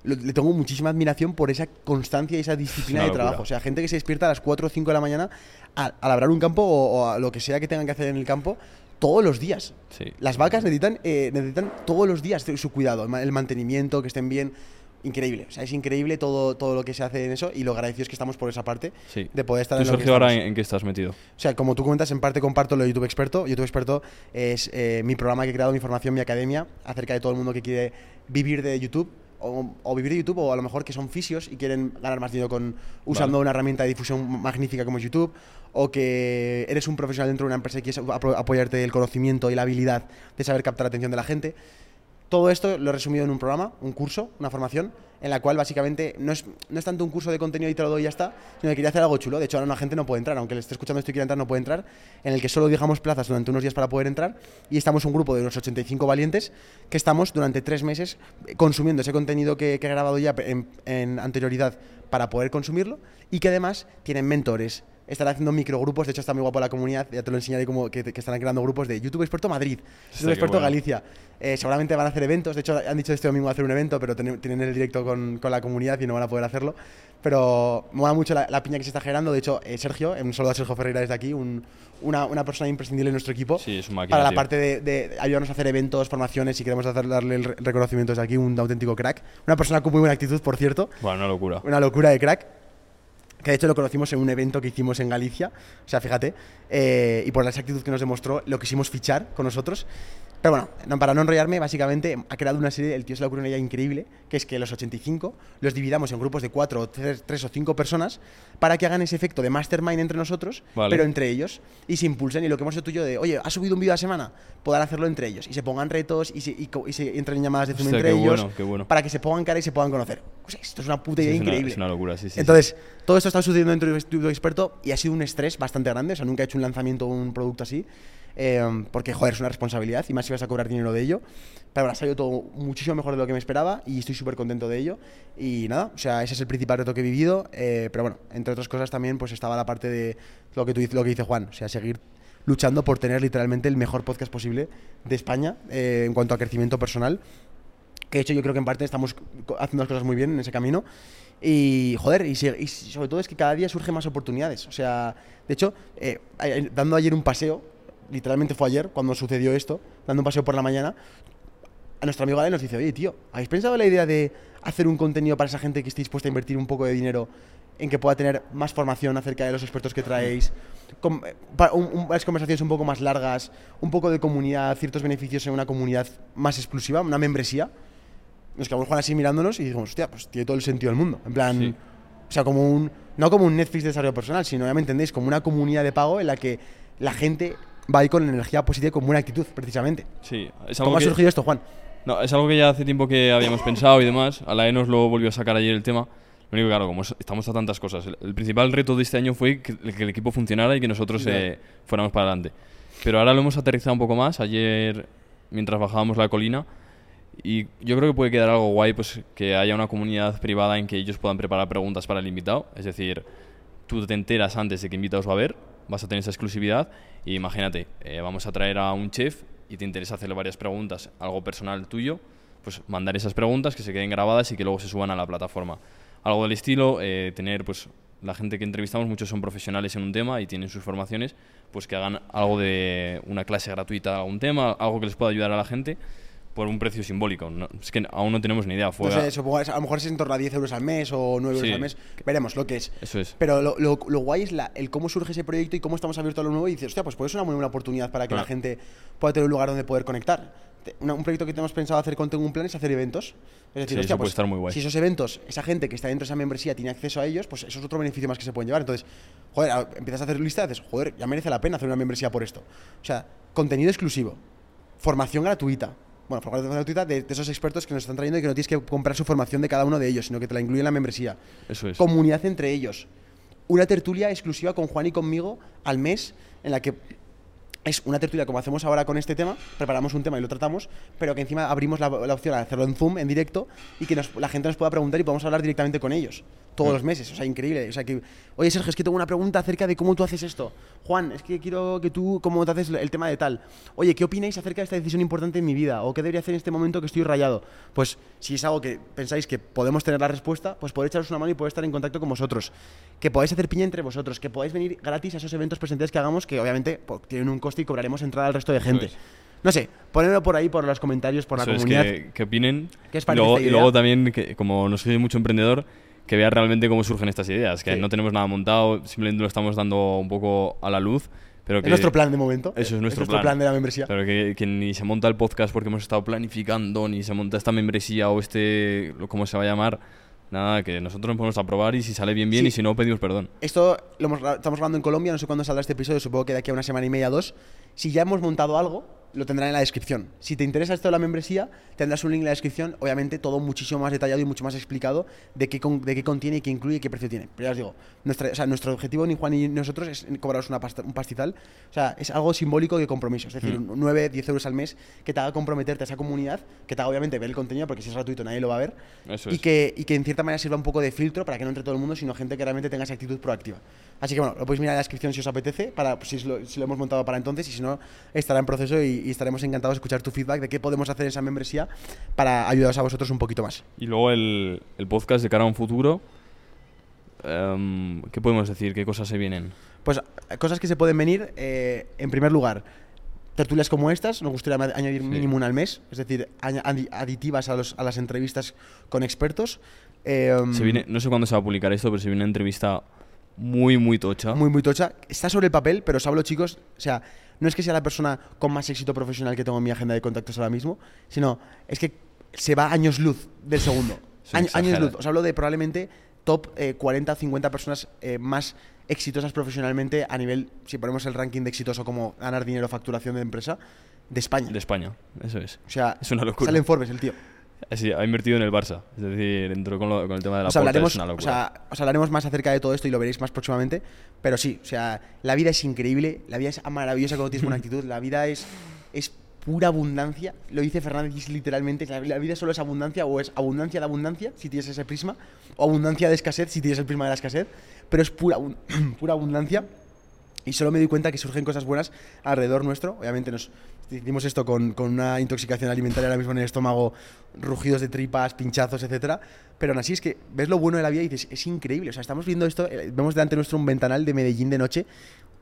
[0.04, 3.42] le tengo muchísima admiración por esa constancia y esa disciplina de trabajo.
[3.42, 5.30] O sea, gente que se despierta a las 4 o 5 de la mañana
[5.76, 8.24] a, labrar un campo o, a lo que sea que tengan que hacer en el
[8.24, 8.56] campo
[8.98, 9.74] todos los días.
[10.18, 14.52] Las vacas necesitan, eh, necesitan todos los días su cuidado, el mantenimiento, que estén bien.
[15.04, 17.72] Increíble, o sea, es increíble todo, todo lo que se hace en eso y lo
[17.72, 20.60] agradecidos que estamos por esa parte de poder estar en lo Sergio, ahora en, qué
[20.60, 21.10] estás metido?
[21.10, 23.46] O sea, como tú comentas, en parte comparto lo de YouTube Experto.
[23.46, 27.20] YouTube Experto es eh, mi programa que he creado, mi formación, mi academia, acerca de
[27.20, 27.92] todo el mundo que quiere
[28.28, 29.10] vivir de YouTube
[29.42, 32.32] o, vivir de YouTube o a lo mejor que son fisios y quieren ganar más
[32.32, 35.32] dinero con usando una herramienta de difusión magnífica como YouTube
[35.72, 39.54] o que eres un profesional dentro de una empresa y quieres apoyarte el conocimiento y
[39.54, 40.04] la habilidad
[40.36, 41.54] de saber captar la atención de la gente.
[42.32, 45.58] Todo esto lo he resumido en un programa, un curso, una formación, en la cual
[45.58, 48.04] básicamente no es, no es tanto un curso de contenido y te lo doy y
[48.04, 49.38] ya está, sino que quería hacer algo chulo.
[49.38, 51.24] De hecho, ahora una gente no puede entrar, aunque le esté escuchando esto y quiera
[51.24, 51.84] entrar, no puede entrar,
[52.24, 54.36] en el que solo dejamos plazas durante unos días para poder entrar
[54.70, 56.52] y estamos un grupo de unos 85 valientes
[56.88, 58.16] que estamos durante tres meses
[58.56, 60.34] consumiendo ese contenido que, he grabado ya
[60.86, 61.76] en anterioridad
[62.08, 62.98] para poder consumirlo
[63.30, 67.06] y que además tienen mentores, están haciendo microgrupos, de hecho está muy guapo la comunidad,
[67.10, 69.78] ya te lo enseñaré como que, están creando grupos de YouTube Experto Madrid,
[70.12, 71.02] YouTube Experto Galicia.
[71.40, 73.98] Eh, seguramente van a hacer eventos, de hecho han dicho este domingo hacer un evento,
[73.98, 76.74] pero tienen el directo con, con, la comunidad y no van a poder hacerlo.
[77.20, 80.32] Pero me mola mucho la, piña que se está generando, de hecho eh, Sergio, un
[80.32, 81.64] saludo a Sergio Ferreira desde aquí, un,
[82.00, 85.48] una, una, persona imprescindible en nuestro equipo sí, es para la parte de, de, ayudarnos
[85.48, 89.22] a hacer eventos, formaciones y queremos hacer, darle el reconocimiento desde aquí, un auténtico crack.
[89.46, 90.90] Una persona con muy buena actitud, por cierto.
[91.00, 91.60] Bueno, una locura.
[91.64, 92.61] Una locura de crack
[93.42, 95.50] que de hecho lo conocimos en un evento que hicimos en Galicia,
[95.84, 96.34] o sea, fíjate,
[96.70, 99.86] eh, y por la exactitud que nos demostró, lo quisimos fichar con nosotros.
[100.42, 103.42] Pero bueno, para no enrollarme, básicamente ha creado una serie, el tío se le ocurrió
[103.42, 106.88] una idea increíble, que es que los 85 los dividamos en grupos de 4 o
[106.88, 108.20] 3, o 5 personas
[108.58, 112.42] para que hagan ese efecto de mastermind entre nosotros, pero entre ellos, y se impulsen.
[112.42, 113.94] Y lo que hemos hecho tú y yo de, oye, ¿has subido un vídeo a
[113.94, 114.32] la semana?
[114.64, 115.46] Poder hacerlo entre ellos.
[115.46, 118.46] Y se pongan retos y se, y, se entren en llamadas de Zoom entre ellos
[118.88, 120.22] para que se pongan cara y se puedan conocer.
[120.44, 121.70] O sea, esto es una puta idea increíble.
[121.70, 122.40] es una locura, sí, sí.
[122.40, 122.74] Entonces,
[123.04, 126.14] todo esto está sucediendo dentro de estudio experto y ha sido un estrés bastante grande.
[126.14, 127.86] O sea, nunca he hecho un lanzamiento un producto así.
[128.36, 131.20] Em, porque, joder, es una responsabilidad y más si vas a cobrar dinero de ello.
[131.72, 134.36] Pero ahora ha salido todo muchísimo mejor de lo que me esperaba y estoy súper
[134.36, 134.98] contento de ello.
[135.38, 137.48] Y nada, o sea, ese es el principal reto que he vivido.
[137.52, 140.16] Eh, pero bueno, entre otras cosas también pues estaba la parte de
[140.54, 141.98] lo que, tú, lo que dice Juan, o sea, seguir
[142.44, 144.68] luchando por tener literalmente el mejor podcast posible
[145.04, 147.20] de España eh, en cuanto a crecimiento personal.
[148.10, 149.16] Que de hecho yo creo que en parte estamos
[149.58, 150.84] haciendo las cosas muy bien en ese camino.
[151.40, 154.66] Y joder, y, sobre todo es que cada día surgen más oportunidades.
[154.68, 155.16] O sea,
[155.48, 156.20] de hecho, eh,
[156.74, 157.62] dando ayer un paseo,
[158.12, 160.94] literalmente fue ayer cuando sucedió esto, dando un paseo por la mañana,
[162.00, 164.32] a nuestro amigo Ale nos dice, oye tío, ¿habéis pensado la idea de
[164.62, 167.28] hacer un contenido para esa gente que esté dispuesta a invertir un poco de dinero
[167.78, 170.52] en que pueda tener más formación acerca de los expertos que traéis,
[171.00, 171.22] con,
[171.72, 173.50] unas conversaciones un poco más largas,
[173.80, 177.70] un poco de comunidad, ciertos beneficios en una comunidad más exclusiva, una membresía?
[178.56, 181.20] Nos quedamos Juan así mirándonos y dijimos, hostia, pues tiene todo el sentido del mundo.
[181.24, 181.76] En plan,
[182.28, 185.10] o sea, como un, no como un Netflix de desarrollo personal, sino, ya me entendéis,
[185.10, 186.58] como una comunidad de pago en la que
[186.98, 187.56] la gente
[187.92, 190.06] va a ir con energía positiva y con buena actitud, precisamente.
[190.22, 191.60] Sí, ¿Cómo ha surgido esto, Juan?
[192.04, 194.42] No, es algo que ya hace tiempo que habíamos pensado y demás.
[194.46, 196.08] A la E nos lo volvió a sacar ayer el tema.
[196.50, 199.62] Lo único, claro, como estamos a tantas cosas, el, principal reto de este año fue
[199.62, 202.52] que, el equipo funcionara y que nosotros eh, fuéramos para adelante.
[203.04, 204.40] Pero ahora lo hemos aterrizado un poco más.
[204.40, 205.06] Ayer,
[205.50, 206.66] mientras bajábamos la colina,
[207.42, 210.86] y yo creo que puede quedar algo guay, pues que haya una comunidad privada en
[210.86, 212.66] que ellos puedan preparar preguntas para el invitado.
[212.76, 213.24] Es decir,
[213.86, 215.56] tú te enteras antes de que invitados va a haber,
[215.92, 216.90] vas a tener esa exclusividad
[217.24, 221.10] y imagínate, eh, vamos a traer a un chef y te interesa hacerle varias preguntas,
[221.20, 222.18] algo personal tuyo,
[222.64, 225.26] pues mandar esas preguntas que se queden grabadas y que luego se suban a la
[225.26, 225.78] plataforma.
[226.24, 227.88] Algo del estilo, eh, tener pues
[228.22, 231.34] la gente que entrevistamos, muchos son profesionales en un tema y tienen sus formaciones,
[231.72, 235.30] pues que hagan algo de una clase gratuita a un tema, algo que les pueda
[235.30, 235.98] ayudar a la gente
[236.54, 237.50] por un precio simbólico.
[237.80, 238.88] es que aún no tenemos ni idea.
[238.88, 241.80] a lo mejor es en torno a 10 euros al mes o 9 euros al
[241.80, 241.96] mes.
[242.24, 242.92] Veremos lo que es.
[243.00, 243.34] Eso es.
[243.38, 246.42] Pero lo, lo, guay es la, el cómo surge ese proyecto y cómo estamos abiertos
[246.42, 246.68] a lo nuevo.
[246.68, 248.78] Y dices, hostia, pues puede ser una muy buena oportunidad para que la gente
[249.18, 250.54] pueda tener un lugar donde poder conectar.
[251.00, 253.34] un proyecto que tenemos pensado hacer con Tengo un Plan es hacer eventos.
[253.74, 256.36] Es decir, hostia, pues, muy si esos eventos, esa gente que está dentro de esa
[256.36, 258.82] membresía tiene acceso a ellos, pues eso es otro beneficio más que se pueden llevar.
[258.82, 259.06] Entonces,
[259.54, 262.30] joder, empiezas a hacer lista y dices, joder, ya merece la pena hacer una membresía
[262.30, 262.60] por esto.
[262.60, 264.36] O sea, contenido exclusivo,
[264.98, 265.94] formación gratuita,
[266.32, 268.80] bueno, formación gratuita de, esos expertos que nos están trayendo y que no tienes que
[268.80, 270.90] comprar su formación de cada uno de ellos, sino que te la incluye en la
[270.90, 271.36] membresía.
[271.68, 271.98] Eso es.
[271.98, 273.06] Comunidad entre ellos.
[273.68, 276.94] Una tertulia exclusiva con Juan y conmigo al mes, en la que
[277.84, 280.88] es una tertulia como hacemos ahora con este tema, preparamos un tema y lo tratamos,
[281.18, 283.68] pero que encima abrimos la, opción a hacerlo en Zoom, en directo,
[284.00, 286.44] y que la gente nos pueda preguntar y podamos hablar directamente con ellos.
[286.74, 287.30] Todos los meses.
[287.30, 287.88] O sea, increíble.
[287.88, 288.20] O sea, que,
[288.56, 290.72] oye, Sergio, es que tengo una pregunta acerca de cómo tú haces esto.
[291.04, 293.60] Juan, es que quiero que tú, cómo te haces el tema de tal.
[293.96, 296.02] Oye, ¿qué opináis acerca de esta decisión importante en mi vida?
[296.02, 297.62] ¿O qué debería hacer en este momento que estoy rayado?
[297.92, 301.38] Pues si es algo que pensáis que podemos tener la respuesta, pues podéis echaros una
[301.38, 302.72] mano y poder estar en contacto con vosotros.
[303.20, 306.18] Que podáis hacer piña entre vosotros, que podáis venir gratis a esos eventos presenciales que
[306.18, 309.10] hagamos, que obviamente pues, tienen un coste y cobraremos entrada al resto de gente.
[309.62, 312.04] No sé, ponedlo por ahí, por los comentarios, por la comunidad.
[312.34, 312.88] que, opinen.
[313.12, 315.84] ¿Qué os parece y luego también, que, como no soy mucho emprendedor,
[316.26, 319.76] que vea realmente cómo surgen estas ideas, que no tenemos nada montado, simplemente lo estamos
[319.76, 321.28] dando un poco a la luz.
[321.64, 322.72] Pero que, es nuestro plan de momento.
[322.76, 323.58] Eso es nuestro, plan.
[323.58, 324.06] de la membresía.
[324.06, 327.56] Pero que, que, ni se monta el podcast porque hemos estado planificando, ni se monta
[327.56, 330.00] esta membresía o este, ¿cómo se va a llamar?
[330.50, 333.20] Nada, que nosotros nos podemos aprobar y si sale bien, bien, y si no, pedimos
[333.20, 333.48] perdón.
[333.62, 336.58] Esto lo estamos hablando en Colombia, no sé cuándo saldrá este episodio, supongo que de
[336.58, 337.54] aquí a una semana y media, dos.
[337.94, 340.28] Si ya hemos montado algo, lo tendrán en la descripción.
[340.40, 343.60] Si te interesa esto de la membresía, tendrás un link en la descripción, obviamente todo
[343.60, 347.00] muchísimo más detallado y mucho más explicado de qué, de qué contiene, qué incluye y
[347.00, 347.48] qué precio tiene.
[347.56, 351.12] Pero ya os digo, nuestra, nuestro objetivo, ni Juan ni nosotros, es cobraros una un
[351.12, 351.54] pastizal.
[351.90, 353.48] O sea, es algo simbólico de compromiso.
[353.48, 354.32] Es decir, 9, mm.
[354.32, 357.38] 10 euros al mes que te haga comprometerte a esa comunidad, que te haga obviamente
[357.38, 358.94] ver el contenido, porque si es gratuito nadie lo va a ver.
[359.50, 361.70] y, que, y que en cierta manera sirva un poco de filtro para que no
[361.70, 363.78] entre todo el mundo, sino gente que realmente tenga esa actitud proactiva.
[364.20, 366.58] Así que bueno, lo podéis mirar en la descripción si os apetece, para, si, lo,
[366.76, 367.98] hemos montado para entonces, y si no,
[368.32, 371.28] estará en proceso y, y estaremos encantados escuchar tu feedback de qué podemos hacer en
[371.28, 371.88] esa membresía
[372.36, 373.84] para ayudaros a vosotros un poquito más.
[373.98, 376.20] Y luego el, el podcast de cara a un futuro.
[377.44, 378.94] Em, ¿Qué podemos decir?
[378.94, 379.72] ¿Qué cosas se vienen?
[380.04, 380.20] Pues
[380.58, 381.52] cosas que se pueden venir.
[381.56, 382.84] Eh, en primer lugar,
[383.54, 387.94] tertulias como estas, nos gustaría añadir mínimo una al mes, es decir, aditivas a, los,
[387.98, 388.74] a las entrevistas
[389.08, 389.80] con expertos.
[390.24, 392.48] Em, se viene, no sé cuándo se va a publicar esto, pero se viene una
[392.48, 393.02] entrevista
[393.56, 394.54] muy, muy tocha.
[394.54, 395.12] Muy, muy tocha.
[395.28, 397.22] Está sobre el papel, pero os hablo, chicos, o sea,
[397.60, 400.14] no es que sea la persona con más éxito profesional que tengo en mi agenda
[400.14, 400.98] de contactos ahora mismo,
[401.28, 402.12] sino es que
[402.54, 404.18] se va años luz del segundo.
[404.52, 405.14] años luz.
[405.14, 406.08] Os hablo de probablemente
[406.44, 408.74] top 40 o 50 personas eh, más
[409.08, 413.42] exitosas profesionalmente a nivel, si ponemos el ranking de exitoso como ganar dinero, facturación de
[413.42, 413.78] empresa,
[414.30, 414.70] de España.
[414.70, 415.78] De España, eso es.
[415.86, 416.66] O sea, es una locura.
[416.66, 417.32] Sale en Forbes el tío.
[417.90, 419.02] Sí, ha invertido en el Barça.
[419.16, 422.72] Es decir, entró con, el tema de la hablaremos, O sea, os hablaremos más acerca
[422.72, 424.02] de todo esto y lo veréis más próximamente.
[424.40, 427.76] Pero sí, o sea, la vida es increíble, la vida es maravillosa cuando tienes buena
[427.82, 428.66] actitud, la vida es,
[429.12, 429.32] es
[429.64, 430.54] pura abundancia.
[430.70, 434.52] Lo dice Fernández literalmente, la, la vida solo es abundancia o es abundancia de abundancia
[434.56, 435.36] si tienes ese prisma,
[435.76, 437.66] o abundancia de escasez si tienes el prisma de la escasez,
[438.08, 438.58] pero es pura,
[439.18, 439.84] pura abundancia.
[440.64, 442.12] Y solo me doy cuenta que surgen cosas buenas
[442.44, 443.16] alrededor nuestro.
[443.18, 443.70] Obviamente nos
[444.10, 447.12] hicimos esto con, con, una intoxicación alimentaria ahora mismo en el estómago,
[447.60, 449.40] rugidos de tripas, pinchazos, etcétera.
[449.78, 452.10] Pero aún así es que ves lo bueno de la vida y dices, es increíble.
[452.10, 455.06] O sea, estamos viendo esto, eh, vemos delante nuestro un ventanal de Medellín de noche.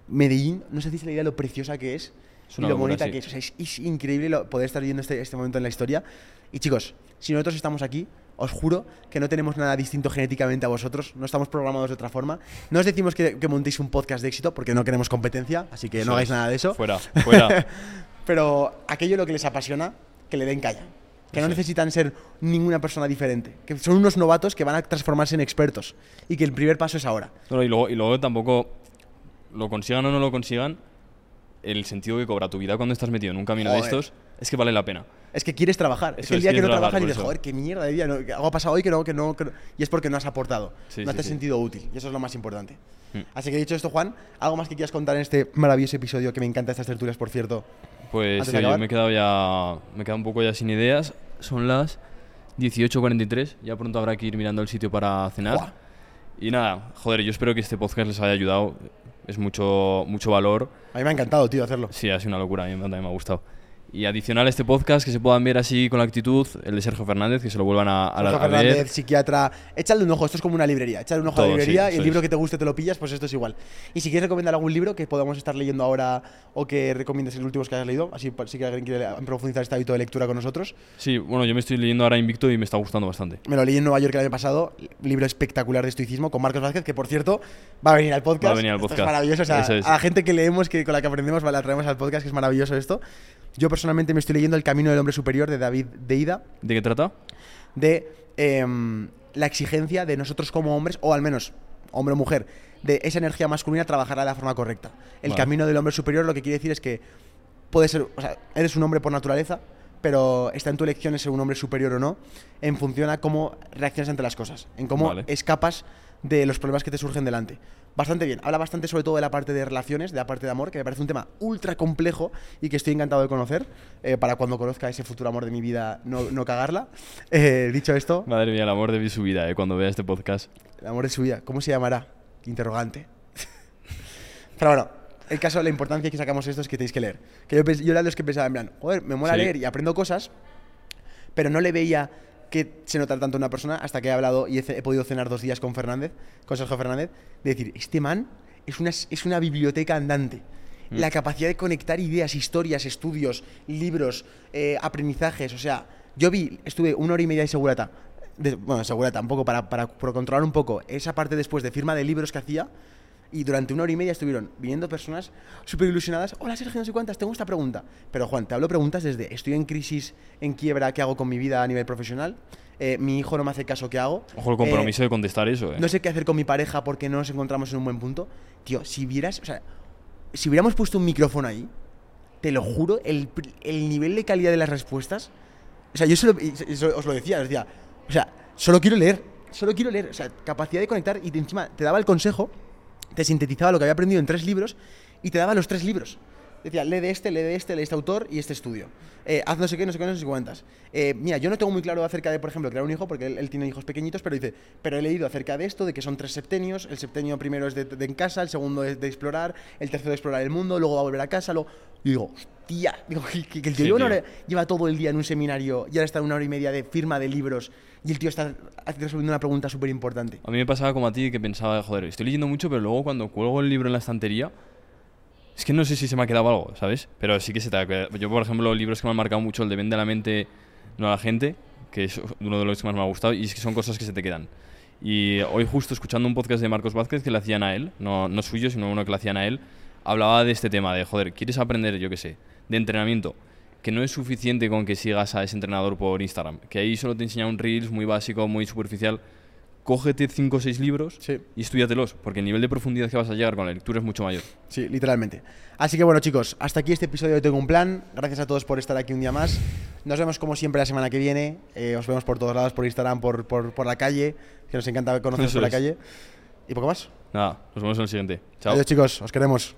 [0.08, 2.12] Medellín, no sé si se la idea lo preciosa que es,
[2.58, 3.26] y lo bonita que es.
[3.26, 6.02] O sea, es, increíble poder estar viendo este, este momento en la historia.
[6.52, 8.08] Y chicos, si nosotros estamos aquí,
[8.40, 12.08] os juro que no tenemos nada distinto genéticamente a vosotros, no estamos programados de otra
[12.08, 12.40] forma.
[12.70, 16.04] No os decimos que, montéis un podcast de éxito porque no queremos competencia, así que
[16.04, 16.74] no hagáis nada de eso.
[16.74, 17.66] Fuera, fuera.
[18.26, 19.94] Pero aquello lo que les apasiona,
[20.28, 20.82] que le den calla.
[21.32, 23.54] Que no necesitan ser ninguna persona diferente.
[23.64, 25.94] Que son unos novatos que van a transformarse en expertos.
[26.28, 27.30] Y que el primer paso es ahora.
[27.50, 28.68] y, luego, y luego tampoco
[29.54, 30.78] lo consigan o no lo consigan,
[31.62, 34.50] el sentido que cobra tu vida cuando estás metido en un camino de estos es
[34.50, 35.04] que vale la pena.
[35.32, 36.14] Es que quieres trabajar.
[36.18, 38.04] es que el día que no trabajas y dices, joder, qué mierda de día.
[38.04, 39.36] algo ha pasado hoy que no, que no,
[39.76, 40.72] Y es porque no has aportado.
[40.96, 41.88] no te has sentido útil.
[41.94, 42.76] Y eso es lo más importante.
[43.12, 43.20] Mm.
[43.34, 46.40] Así que dicho esto, Juan, ¿algo más que quieras contar en este maravilloso episodio que
[46.40, 47.64] me encanta estas tertulias, por cierto?
[48.10, 49.78] Pues sí, yo me he quedado ya.
[49.94, 51.14] Me he quedado un poco ya sin ideas.
[51.38, 51.98] Son las
[52.58, 53.56] 18.43.
[53.62, 55.72] Ya pronto habrá que ir mirando el sitio para cenar.
[56.40, 58.74] Y nada, joder, yo espero que este podcast les haya ayudado.
[59.26, 60.70] Es mucho, mucho valor.
[60.94, 61.88] A mí me ha encantado, tío, hacerlo.
[61.92, 62.64] Sí, ha sido una locura.
[62.64, 63.42] A mí también me ha gustado.
[63.92, 66.82] Y adicional a este podcast, que se puedan ver así con la actitud, el de
[66.82, 69.50] Sergio Fernández, que se lo vuelvan a, a, Sergio Fernández, psiquiatra.
[69.74, 71.00] Échale un ojo, esto es como una librería.
[71.00, 72.98] Échale un ojo a la librería y el libro que te guste te lo pillas,
[72.98, 73.56] pues esto es igual.
[73.92, 76.22] Y si quieres recomendar algún libro que podamos estar leyendo ahora
[76.54, 79.74] o que recomiendes el último que hayas leído, así si que alguien quiere profundizar este
[79.74, 80.74] hábito de lectura con nosotros.
[80.96, 83.40] Sí, bueno, yo me estoy leyendo ahora Invicto y me está gustando bastante.
[83.48, 84.72] Me lo leí en Nueva York el año pasado,
[85.02, 87.40] libro espectacular de estoicismo con Marcos Vázquez, que por cierto
[87.84, 88.46] va a venir al podcast.
[88.46, 89.00] Va a venir al podcast.
[89.00, 89.42] es maravilloso.
[89.42, 91.96] O sea, a la gente que leemos, que con la que aprendemos, la traemos al
[91.96, 93.00] podcast, que es maravilloso esto.
[93.56, 96.42] Yo personalmente me estoy leyendo El Camino del Hombre Superior de David Deida.
[96.60, 97.12] ¿De qué trata?
[97.74, 101.54] De em, la exigencia de nosotros como hombres, o al menos
[101.90, 102.46] hombre o mujer,
[102.82, 104.90] de esa energía masculina trabajará de la forma correcta.
[105.22, 107.00] El camino del hombre superior lo que quiere decir es que
[107.70, 109.60] puedes ser, o sea, eres un hombre por naturaleza,
[110.02, 112.18] pero está en tu elección ser un hombre superior o no,
[112.60, 115.86] en función a cómo reaccionas ante las cosas, en cómo escapas
[116.22, 117.58] de los problemas que te surgen delante.
[118.00, 118.40] Bastante bien.
[118.42, 120.78] Habla bastante sobre todo de la parte de relaciones, de la parte de amor, que
[120.78, 122.32] me parece un tema ultra complejo
[122.62, 123.66] y que estoy encantado de conocer
[124.02, 126.88] eh, para cuando conozca ese futuro amor de mi vida no, no cagarla.
[127.30, 128.24] Eh, dicho esto...
[128.26, 130.50] Madre mía, el amor de su vida, eh, cuando vea este podcast.
[130.80, 131.42] El amor de su vida.
[131.42, 132.06] ¿Cómo se llamará?
[132.46, 133.06] Interrogante.
[134.58, 134.88] Pero bueno,
[135.28, 137.18] el caso, la importancia que sacamos esto es que tenéis que leer.
[137.48, 139.66] Que yo, yo era de los que pensaba en plan, joder, me mola leer y
[139.66, 140.30] aprendo cosas,
[141.34, 142.10] pero no le veía
[142.50, 145.40] que se nota tanto una persona hasta que he hablado y he, podido cenar dos
[145.40, 146.12] días con Fernández,
[146.46, 147.10] con Sergio Fernández,
[147.44, 148.28] de decir, este man
[148.66, 150.42] es una, es una biblioteca andante.
[150.90, 150.96] Mm.
[150.96, 155.52] La capacidad de conectar ideas, historias, estudios, libros, eh, aprendizajes.
[155.54, 155.86] O sea,
[156.16, 157.90] yo vi, estuve una hora y media de segurata.
[158.36, 161.70] De, bueno, segurata, un poco para, para, para controlar un poco esa parte después de
[161.70, 162.68] firma de libros que hacía
[163.32, 165.30] y durante una hora y media estuvieron viniendo personas
[165.64, 166.34] súper ilusionadas.
[166.38, 167.84] Hola Sergio, no sé cuántas, tengo esta pregunta.
[168.10, 171.38] Pero Juan, te hablo preguntas desde estoy en crisis, en quiebra, ¿qué hago con mi
[171.38, 172.36] vida a nivel profesional?
[172.78, 174.24] Eh, mi hijo no me hace caso, ¿qué hago?
[174.36, 175.76] Ojo el compromiso eh, de contestar eso, ¿eh?
[175.78, 178.26] No sé qué hacer con mi pareja porque no nos encontramos en un buen punto.
[178.64, 179.60] Tío, si vieras, o sea,
[180.32, 181.68] si hubiéramos puesto un micrófono ahí,
[182.40, 183.28] te lo juro, el,
[183.60, 185.30] el nivel de calidad de las respuestas.
[185.92, 186.38] O sea, yo solo,
[186.96, 187.66] os lo decía, os decía,
[188.08, 191.68] o sea, solo quiero leer, solo quiero leer, o sea, capacidad de conectar y encima
[191.68, 192.50] te daba el consejo
[193.20, 194.76] te sintetizaba lo que había aprendido en tres libros
[195.22, 196.16] y te daba los tres libros.
[196.64, 198.88] Decía, lee de este, lee de este, lee de este autor y este estudio.
[199.26, 200.64] Eh, haz no sé qué, no sé qué, no sé cuántas.
[200.90, 203.26] Eh, mira, yo no tengo muy claro acerca de, por ejemplo, crear un hijo, porque
[203.26, 206.16] él, tiene hijos pequeñitos, pero dice, pero he leído acerca de esto, de que son
[206.16, 206.88] tres septenios.
[206.90, 210.14] El septenio primero es de, en casa, el segundo es de explorar, el tercero de
[210.14, 211.52] explorar el mundo, luego va a volver a casa.
[211.52, 211.68] Luego...
[212.02, 213.22] Y digo, hostia, digo,
[213.52, 213.98] que, el tío,
[214.46, 216.84] lleva todo el día en un seminario y ahora está una hora y media de
[216.84, 217.70] firma de libros
[218.04, 218.54] y el tío está
[218.98, 220.40] resolviendo una pregunta súper importante.
[220.44, 223.04] A mí me pasaba como a ti que pensaba, joder, estoy leyendo mucho, pero luego
[223.04, 224.50] cuando cuelgo el libro en la estantería
[225.56, 227.08] es que no sé si se me ha quedado algo, ¿sabes?
[227.18, 228.16] Pero sí que se te ha quedado.
[228.16, 230.46] Yo, por ejemplo, libros que me han marcado mucho, el de Vende la mente,
[230.96, 231.54] no a la gente,
[231.90, 233.98] que es uno de los que más me ha gustado, y es que son cosas
[233.98, 234.48] que se te quedan.
[235.02, 238.28] Y hoy justo escuchando un podcast de Marcos Vázquez que le hacían a él, no,
[238.28, 239.60] no suyo, sino uno que le hacían a él,
[240.04, 242.36] hablaba de este tema, de, joder, ¿quieres aprender, yo qué sé,
[242.68, 243.34] de entrenamiento?
[243.82, 247.16] Que no es suficiente con que sigas a ese entrenador por Instagram, que ahí solo
[247.16, 249.20] te enseña un Reels muy básico, muy superficial,
[249.84, 251.18] cógete 5 o 6 libros
[251.56, 254.04] y estudiatelos, porque el nivel de profundidad que vas a llegar con la lectura es
[254.04, 254.42] mucho mayor.
[254.68, 255.42] Sí, literalmente.
[255.78, 258.04] Así que bueno, chicos, hasta aquí este episodio de Tengo un Plan.
[258.14, 259.58] Gracias a todos por estar aquí un día más.
[260.04, 261.58] Nos vemos como siempre la semana que viene.
[261.74, 264.34] Eh, os vemos por todos lados, por Instagram, por, por, la calle,
[264.70, 265.96] que nos encanta conoceros por la calle.
[266.68, 267.08] ¿Y poco más?
[267.32, 268.40] Nada, nos vemos en el siguiente.
[268.60, 268.72] Chao.
[268.74, 269.74] Adiós, chicos, os queremos.